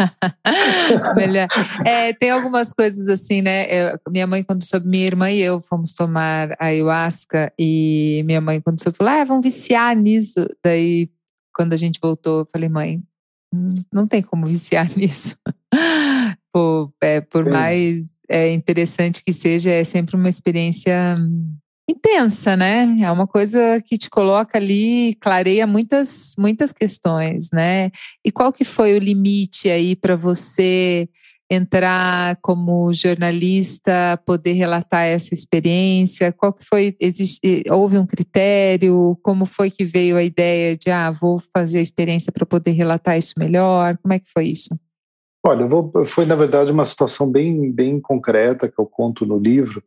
Melhor. 1.16 1.48
É, 1.84 2.12
tem 2.12 2.30
algumas 2.30 2.74
coisas 2.74 3.08
assim, 3.08 3.40
né? 3.40 3.66
Eu, 3.70 3.98
minha 4.10 4.26
mãe, 4.26 4.44
quando 4.44 4.62
soube, 4.62 4.86
minha 4.86 5.06
irmã 5.06 5.30
e 5.30 5.40
eu 5.40 5.60
fomos 5.62 5.94
tomar 5.94 6.54
ayahuasca, 6.60 7.52
e 7.58 8.22
minha 8.26 8.40
mãe, 8.40 8.60
quando 8.60 8.82
soube, 8.82 8.98
falou: 8.98 9.14
ah, 9.14 9.24
vão 9.24 9.40
viciar 9.40 9.96
nisso. 9.96 10.46
Daí, 10.62 11.10
quando 11.54 11.72
a 11.72 11.76
gente 11.76 11.98
voltou, 12.02 12.40
eu 12.40 12.48
falei, 12.52 12.68
mãe, 12.68 13.02
não 13.92 14.06
tem 14.06 14.22
como 14.22 14.46
viciar 14.46 14.90
nisso. 14.96 15.36
por, 16.52 16.92
é, 17.02 17.20
por 17.20 17.44
mais 17.44 18.10
é, 18.28 18.52
interessante 18.52 19.22
que 19.24 19.32
seja, 19.32 19.70
é 19.70 19.84
sempre 19.84 20.16
uma 20.16 20.28
experiência 20.28 21.16
intensa, 21.88 22.56
né? 22.56 22.96
É 23.02 23.10
uma 23.10 23.26
coisa 23.26 23.80
que 23.84 23.98
te 23.98 24.08
coloca 24.08 24.56
ali, 24.56 25.16
clareia 25.20 25.66
muitas, 25.66 26.34
muitas 26.38 26.72
questões, 26.72 27.48
né? 27.52 27.90
E 28.24 28.30
qual 28.30 28.52
que 28.52 28.64
foi 28.64 28.94
o 28.94 28.98
limite 28.98 29.68
aí 29.68 29.96
para 29.96 30.16
você 30.16 31.08
entrar 31.50 32.36
como 32.40 32.92
jornalista, 32.92 34.16
poder 34.24 34.52
relatar 34.52 35.04
essa 35.06 35.34
experiência? 35.34 36.32
Qual 36.32 36.52
que 36.52 36.64
foi? 36.64 36.96
Existe, 37.00 37.64
houve 37.68 37.98
um 37.98 38.06
critério? 38.06 39.18
Como 39.22 39.44
foi 39.44 39.70
que 39.70 39.84
veio 39.84 40.16
a 40.16 40.22
ideia 40.22 40.76
de 40.76 40.90
ah, 40.90 41.10
vou 41.10 41.40
fazer 41.52 41.78
a 41.78 41.82
experiência 41.82 42.30
para 42.30 42.46
poder 42.46 42.70
relatar 42.70 43.18
isso 43.18 43.34
melhor? 43.36 43.98
Como 43.98 44.14
é 44.14 44.20
que 44.20 44.30
foi 44.30 44.46
isso? 44.46 44.70
Olha, 45.44 45.66
vou, 45.66 45.90
foi 46.04 46.24
na 46.24 46.36
verdade 46.36 46.70
uma 46.70 46.86
situação 46.86 47.28
bem, 47.28 47.72
bem 47.72 48.00
concreta 48.00 48.68
que 48.68 48.78
eu 48.78 48.86
conto 48.86 49.26
no 49.26 49.38
livro, 49.38 49.82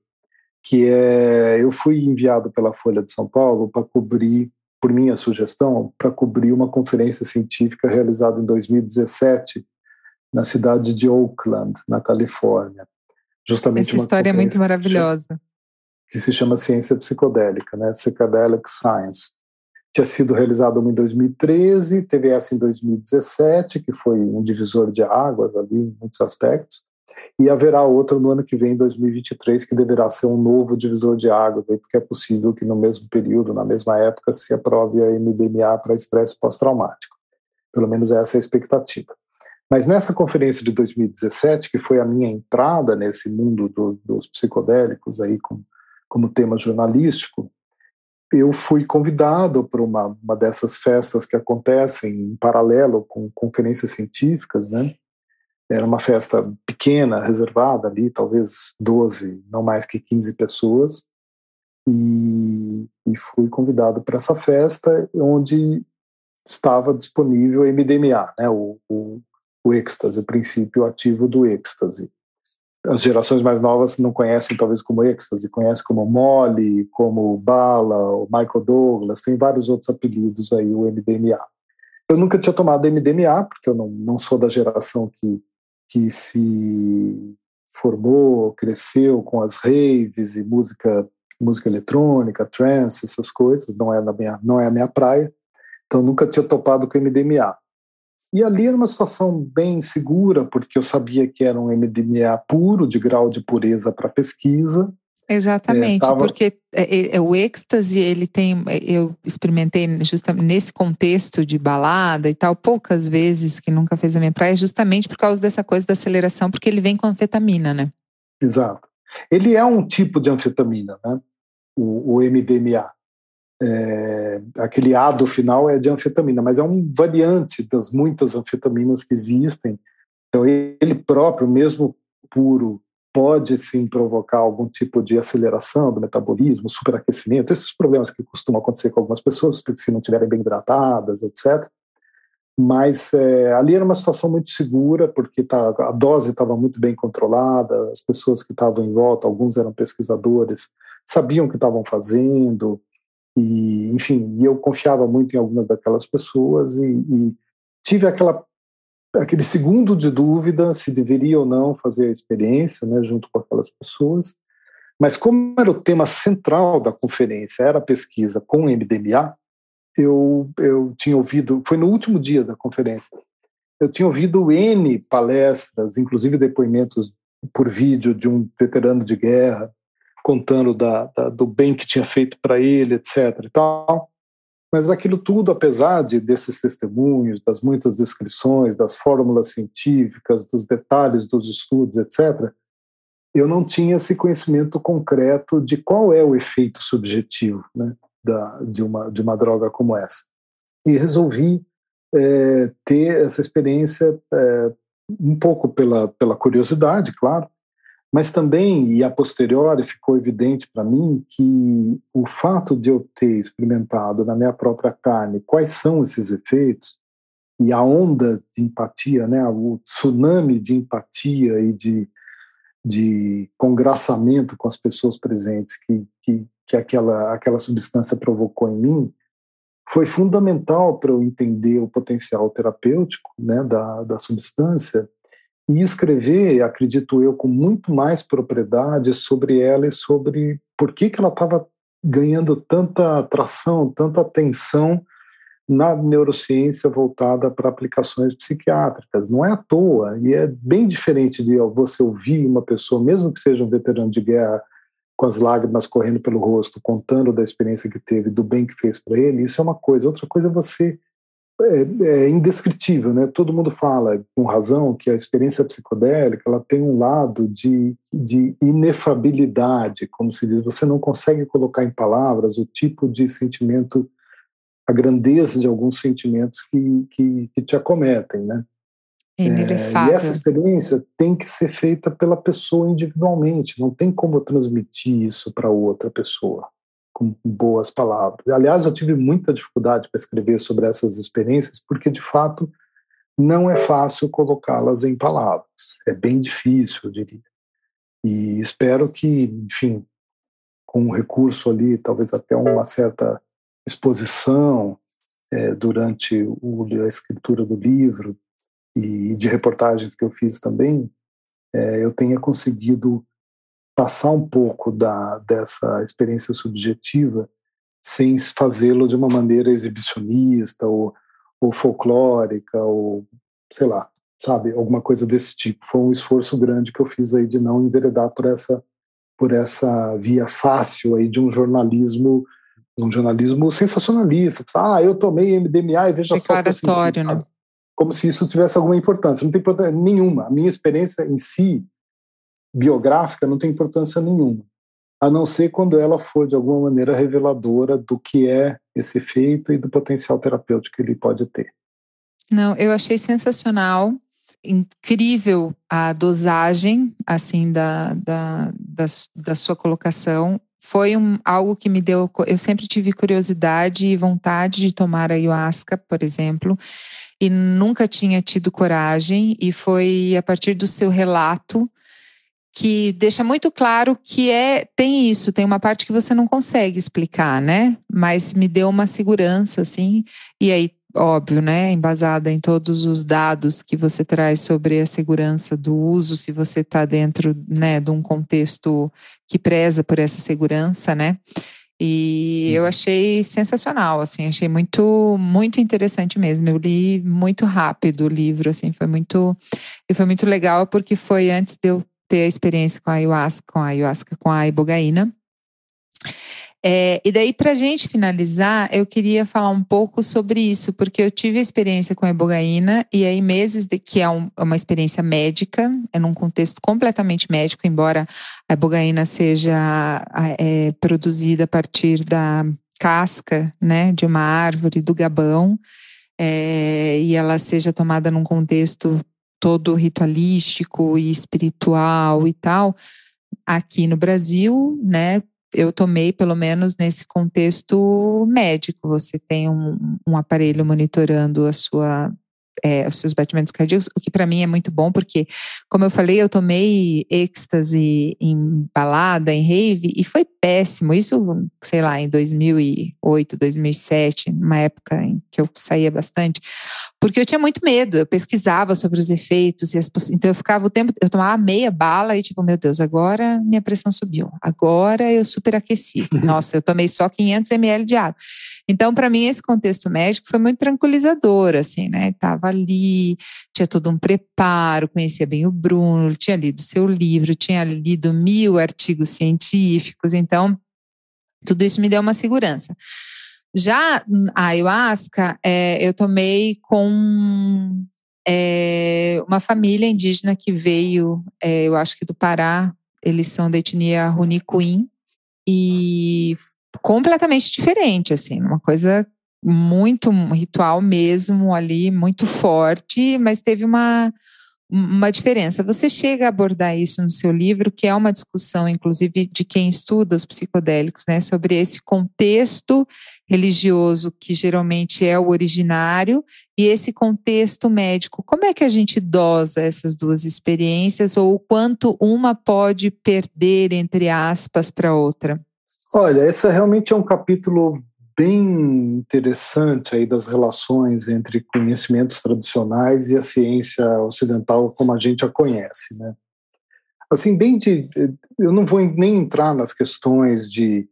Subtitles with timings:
[0.64, 4.52] que é eu fui enviado pela Folha de São Paulo para cobrir,
[4.82, 9.66] por minha sugestão, para cobrir uma conferência científica realizada em 2017
[10.34, 12.88] na cidade de Oakland, na Califórnia.
[13.48, 15.40] Justamente Essa história é muito maravilhosa.
[16.10, 17.92] Que se chama Ciência Psicodélica, né?
[17.92, 19.34] Psychedelic Science.
[19.94, 25.04] Tinha sido realizada uma em 2013, teve essa em 2017, que foi um divisor de
[25.04, 26.84] águas ali em muitos aspectos,
[27.40, 31.16] e haverá outra no ano que vem, em 2023, que deverá ser um novo divisor
[31.16, 35.20] de águas, porque é possível que no mesmo período, na mesma época, se aprove a
[35.20, 37.16] MDMA para estresse pós-traumático.
[37.72, 39.14] Pelo menos essa é a expectativa.
[39.74, 45.20] Mas nessa conferência de 2017, que foi a minha entrada nesse mundo do, dos psicodélicos
[45.20, 45.66] aí como,
[46.08, 47.52] como tema jornalístico,
[48.32, 54.70] eu fui convidado para uma, uma dessas festas que acontecem em paralelo com conferências científicas,
[54.70, 54.94] né?
[55.68, 61.08] Era uma festa pequena, reservada ali, talvez 12, não mais que 15 pessoas.
[61.90, 65.84] E, e fui convidado para essa festa, onde
[66.48, 69.20] estava disponível MDMA, né, o, o,
[69.64, 72.12] o êxtase, o princípio ativo do êxtase.
[72.86, 78.26] As gerações mais novas não conhecem talvez como êxtase, conhecem como Molly, como Bala, o
[78.26, 81.40] Michael Douglas, tem vários outros apelidos aí, o MDMA.
[82.10, 85.42] Eu nunca tinha tomado MDMA, porque eu não, não sou da geração que,
[85.88, 87.36] que se
[87.66, 91.10] formou, cresceu com as raves e música
[91.44, 95.34] música eletrônica, trance, essas coisas, não é, na minha, não é a minha praia.
[95.86, 97.56] Então nunca tinha topado com MDMA.
[98.34, 102.88] E ali era uma situação bem segura, porque eu sabia que era um MDMA puro,
[102.88, 104.92] de grau de pureza para pesquisa.
[105.30, 106.18] Exatamente, é, tava...
[106.18, 108.66] porque é, é, é, o êxtase, ele tem.
[108.82, 114.20] Eu experimentei justamente nesse contexto de balada e tal, poucas vezes, que nunca fez a
[114.20, 117.92] minha praia, justamente por causa dessa coisa da aceleração, porque ele vem com anfetamina, né?
[118.42, 118.88] Exato.
[119.32, 121.20] Ele é um tipo de anfetamina, né?
[121.78, 122.92] O, o MDMA.
[123.66, 129.04] É, aquele A do final é de anfetamina, mas é um variante das muitas anfetaminas
[129.04, 129.80] que existem.
[130.28, 131.96] Então, ele próprio, mesmo
[132.30, 132.82] puro,
[133.14, 138.90] pode sim provocar algum tipo de aceleração do metabolismo, superaquecimento, esses problemas que costumam acontecer
[138.90, 141.70] com algumas pessoas, se não estiverem bem hidratadas, etc.
[142.58, 146.96] Mas é, ali era uma situação muito segura, porque tá, a dose estava muito bem
[146.96, 150.70] controlada, as pessoas que estavam em volta, alguns eram pesquisadores,
[151.06, 152.82] sabiam o que estavam fazendo,
[153.36, 157.36] e enfim, eu confiava muito em algumas daquelas pessoas e, e
[157.84, 158.44] tive aquela
[159.16, 163.70] aquele segundo de dúvida se deveria ou não fazer a experiência, né, junto com aquelas
[163.70, 164.36] pessoas.
[165.00, 169.36] Mas como era o tema central da conferência, era a pesquisa com MDMA,
[169.98, 173.16] eu, eu tinha ouvido, foi no último dia da conferência,
[173.80, 177.16] eu tinha ouvido N palestras, inclusive depoimentos
[177.54, 179.72] por vídeo de um veterano de guerra,
[180.24, 183.40] contando da, da do bem que tinha feito para ele, etc.
[183.44, 184.10] E tal.
[184.72, 191.28] Mas aquilo tudo, apesar de desses testemunhos, das muitas descrições, das fórmulas científicas, dos detalhes
[191.28, 192.52] dos estudos, etc.,
[193.36, 198.84] eu não tinha esse conhecimento concreto de qual é o efeito subjetivo né, da, de,
[198.84, 200.24] uma, de uma droga como essa.
[200.88, 201.64] E resolvi
[202.16, 204.74] é, ter essa experiência é,
[205.20, 207.48] um pouco pela, pela curiosidade, claro,
[208.14, 213.40] mas também, e a posteriori, ficou evidente para mim que o fato de eu ter
[213.40, 216.96] experimentado na minha própria carne quais são esses efeitos,
[217.60, 222.08] e a onda de empatia, né, o tsunami de empatia e de,
[222.86, 229.14] de congraçamento com as pessoas presentes que, que, que aquela, aquela substância provocou em mim,
[229.90, 235.10] foi fundamental para eu entender o potencial terapêutico né, da, da substância
[235.70, 241.20] e escrever, acredito eu, com muito mais propriedade sobre ela e sobre por que, que
[241.20, 241.66] ela estava
[242.04, 245.02] ganhando tanta atração, tanta atenção
[245.68, 249.30] na neurociência voltada para aplicações psiquiátricas.
[249.30, 253.40] Não é à toa, e é bem diferente de você ouvir uma pessoa, mesmo que
[253.40, 254.62] seja um veterano de guerra,
[255.16, 259.02] com as lágrimas correndo pelo rosto, contando da experiência que teve, do bem que fez
[259.02, 260.08] para ele, isso é uma coisa.
[260.08, 261.00] Outra coisa é você
[261.66, 263.28] é, é, indescritível, né?
[263.28, 268.56] Todo mundo fala, com razão, que a experiência psicodélica ela tem um lado de, de
[268.62, 270.64] inefabilidade, como se diz.
[270.64, 274.10] Você não consegue colocar em palavras o tipo de sentimento,
[274.88, 278.64] a grandeza de alguns sentimentos que, que, que te acometem, né?
[279.40, 285.24] É, e essa experiência tem que ser feita pela pessoa individualmente, não tem como transmitir
[285.24, 286.70] isso para outra pessoa
[287.32, 288.48] com boas palavras.
[288.48, 292.72] Aliás, eu tive muita dificuldade para escrever sobre essas experiências, porque de fato
[293.38, 295.98] não é fácil colocá-las em palavras.
[296.08, 297.42] É bem difícil, eu diria.
[298.24, 300.06] E espero que, enfim,
[300.86, 303.42] com um recurso ali, talvez até uma certa
[303.88, 304.98] exposição
[305.52, 308.38] é, durante o, a escritura do livro
[308.96, 311.12] e de reportagens que eu fiz também,
[311.76, 313.26] é, eu tenha conseguido
[313.96, 317.50] passar um pouco da, dessa experiência subjetiva
[318.04, 321.14] sem fazê-lo de uma maneira exibicionista ou,
[321.62, 323.26] ou folclórica ou
[323.72, 324.10] sei lá,
[324.44, 325.86] sabe, alguma coisa desse tipo.
[325.86, 328.84] Foi um esforço grande que eu fiz aí de não enveredar por essa
[329.36, 332.46] por essa via fácil aí de um jornalismo
[332.98, 334.64] um jornalismo sensacionalista.
[334.76, 336.62] Ah, eu tomei MDMA e veja só.
[336.62, 337.44] Declaratório, né?
[337.96, 339.44] Como se isso tivesse alguma importância.
[339.44, 340.46] Não tem importância nenhuma.
[340.46, 341.84] A minha experiência em si
[342.74, 344.64] biográfica não tem importância nenhuma,
[345.22, 349.72] a não ser quando ela for de alguma maneira reveladora do que é esse efeito
[349.72, 351.74] e do potencial terapêutico que ele pode ter.
[352.52, 354.14] Não, eu achei sensacional,
[354.64, 359.06] incrível a dosagem assim da, da, da,
[359.36, 360.60] da sua colocação.
[360.80, 362.30] Foi um, algo que me deu.
[362.46, 366.78] Eu sempre tive curiosidade e vontade de tomar ayahuasca, por exemplo,
[367.40, 369.56] e nunca tinha tido coragem.
[369.60, 371.90] E foi a partir do seu relato
[372.76, 376.98] que deixa muito claro que é tem isso, tem uma parte que você não consegue
[376.98, 377.96] explicar, né?
[378.12, 380.24] Mas me deu uma segurança assim.
[380.60, 385.78] E aí, óbvio, né, embasada em todos os dados que você traz sobre a segurança
[385.78, 389.12] do uso, se você está dentro, né, de um contexto
[389.48, 391.38] que preza por essa segurança, né?
[392.02, 392.90] E eu uhum.
[392.90, 396.68] achei sensacional, assim, achei muito, muito interessante mesmo.
[396.68, 399.56] Eu li muito rápido o livro, assim, foi muito,
[400.10, 402.04] e foi muito legal porque foi antes de eu
[402.34, 405.32] ter a experiência com a ayahuasca, com a ayahuasca, com a ibogaína.
[406.84, 411.22] É, e daí, para a gente finalizar, eu queria falar um pouco sobre isso, porque
[411.22, 414.76] eu tive a experiência com a ibogaína, e aí meses de que é um, uma
[414.76, 418.28] experiência médica, é num contexto completamente médico, embora
[418.68, 420.26] a ibogaína seja
[420.58, 422.66] é, produzida a partir da
[423.00, 425.78] casca né, de uma árvore do Gabão,
[426.40, 429.24] é, e ela seja tomada num contexto
[429.64, 432.94] todo ritualístico e espiritual e tal,
[433.66, 435.42] aqui no Brasil, né,
[435.74, 439.08] eu tomei, pelo menos nesse contexto médico.
[439.08, 442.30] Você tem um, um aparelho monitorando a sua
[442.84, 445.46] é, os seus batimentos cardíacos, o que para mim é muito bom, porque,
[445.90, 451.14] como eu falei, eu tomei êxtase em balada, em rave, e foi péssimo.
[451.14, 456.62] Isso, sei lá, em 2008, 2007, numa época em que eu saía bastante,
[457.20, 458.18] porque eu tinha muito medo.
[458.18, 461.92] Eu pesquisava sobre os efeitos, e as, então eu ficava o tempo, eu tomava meia
[461.92, 466.28] bala e, tipo, meu Deus, agora minha pressão subiu, agora eu superaqueci.
[466.32, 468.36] Nossa, eu tomei só 500 ml de água.
[468.88, 472.34] Então, para mim, esse contexto médico foi muito tranquilizador, assim, né?
[472.34, 473.38] Tava ali,
[473.74, 478.78] tinha todo um preparo, conhecia bem o Bruno, tinha lido seu livro, tinha lido mil
[478.78, 480.78] artigos científicos, então
[481.66, 482.96] tudo isso me deu uma segurança.
[483.76, 484.24] Já
[484.54, 488.06] a ayahuasca, é, eu tomei com
[488.48, 493.78] é, uma família indígena que veio, é, eu acho que do Pará, eles são da
[493.78, 495.08] etnia Runicuim,
[495.68, 496.56] e
[497.02, 499.26] completamente diferente, assim, uma coisa
[499.64, 504.34] muito um ritual mesmo ali, muito forte, mas teve uma,
[504.90, 505.82] uma diferença.
[505.84, 509.90] Você chega a abordar isso no seu livro, que é uma discussão, inclusive, de quem
[509.90, 513.08] estuda os psicodélicos, né, sobre esse contexto
[513.48, 516.44] religioso que geralmente é o originário
[516.78, 518.44] e esse contexto médico.
[518.44, 523.94] Como é que a gente dosa essas duas experiências ou o quanto uma pode perder,
[523.94, 525.60] entre aspas, para outra?
[526.16, 528.04] Olha, esse realmente é um capítulo
[528.38, 535.44] bem interessante aí das relações entre conhecimentos tradicionais e a ciência ocidental como a gente
[535.44, 536.36] a conhece, né?
[537.32, 538.08] Assim, bem de,
[538.60, 541.10] eu não vou nem entrar nas questões de,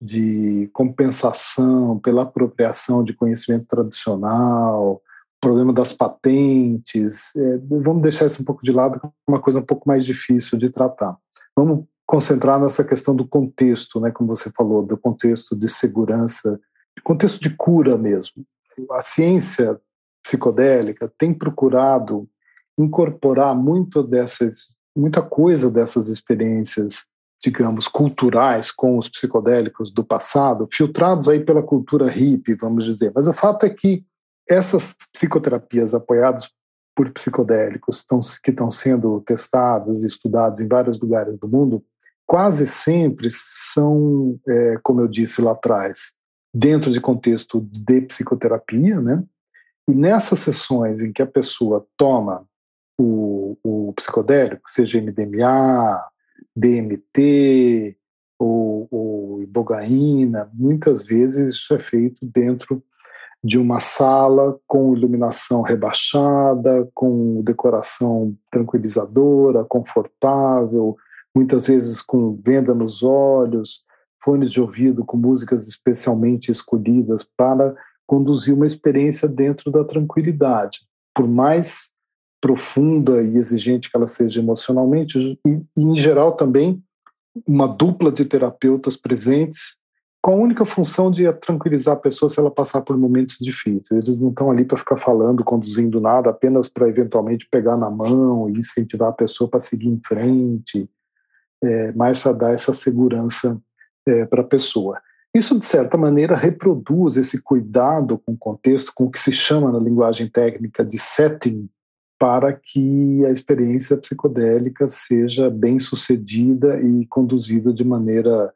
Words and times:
de 0.00 0.68
compensação 0.74 1.98
pela 1.98 2.24
apropriação 2.24 3.02
de 3.02 3.14
conhecimento 3.14 3.66
tradicional, 3.66 5.00
problema 5.40 5.72
das 5.72 5.94
patentes, 5.94 7.34
é, 7.34 7.58
vamos 7.58 8.02
deixar 8.02 8.26
isso 8.26 8.42
um 8.42 8.44
pouco 8.44 8.62
de 8.62 8.72
lado, 8.72 9.00
é 9.02 9.08
uma 9.26 9.40
coisa 9.40 9.58
um 9.58 9.64
pouco 9.64 9.88
mais 9.88 10.04
difícil 10.04 10.58
de 10.58 10.68
tratar. 10.68 11.16
Vamos 11.56 11.86
concentrar 12.06 12.60
nessa 12.60 12.84
questão 12.84 13.14
do 13.14 13.26
contexto, 13.26 14.00
né, 14.00 14.10
como 14.10 14.34
você 14.34 14.50
falou, 14.50 14.84
do 14.84 14.96
contexto 14.96 15.56
de 15.56 15.68
segurança, 15.68 16.60
contexto 17.02 17.40
de 17.40 17.54
cura 17.56 17.96
mesmo. 17.98 18.44
A 18.92 19.00
ciência 19.00 19.80
psicodélica 20.22 21.12
tem 21.18 21.32
procurado 21.32 22.28
incorporar 22.78 23.54
muito 23.54 24.02
dessas, 24.02 24.74
muita 24.96 25.22
coisa 25.22 25.70
dessas 25.70 26.08
experiências, 26.08 27.06
digamos, 27.42 27.86
culturais 27.86 28.70
com 28.70 28.98
os 28.98 29.08
psicodélicos 29.08 29.92
do 29.92 30.02
passado, 30.02 30.66
filtrados 30.72 31.28
aí 31.28 31.44
pela 31.44 31.62
cultura 31.62 32.08
hippie, 32.08 32.54
vamos 32.54 32.84
dizer. 32.84 33.12
Mas 33.14 33.28
o 33.28 33.32
fato 33.32 33.64
é 33.66 33.70
que 33.70 34.04
essas 34.48 34.94
psicoterapias 35.12 35.94
apoiadas 35.94 36.50
por 36.96 37.10
psicodélicos 37.10 38.04
que 38.42 38.50
estão 38.50 38.70
sendo 38.70 39.20
testadas 39.20 40.02
e 40.02 40.06
estudadas 40.06 40.60
em 40.60 40.68
vários 40.68 40.98
lugares 40.98 41.38
do 41.38 41.48
mundo, 41.48 41.84
quase 42.26 42.66
sempre 42.66 43.28
são, 43.30 44.38
é, 44.48 44.78
como 44.82 45.00
eu 45.00 45.08
disse 45.08 45.40
lá 45.40 45.52
atrás, 45.52 46.14
dentro 46.52 46.90
de 46.90 47.00
contexto 47.00 47.60
de 47.60 48.02
psicoterapia, 48.02 49.00
né? 49.00 49.22
E 49.88 49.92
nessas 49.92 50.38
sessões 50.38 51.02
em 51.02 51.12
que 51.12 51.20
a 51.20 51.26
pessoa 51.26 51.86
toma 51.96 52.46
o, 52.98 53.58
o 53.62 53.92
psicodélico, 53.94 54.70
seja 54.70 55.00
MDMA, 55.00 56.02
DMT 56.56 57.96
ou, 58.38 58.88
ou 58.90 59.42
ibogaína, 59.42 60.48
muitas 60.54 61.04
vezes 61.04 61.54
isso 61.56 61.74
é 61.74 61.78
feito 61.78 62.24
dentro 62.24 62.82
de 63.42 63.58
uma 63.58 63.78
sala 63.78 64.58
com 64.66 64.96
iluminação 64.96 65.60
rebaixada, 65.60 66.88
com 66.94 67.42
decoração 67.42 68.34
tranquilizadora, 68.50 69.64
confortável, 69.64 70.96
muitas 71.34 71.66
vezes 71.66 72.00
com 72.00 72.40
venda 72.44 72.74
nos 72.74 73.02
olhos, 73.02 73.82
fones 74.22 74.50
de 74.50 74.60
ouvido 74.60 75.04
com 75.04 75.16
músicas 75.16 75.66
especialmente 75.66 76.50
escolhidas 76.50 77.28
para 77.36 77.74
conduzir 78.06 78.54
uma 78.54 78.66
experiência 78.66 79.28
dentro 79.28 79.70
da 79.70 79.84
tranquilidade. 79.84 80.80
Por 81.14 81.28
mais 81.28 81.92
profunda 82.40 83.22
e 83.22 83.36
exigente 83.36 83.90
que 83.90 83.96
ela 83.96 84.06
seja 84.06 84.40
emocionalmente, 84.40 85.38
e, 85.46 85.62
em 85.76 85.96
geral 85.96 86.36
também 86.36 86.82
uma 87.46 87.66
dupla 87.66 88.12
de 88.12 88.24
terapeutas 88.24 88.96
presentes 88.96 89.76
com 90.22 90.32
a 90.32 90.36
única 90.36 90.64
função 90.64 91.10
de 91.10 91.30
tranquilizar 91.34 91.94
a 91.96 92.00
pessoa 92.00 92.30
se 92.30 92.38
ela 92.38 92.50
passar 92.50 92.80
por 92.80 92.96
momentos 92.96 93.36
difíceis. 93.38 93.90
Eles 93.90 94.18
não 94.18 94.30
estão 94.30 94.50
ali 94.50 94.64
para 94.64 94.78
ficar 94.78 94.96
falando, 94.96 95.44
conduzindo 95.44 96.00
nada, 96.00 96.30
apenas 96.30 96.66
para 96.66 96.88
eventualmente 96.88 97.46
pegar 97.50 97.76
na 97.76 97.90
mão 97.90 98.48
e 98.48 98.58
incentivar 98.58 99.08
a 99.08 99.12
pessoa 99.12 99.50
para 99.50 99.60
seguir 99.60 99.88
em 99.88 100.00
frente, 100.02 100.88
é, 101.64 101.92
mais 101.92 102.20
para 102.20 102.32
dar 102.32 102.52
essa 102.52 102.72
segurança 102.72 103.60
é, 104.06 104.24
para 104.26 104.42
a 104.42 104.46
pessoa. 104.46 105.00
Isso, 105.34 105.58
de 105.58 105.64
certa 105.64 105.96
maneira, 105.96 106.36
reproduz 106.36 107.16
esse 107.16 107.42
cuidado 107.42 108.18
com 108.18 108.32
o 108.32 108.38
contexto, 108.38 108.92
com 108.94 109.04
o 109.04 109.10
que 109.10 109.20
se 109.20 109.32
chama 109.32 109.72
na 109.72 109.80
linguagem 109.80 110.28
técnica 110.28 110.84
de 110.84 110.98
setting, 110.98 111.68
para 112.18 112.52
que 112.52 113.24
a 113.26 113.30
experiência 113.30 113.96
psicodélica 113.96 114.88
seja 114.88 115.50
bem 115.50 115.80
sucedida 115.80 116.80
e 116.80 117.04
conduzida 117.06 117.72
de 117.72 117.82
maneira 117.82 118.52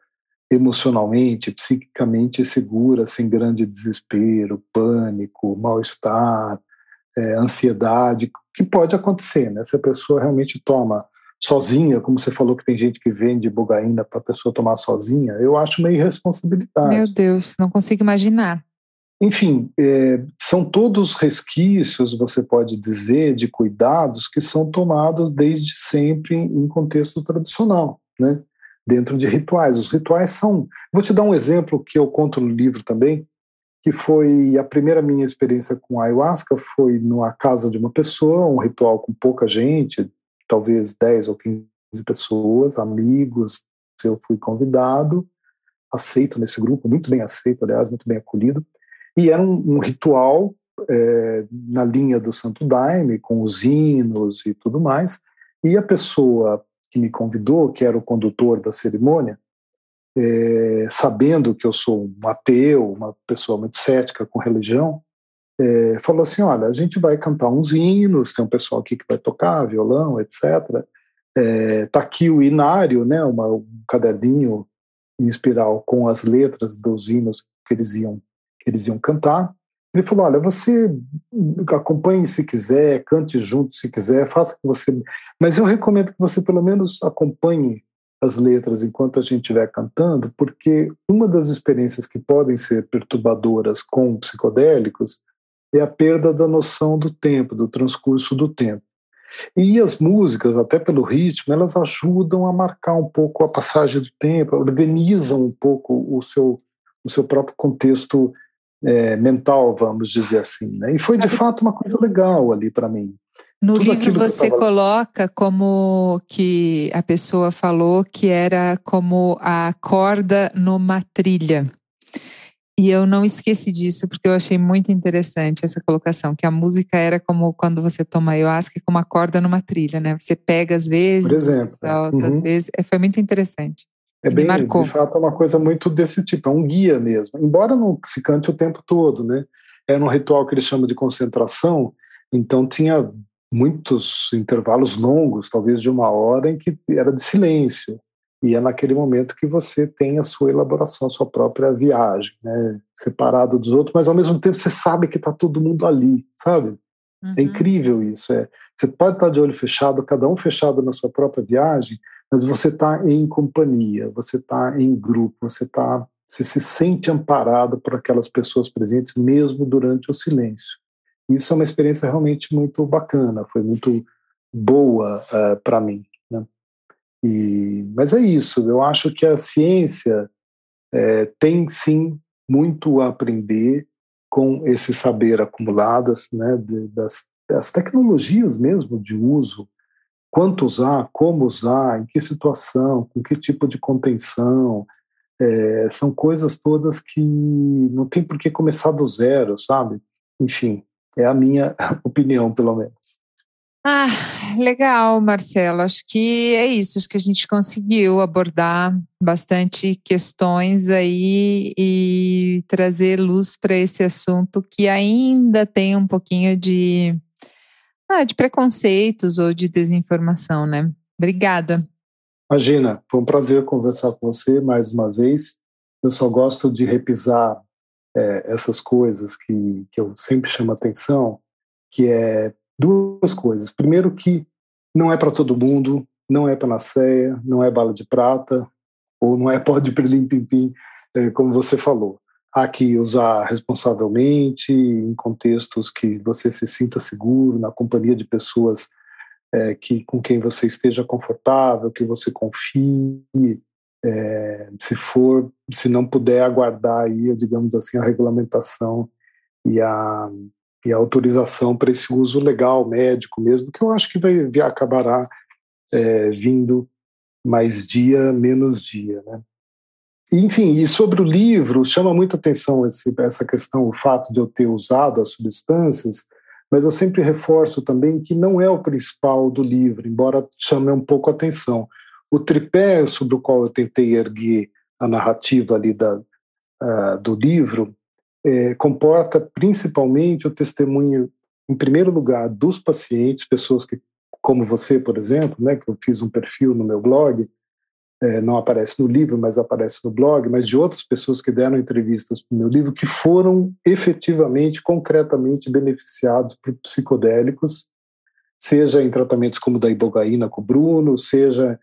emocionalmente, 0.51 1.51
psiquicamente 1.51 2.45
segura, 2.45 3.07
sem 3.07 3.29
grande 3.29 3.67
desespero, 3.67 4.63
pânico, 4.73 5.57
mal-estar, 5.57 6.59
é, 7.17 7.35
ansiedade, 7.35 8.31
que 8.55 8.65
pode 8.65 8.95
acontecer, 8.95 9.51
né? 9.51 9.65
Se 9.65 9.77
a 9.77 9.81
pessoa 9.81 10.21
realmente 10.21 10.63
toma 10.65 11.05
sozinha, 11.43 12.01
como 12.01 12.19
você 12.19 12.31
falou 12.31 12.57
que 12.57 12.65
tem 12.65 12.77
gente 12.77 12.99
que 12.99 13.11
vende 13.11 13.49
bogaína 13.49 14.05
para 14.05 14.19
a 14.19 14.23
pessoa 14.23 14.53
tomar 14.53 14.77
sozinha, 14.77 15.33
eu 15.35 15.57
acho 15.57 15.81
uma 15.81 15.93
irresponsabilidade. 15.93 16.95
Meu 16.95 17.13
Deus, 17.13 17.55
não 17.59 17.71
consigo 17.71 18.03
imaginar. 18.03 18.65
Enfim, 19.21 19.71
é, 19.79 20.23
são 20.41 20.65
todos 20.65 21.15
resquícios, 21.15 22.17
você 22.17 22.43
pode 22.43 22.77
dizer, 22.77 23.35
de 23.35 23.49
cuidados 23.49 24.29
que 24.29 24.41
são 24.41 24.71
tomados 24.71 25.31
desde 25.33 25.73
sempre 25.77 26.37
em 26.37 26.69
contexto 26.69 27.23
tradicional, 27.23 28.01
né? 28.19 28.43
dentro 28.89 29.19
de 29.19 29.27
rituais. 29.27 29.77
Os 29.77 29.91
rituais 29.91 30.31
são. 30.31 30.67
Vou 30.93 31.03
te 31.03 31.13
dar 31.13 31.23
um 31.23 31.35
exemplo 31.35 31.85
que 31.85 31.99
eu 31.99 32.07
conto 32.07 32.41
no 32.41 32.49
livro 32.49 32.83
também, 32.83 33.27
que 33.83 33.93
foi 33.93 34.57
a 34.57 34.65
primeira 34.65 35.03
minha 35.03 35.27
experiência 35.27 35.77
com 35.77 36.01
ayahuasca 36.01 36.57
foi 36.57 36.99
numa 36.99 37.33
casa 37.33 37.71
de 37.71 37.77
uma 37.77 37.91
pessoa, 37.91 38.47
um 38.47 38.63
ritual 38.63 38.99
com 38.99 39.13
pouca 39.13 39.47
gente, 39.47 40.11
talvez 40.49 40.95
10 40.95 41.29
ou 41.29 41.37
15 41.37 41.67
pessoas, 42.05 42.79
amigos. 42.79 43.63
Eu 44.03 44.17
fui 44.17 44.37
convidado, 44.37 45.29
aceito 45.93 46.41
nesse 46.41 46.61
grupo, 46.61 46.89
muito 46.89 47.11
bem 47.11 47.21
aceito, 47.21 47.65
aliás, 47.65 47.89
muito 47.89 48.09
bem 48.09 48.19
acolhido. 48.19 48.65
E 49.17 49.31
era 49.31 49.43
um, 49.43 49.77
um 49.77 49.79
ritual 49.79 50.55
é, 50.89 51.45
na 51.51 51.85
linha 51.85 52.21
do 52.21 52.33
Santo 52.33 52.65
Daime, 52.65 53.19
com 53.19 53.43
os 53.43 53.65
hinos 53.65 54.45
e 54.47 54.55
tudo 54.55 54.81
mais. 54.81 55.21
E 55.63 55.77
a 55.77 55.83
pessoa 55.83 56.65
que 56.91 56.99
me 56.99 57.11
convidou, 57.11 57.73
que 57.73 57.85
era 57.85 57.99
o 57.99 58.03
condutor 58.03 58.61
da 58.61 58.73
cerimônia, 58.73 59.39
é, 60.17 60.89
sabendo 60.91 61.55
que 61.55 61.67
eu 61.67 61.73
sou 61.73 62.05
um 62.05 62.29
ateu, 62.29 62.93
uma 62.93 63.15
pessoa 63.27 63.59
muito 63.59 63.79
cética 63.79 64.27
com 64.27 64.39
religião, 64.39 65.03
é, 65.61 65.99
falou 66.01 66.23
assim: 66.23 66.43
olha, 66.43 66.67
a 66.67 66.73
gente 66.73 66.99
vai 66.99 67.17
cantar 67.19 67.49
uns 67.49 67.73
hinos, 67.73 68.33
tem 68.33 68.45
um 68.45 68.49
pessoal 68.49 68.81
aqui 68.81 68.97
que 68.97 69.05
vai 69.09 69.19
tocar 69.19 69.67
violão, 69.67 70.21
etc. 70.21 70.85
É, 71.37 71.87
tá 71.87 72.01
aqui 72.01 72.31
o 72.31 72.43
inário, 72.43 73.05
né, 73.05 73.23
uma, 73.25 73.47
um 73.47 73.67
caderninho 73.89 74.67
em 75.21 75.27
espiral 75.27 75.83
com 75.85 76.09
as 76.09 76.23
letras 76.25 76.77
dos 76.77 77.09
hinos 77.09 77.45
que 77.67 77.75
eles 77.75 77.95
iam 77.95 78.21
que 78.61 78.71
eles 78.71 78.87
iam 78.87 78.99
cantar. 78.99 79.55
Ele 79.95 80.07
falou: 80.07 80.27
olha, 80.27 80.39
você 80.39 80.95
acompanhe 81.69 82.27
se 82.27 82.47
quiser, 82.47 83.03
cante 83.05 83.39
junto 83.41 83.75
se 83.75 83.91
quiser, 83.91 84.29
faça 84.29 84.55
o 84.55 84.57
que 84.57 84.67
você. 84.67 85.03
Mas 85.41 85.59
eu 85.59 85.65
recomendo 85.65 86.13
que 86.13 86.19
você 86.19 86.41
pelo 86.41 86.63
menos 86.63 87.03
acompanhe 87.03 87.83
as 88.23 88.37
letras 88.37 88.83
enquanto 88.83 89.19
a 89.19 89.23
gente 89.23 89.43
estiver 89.43 89.71
cantando, 89.71 90.33
porque 90.37 90.93
uma 91.09 91.29
das 91.29 91.49
experiências 91.49 92.07
que 92.07 92.19
podem 92.19 92.57
ser 92.57 92.89
perturbadoras 92.89 93.81
com 93.81 94.17
psicodélicos 94.17 95.21
é 95.75 95.81
a 95.81 95.87
perda 95.87 96.33
da 96.33 96.47
noção 96.47 96.99
do 96.99 97.13
tempo, 97.13 97.55
do 97.55 97.69
transcurso 97.69 98.35
do 98.35 98.49
tempo. 98.49 98.83
E 99.57 99.79
as 99.81 99.99
músicas, 99.99 100.57
até 100.57 100.79
pelo 100.79 101.03
ritmo, 101.03 101.53
elas 101.53 101.77
ajudam 101.77 102.47
a 102.47 102.53
marcar 102.53 102.95
um 102.95 103.09
pouco 103.09 103.45
a 103.45 103.53
passagem 103.53 104.01
do 104.01 104.09
tempo, 104.19 104.57
organizam 104.57 105.45
um 105.45 105.53
pouco 105.53 106.17
o 106.17 106.23
seu, 106.23 106.63
o 107.05 107.11
seu 107.11 107.25
próprio 107.25 107.55
contexto 107.57 108.33
é, 108.85 109.17
mental, 109.17 109.77
vamos 109.77 110.11
dizer 110.11 110.39
assim. 110.39 110.79
Né? 110.79 110.95
E 110.95 110.99
foi 110.99 111.17
Sabe, 111.17 111.29
de 111.29 111.37
fato 111.37 111.61
uma 111.61 111.73
coisa 111.73 111.99
legal 112.01 112.53
ali 112.53 112.71
para 112.71 112.89
mim. 112.89 113.15
No 113.61 113.75
Tudo 113.75 113.93
livro 113.93 114.13
você 114.13 114.49
tava... 114.49 114.61
coloca 114.61 115.29
como 115.29 116.21
que 116.29 116.91
a 116.95 117.03
pessoa 117.03 117.51
falou 117.51 118.05
que 118.05 118.29
era 118.29 118.79
como 118.85 119.37
a 119.41 119.75
corda 119.81 120.51
numa 120.55 121.03
trilha. 121.13 121.71
E 122.79 122.91
eu 122.91 123.05
não 123.05 123.25
esqueci 123.25 123.73
disso 123.73 124.07
porque 124.09 124.29
eu 124.29 124.33
achei 124.33 124.57
muito 124.57 124.93
interessante 124.93 125.65
essa 125.65 125.83
colocação, 125.85 126.37
que 126.37 126.47
a 126.47 126.51
música 126.51 126.97
era 126.97 127.19
como 127.19 127.53
quando 127.53 127.83
você 127.83 128.05
toma 128.05 128.33
ayahuasca 128.33 128.81
com 128.87 128.93
uma 128.93 129.05
corda 129.05 129.41
numa 129.41 129.61
trilha, 129.61 129.99
né? 129.99 130.17
Você 130.17 130.37
pega 130.37 130.77
às 130.77 130.87
vezes, 130.87 131.29
Por 131.29 131.41
exemplo, 131.41 131.71
solta 131.71 132.17
uhum. 132.17 132.25
às 132.25 132.41
vezes. 132.41 132.71
É, 132.79 132.85
foi 132.85 132.99
muito 132.99 133.19
interessante. 133.19 133.85
É 134.23 134.31
bem, 134.31 134.47
marcou. 134.47 134.85
de 134.85 134.91
fato, 134.91 135.17
é 135.17 135.19
uma 135.19 135.33
coisa 135.33 135.59
muito 135.59 135.91
desse 135.91 136.25
tipo, 136.25 136.49
é 136.49 136.53
um 136.53 136.63
guia 136.63 137.01
mesmo. 137.01 137.41
Embora 137.41 137.75
não 137.75 137.99
se 138.05 138.23
cante 138.23 138.49
o 138.49 138.55
tempo 138.55 138.81
todo, 138.87 139.25
né? 139.25 139.45
Era 139.89 140.05
um 140.05 140.09
ritual 140.09 140.47
que 140.47 140.55
eles 140.55 140.65
chamam 140.65 140.87
de 140.87 140.95
concentração, 140.95 141.93
então 142.33 142.65
tinha 142.65 143.11
muitos 143.53 144.31
intervalos 144.33 144.97
longos, 144.97 145.51
talvez 145.51 145.83
de 145.83 145.91
uma 145.91 146.11
hora, 146.11 146.49
em 146.49 146.57
que 146.57 146.79
era 146.91 147.13
de 147.13 147.25
silêncio. 147.25 147.99
E 148.43 148.55
é 148.55 148.61
naquele 148.61 148.95
momento 148.95 149.35
que 149.37 149.47
você 149.47 149.87
tem 149.87 150.19
a 150.19 150.25
sua 150.25 150.51
elaboração, 150.51 151.07
a 151.07 151.11
sua 151.11 151.29
própria 151.29 151.73
viagem, 151.73 152.33
né? 152.43 152.81
separado 152.95 153.59
dos 153.59 153.71
outros, 153.71 153.93
mas 153.95 154.07
ao 154.07 154.15
mesmo 154.15 154.41
tempo 154.41 154.57
você 154.57 154.71
sabe 154.71 155.09
que 155.09 155.17
está 155.17 155.33
todo 155.33 155.61
mundo 155.61 155.85
ali, 155.85 156.25
sabe? 156.37 156.79
É 157.23 157.27
uhum. 157.27 157.35
É 157.37 157.43
incrível 157.43 158.03
isso. 158.03 158.33
É, 158.33 158.49
você 158.77 158.87
pode 158.87 159.17
estar 159.17 159.31
de 159.31 159.41
olho 159.41 159.55
fechado, 159.55 160.03
cada 160.05 160.29
um 160.29 160.37
fechado 160.37 160.81
na 160.83 160.93
sua 160.93 161.11
própria 161.11 161.43
viagem, 161.43 161.99
mas 162.31 162.45
você 162.45 162.69
está 162.69 163.03
em 163.09 163.27
companhia, 163.27 164.11
você 164.11 164.37
está 164.37 164.81
em 164.81 164.95
grupo, 164.95 165.37
você 165.41 165.67
tá, 165.67 166.07
você 166.27 166.45
se 166.45 166.61
sente 166.61 167.11
amparado 167.11 167.81
por 167.81 167.97
aquelas 167.97 168.29
pessoas 168.29 168.69
presentes, 168.69 169.15
mesmo 169.15 169.65
durante 169.65 170.11
o 170.11 170.15
silêncio. 170.15 170.79
Isso 171.29 171.53
é 171.53 171.57
uma 171.57 171.65
experiência 171.65 172.09
realmente 172.09 172.55
muito 172.55 172.87
bacana, 172.87 173.45
foi 173.51 173.63
muito 173.63 174.05
boa 174.53 175.23
uh, 175.31 175.37
eh, 175.37 175.57
para 175.57 175.81
mim. 175.81 176.05
E, 177.23 177.85
mas 177.95 178.13
é 178.13 178.21
isso, 178.21 178.69
eu 178.69 178.83
acho 178.83 179.13
que 179.13 179.27
a 179.27 179.37
ciência 179.37 180.31
é, 180.93 181.27
tem 181.39 181.69
sim 181.69 182.19
muito 182.49 183.01
a 183.01 183.09
aprender 183.09 183.87
com 184.31 184.67
esse 184.67 184.95
saber 184.95 185.41
acumulado, 185.41 186.15
né, 186.33 186.57
de, 186.57 186.89
das, 186.89 187.29
das 187.49 187.73
tecnologias 187.73 188.59
mesmo 188.59 188.99
de 188.99 189.17
uso, 189.17 189.69
quanto 190.31 190.67
usar, 190.67 191.09
como 191.13 191.45
usar, 191.45 192.01
em 192.01 192.07
que 192.07 192.21
situação, 192.21 193.09
com 193.13 193.23
que 193.23 193.35
tipo 193.37 193.67
de 193.67 193.79
contenção, 193.79 194.87
é, 195.41 195.89
são 195.91 196.13
coisas 196.13 196.59
todas 196.59 197.01
que 197.01 197.21
não 197.21 198.07
tem 198.07 198.23
por 198.23 198.39
que 198.39 198.51
começar 198.51 198.91
do 198.93 199.07
zero, 199.07 199.57
sabe? 199.59 200.01
Enfim, 200.41 200.85
é 201.17 201.25
a 201.25 201.35
minha 201.35 201.75
opinião, 202.05 202.53
pelo 202.53 202.77
menos. 202.77 203.19
Ah, 203.85 204.09
legal, 204.59 205.21
Marcelo. 205.21 205.81
Acho 205.81 206.05
que 206.07 206.55
é 206.55 206.67
isso. 206.67 206.99
Acho 206.99 207.09
que 207.09 207.17
a 207.17 207.21
gente 207.21 207.47
conseguiu 207.47 208.21
abordar 208.21 208.99
bastante 209.23 210.01
questões 210.05 210.91
aí 210.91 211.73
e 211.77 212.65
trazer 212.69 213.19
luz 213.19 213.57
para 213.57 213.75
esse 213.75 214.03
assunto 214.03 214.63
que 214.63 214.89
ainda 214.89 215.67
tem 215.67 215.97
um 215.97 216.07
pouquinho 216.07 216.57
de, 216.57 217.19
ah, 218.11 218.25
de 218.25 218.35
preconceitos 218.35 219.39
ou 219.39 219.53
de 219.53 219.69
desinformação, 219.69 220.67
né? 220.67 220.91
Obrigada. 221.19 221.87
Imagina, 222.51 223.03
foi 223.11 223.21
um 223.21 223.25
prazer 223.25 223.65
conversar 223.65 224.13
com 224.13 224.33
você 224.33 224.61
mais 224.61 224.93
uma 224.93 225.13
vez. 225.13 225.59
Eu 226.03 226.11
só 226.11 226.29
gosto 226.29 226.73
de 226.73 226.85
repisar 226.85 227.61
é, 228.17 228.53
essas 228.53 228.81
coisas 228.81 229.37
que, 229.37 229.87
que 229.93 230.01
eu 230.01 230.15
sempre 230.17 230.49
chamo 230.49 230.73
atenção, 230.73 231.41
que 231.91 232.09
é 232.09 232.55
duas 232.79 233.35
coisas. 233.35 233.71
Primeiro 233.71 234.15
que 234.15 234.47
não 234.95 235.13
é 235.13 235.17
para 235.17 235.31
todo 235.31 235.57
mundo, 235.57 236.07
não 236.31 236.49
é 236.49 236.55
panaceia, 236.55 237.41
não 237.45 237.63
é 237.63 237.71
bala 237.71 237.93
de 237.93 238.07
prata, 238.07 238.69
ou 239.21 239.37
não 239.37 239.51
é 239.51 239.59
pó 239.61 239.79
de 239.79 239.93
pirlim-pim-pim, 239.93 240.73
é, 241.17 241.31
como 241.31 241.53
você 241.53 241.77
falou. 241.77 242.21
Há 242.53 242.67
que 242.67 242.97
usar 242.97 243.45
responsavelmente, 243.45 244.73
em 244.73 245.15
contextos 245.15 245.91
que 245.91 246.19
você 246.19 246.51
se 246.51 246.67
sinta 246.67 246.99
seguro, 246.99 247.59
na 247.59 247.71
companhia 247.71 248.17
de 248.17 248.25
pessoas 248.25 248.89
é, 249.53 249.75
que, 249.75 250.05
com 250.05 250.21
quem 250.21 250.41
você 250.41 250.67
esteja 250.67 251.05
confortável, 251.05 251.91
que 251.91 252.05
você 252.05 252.31
confie, 252.31 253.23
é, 254.05 254.71
se 254.81 254.95
for, 254.95 255.53
se 255.73 255.89
não 255.89 256.07
puder 256.07 256.43
aguardar 256.43 257.05
aí, 257.05 257.37
digamos 257.37 257.75
assim, 257.75 257.99
a 257.99 258.05
regulamentação 258.05 259.09
e 259.67 259.81
a, 259.81 260.31
e 260.85 260.93
a 260.93 260.97
autorização 260.97 261.77
para 261.77 261.91
esse 261.91 262.13
uso 262.13 262.41
legal, 262.41 262.89
médico 262.89 263.41
mesmo, 263.41 263.73
que 263.73 263.83
eu 263.83 263.91
acho 263.91 264.11
que 264.11 264.19
vai, 264.19 264.47
vai 264.47 264.61
acabará 264.61 265.29
é, 265.93 266.31
vindo 266.31 266.89
mais 267.45 267.87
dia, 267.87 268.33
menos 268.33 268.83
dia, 268.83 269.23
né? 269.27 269.41
Enfim, 270.31 270.75
e 270.75 270.87
sobre 270.87 271.23
o 271.23 271.25
livro, 271.25 271.85
chama 271.87 272.13
muita 272.13 272.37
atenção 272.37 272.85
esse, 272.85 273.15
essa 273.21 273.47
questão, 273.47 273.89
o 273.89 273.95
fato 273.95 274.31
de 274.31 274.39
eu 274.39 274.47
ter 274.47 274.67
usado 274.67 275.23
as 275.23 275.31
substâncias, 275.31 276.27
mas 276.71 276.85
eu 276.85 276.91
sempre 276.91 277.23
reforço 277.23 277.81
também 277.81 278.21
que 278.21 278.35
não 278.35 278.61
é 278.61 278.69
o 278.69 278.83
principal 278.83 279.51
do 279.51 279.63
livro, 279.63 280.07
embora 280.07 280.47
chame 280.59 280.91
um 280.91 281.01
pouco 281.01 281.31
a 281.31 281.33
atenção. 281.33 281.89
O 282.31 282.39
tripé 282.39 283.07
sobre 283.07 283.35
o 283.35 283.41
qual 283.41 283.63
eu 283.63 283.71
tentei 283.71 284.17
erguer 284.17 284.71
a 285.01 285.09
narrativa 285.09 285.77
ali 285.77 285.95
da, 285.95 286.19
uh, 286.19 287.19
do 287.23 287.35
livro 287.35 287.95
é, 288.49 288.75
comporta 288.75 289.41
principalmente 289.41 290.47
o 290.47 290.51
testemunho, 290.51 291.31
em 291.69 291.77
primeiro 291.77 292.11
lugar, 292.11 292.49
dos 292.49 292.79
pacientes, 292.79 293.47
pessoas 293.47 293.85
que, 293.85 294.01
como 294.41 294.65
você, 294.65 294.99
por 294.99 295.19
exemplo, 295.19 295.57
né, 295.59 295.77
que 295.77 295.89
eu 295.89 295.97
fiz 296.03 296.23
um 296.23 296.31
perfil 296.31 296.75
no 296.75 296.85
meu 296.85 297.01
blog, 297.01 297.49
é, 298.23 298.41
não 298.41 298.57
aparece 298.57 299.01
no 299.01 299.07
livro, 299.07 299.39
mas 299.39 299.59
aparece 299.59 300.01
no 300.03 300.11
blog, 300.11 300.49
mas 300.49 300.67
de 300.67 300.77
outras 300.77 301.05
pessoas 301.05 301.41
que 301.41 301.53
deram 301.53 301.79
entrevistas 301.79 302.43
para 302.43 302.57
o 302.57 302.59
meu 302.59 302.69
livro, 302.69 302.93
que 302.93 303.07
foram 303.07 303.73
efetivamente, 303.85 304.83
concretamente 304.83 305.71
beneficiados 305.71 306.57
por 306.57 306.75
psicodélicos, 306.83 307.87
seja 308.59 309.03
em 309.03 309.11
tratamentos 309.11 309.59
como 309.59 309.79
da 309.79 309.89
ibogaína 309.89 310.49
com 310.49 310.61
o 310.61 310.65
Bruno, 310.65 311.17
seja 311.17 311.79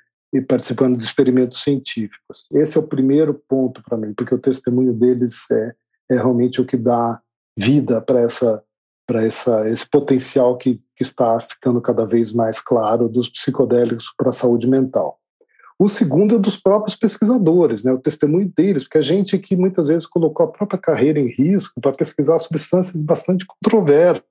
participando 0.50 0.98
de 0.98 1.06
experimentos 1.06 1.64
científicos. 1.64 2.46
Esse 2.52 2.78
é 2.78 2.82
o 2.82 2.88
primeiro 2.88 3.34
ponto 3.48 3.82
para 3.82 3.98
mim, 3.98 4.14
porque 4.14 4.36
o 4.36 4.40
testemunho 4.40 4.94
deles 4.94 5.50
é, 5.50 5.74
é 6.10 6.16
realmente 6.16 6.62
o 6.62 6.66
que 6.66 6.78
dá 6.78 7.22
vida 7.58 8.02
para 8.02 8.22
essa 8.22 8.64
para 9.08 9.24
essa 9.24 9.70
esse 9.70 9.88
potencial 9.88 10.58
que, 10.58 10.82
que 10.96 11.04
está 11.04 11.40
ficando 11.40 11.80
cada 11.80 12.06
vez 12.06 12.32
mais 12.32 12.60
claro 12.60 13.08
dos 13.08 13.30
psicodélicos 13.30 14.12
para 14.18 14.30
a 14.30 14.34
saúde 14.34 14.68
mental. 14.68 15.20
O 15.78 15.88
segundo 15.88 16.36
é 16.36 16.40
dos 16.40 16.58
próprios 16.58 16.96
pesquisadores, 16.96 17.84
né, 17.84 17.92
o 17.92 18.00
testemunho 18.00 18.52
deles, 18.56 18.84
porque 18.84 18.98
a 18.98 19.04
gente 19.04 19.38
que 19.38 19.58
muitas 19.58 19.90
vezes 19.90 20.08
colocou 20.08 20.46
a 20.46 20.52
própria 20.52 20.80
carreira 20.80 21.20
em 21.20 21.28
risco 21.28 21.82
para 21.82 21.92
pesquisar 21.92 22.40
substâncias 22.40 23.04
bastante 23.04 23.46
controversas. 23.46 24.24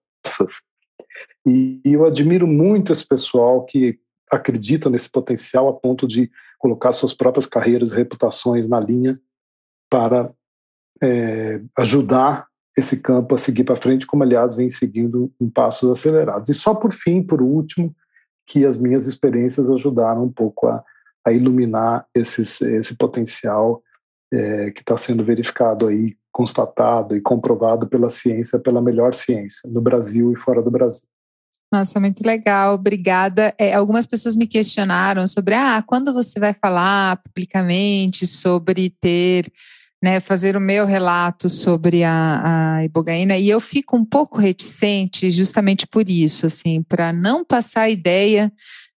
E, 1.47 1.83
e 1.85 1.93
eu 1.93 2.07
admiro 2.07 2.47
muito 2.47 2.93
esse 2.93 3.07
pessoal 3.07 3.65
que 3.67 3.99
acredita 4.31 4.89
nesse 4.89 5.11
potencial 5.11 5.69
a 5.69 5.75
ponto 5.75 6.09
de 6.09 6.31
colocar 6.59 6.95
suas 6.95 7.13
próprias 7.13 7.45
carreiras 7.47 7.93
e 7.93 7.97
reputações 7.97 8.67
na 8.67 8.81
linha 8.81 9.21
para 9.91 10.33
é, 11.03 11.61
ajudar 11.79 12.47
esse 12.77 13.01
campo 13.01 13.35
a 13.35 13.39
seguir 13.39 13.65
para 13.65 13.81
frente, 13.81 14.07
como 14.07 14.23
aliás 14.23 14.57
vem 14.57 14.69
seguindo 14.69 15.33
em 15.41 15.49
passos 15.49 15.91
acelerados. 15.93 16.49
E 16.49 16.55
só 16.55 16.75
por 16.75 16.93
fim, 16.93 17.23
por 17.23 17.41
último, 17.41 17.95
que 18.47 18.65
as 18.65 18.77
minhas 18.77 19.07
experiências 19.07 19.71
ajudaram 19.71 20.25
um 20.25 20.33
pouco 20.33 20.67
a, 20.67 20.83
a 21.25 21.33
iluminar 21.33 22.07
esses, 22.15 22.61
esse 22.61 22.97
potencial 22.97 23.83
é, 24.33 24.71
que 24.73 24.81
está 24.81 24.97
sendo 24.97 25.25
verificado 25.25 25.87
aí, 25.87 26.17
constatado 26.33 27.17
e 27.17 27.21
comprovado 27.21 27.87
pela 27.87 28.11
ciência, 28.11 28.59
pela 28.59 28.83
melhor 28.83 29.15
ciência, 29.15 29.71
no 29.71 29.81
Brasil 29.81 30.33
e 30.33 30.39
fora 30.39 30.61
do 30.61 30.71
Brasil. 30.71 31.09
Nossa, 31.73 31.99
muito 31.99 32.25
legal, 32.25 32.75
obrigada. 32.75 33.55
É, 33.59 33.75
algumas 33.75 34.07
pessoas 34.07 34.37
me 34.37 34.47
questionaram 34.47 35.27
sobre, 35.27 35.55
ah, 35.55 35.83
quando 35.85 36.13
você 36.13 36.39
vai 36.39 36.55
falar 36.55 37.21
publicamente 37.23 38.27
sobre 38.27 38.91
ter 39.01 39.51
né, 40.05 40.21
fazer 40.21 40.55
o 40.55 40.61
meu 40.61 40.85
relato 40.85 41.49
sobre 41.49 42.05
a, 42.05 42.75
a 42.77 42.85
ibogaína 42.85 43.39
e 43.39 43.49
eu 43.49 43.59
fico 43.59 43.97
um 43.97 44.05
pouco 44.05 44.37
reticente 44.37 45.31
justamente 45.31 45.87
por 45.87 46.11
isso, 46.11 46.45
assim, 46.45 46.83
para 46.83 47.11
não 47.11 47.43
passar 47.43 47.85
a 47.85 47.91
ideia 47.91 48.53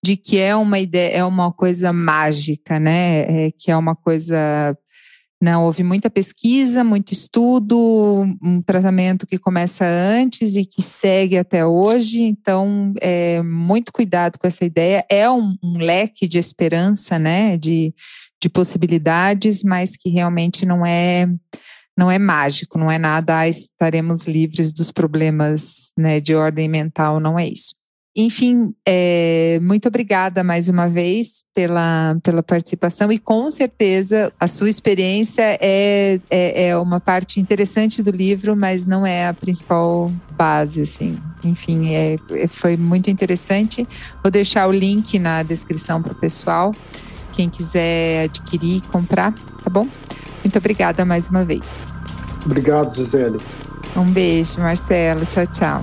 de 0.03 0.18
que 0.18 0.39
é 0.39 0.56
uma 0.56 0.80
ideia, 0.80 1.18
é 1.18 1.24
uma 1.24 1.51
coisa 1.51 1.93
mágica, 1.93 2.80
né, 2.80 3.20
é, 3.22 3.51
que 3.51 3.70
é 3.70 3.78
uma 3.78 3.95
coisa 3.95 4.76
não 5.39 5.66
houve 5.66 5.84
muita 5.84 6.10
pesquisa, 6.10 6.84
muito 6.84 7.12
estudo, 7.12 8.26
um 8.41 8.62
tratamento 8.64 9.28
que 9.28 9.38
começa 9.38 9.86
antes 9.86 10.56
e 10.56 10.66
que 10.66 10.82
segue 10.82 11.38
até 11.38 11.64
hoje. 11.64 12.22
Então, 12.22 12.93
é, 12.99 13.43
muito 13.43 13.91
cuidado 13.91 14.39
com 14.39 14.47
essa 14.47 14.66
ideia. 14.66 15.06
É 15.08 15.30
um, 15.30 15.56
um 15.62 15.78
leque 15.78 16.26
de 16.26 16.39
esperança, 16.39 17.20
né? 17.20 17.58
De, 17.58 17.93
de 18.45 18.49
possibilidades, 18.49 19.63
mas 19.63 19.95
que 19.95 20.07
realmente 20.07 20.67
não 20.67 20.85
é 20.85 21.27
não 21.97 22.11
é 22.11 22.19
mágico, 22.19 22.77
não 22.77 22.91
é 22.91 22.99
nada, 22.99 23.39
ah, 23.39 23.47
estaremos 23.47 24.27
livres 24.27 24.73
dos 24.73 24.91
problemas 24.91 25.93
né, 25.97 26.19
de 26.19 26.35
ordem 26.35 26.67
mental, 26.67 27.21
não 27.21 27.39
é 27.39 27.47
isso. 27.47 27.73
Enfim, 28.17 28.73
é, 28.85 29.59
muito 29.61 29.87
obrigada 29.87 30.43
mais 30.43 30.67
uma 30.67 30.89
vez 30.89 31.45
pela, 31.53 32.17
pela 32.21 32.43
participação 32.43 33.11
e 33.11 33.17
com 33.17 33.49
certeza 33.49 34.31
a 34.37 34.45
sua 34.45 34.69
experiência 34.69 35.57
é, 35.61 36.19
é, 36.29 36.67
é, 36.67 36.77
uma 36.77 36.99
parte 36.99 37.39
interessante 37.39 38.03
do 38.03 38.11
livro, 38.11 38.57
mas 38.57 38.85
não 38.85 39.05
é 39.05 39.27
a 39.27 39.33
principal 39.33 40.11
base, 40.31 40.81
assim. 40.81 41.17
Enfim, 41.45 41.93
é, 41.93 42.17
é 42.31 42.47
foi 42.47 42.75
muito 42.77 43.09
interessante. 43.09 43.87
Vou 44.21 44.31
deixar 44.31 44.67
o 44.67 44.71
link 44.71 45.17
na 45.17 45.43
descrição 45.43 46.01
para 46.01 46.13
o 46.13 46.19
pessoal 46.19 46.73
quem 47.36 47.49
quiser 47.49 48.25
adquirir, 48.25 48.81
comprar, 48.91 49.33
tá 49.63 49.69
bom? 49.69 49.88
Muito 50.43 50.57
obrigada 50.57 51.03
mais 51.03 51.29
uma 51.29 51.43
vez. 51.43 51.93
Obrigado, 52.45 52.95
Gisele. 52.95 53.39
Um 53.95 54.05
beijo, 54.05 54.59
Marcelo. 54.59 55.25
Tchau, 55.25 55.45
tchau. 55.47 55.81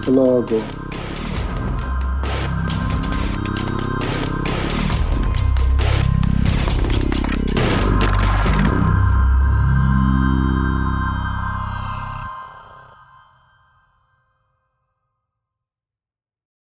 Até 0.00 0.10
logo. 0.10 0.62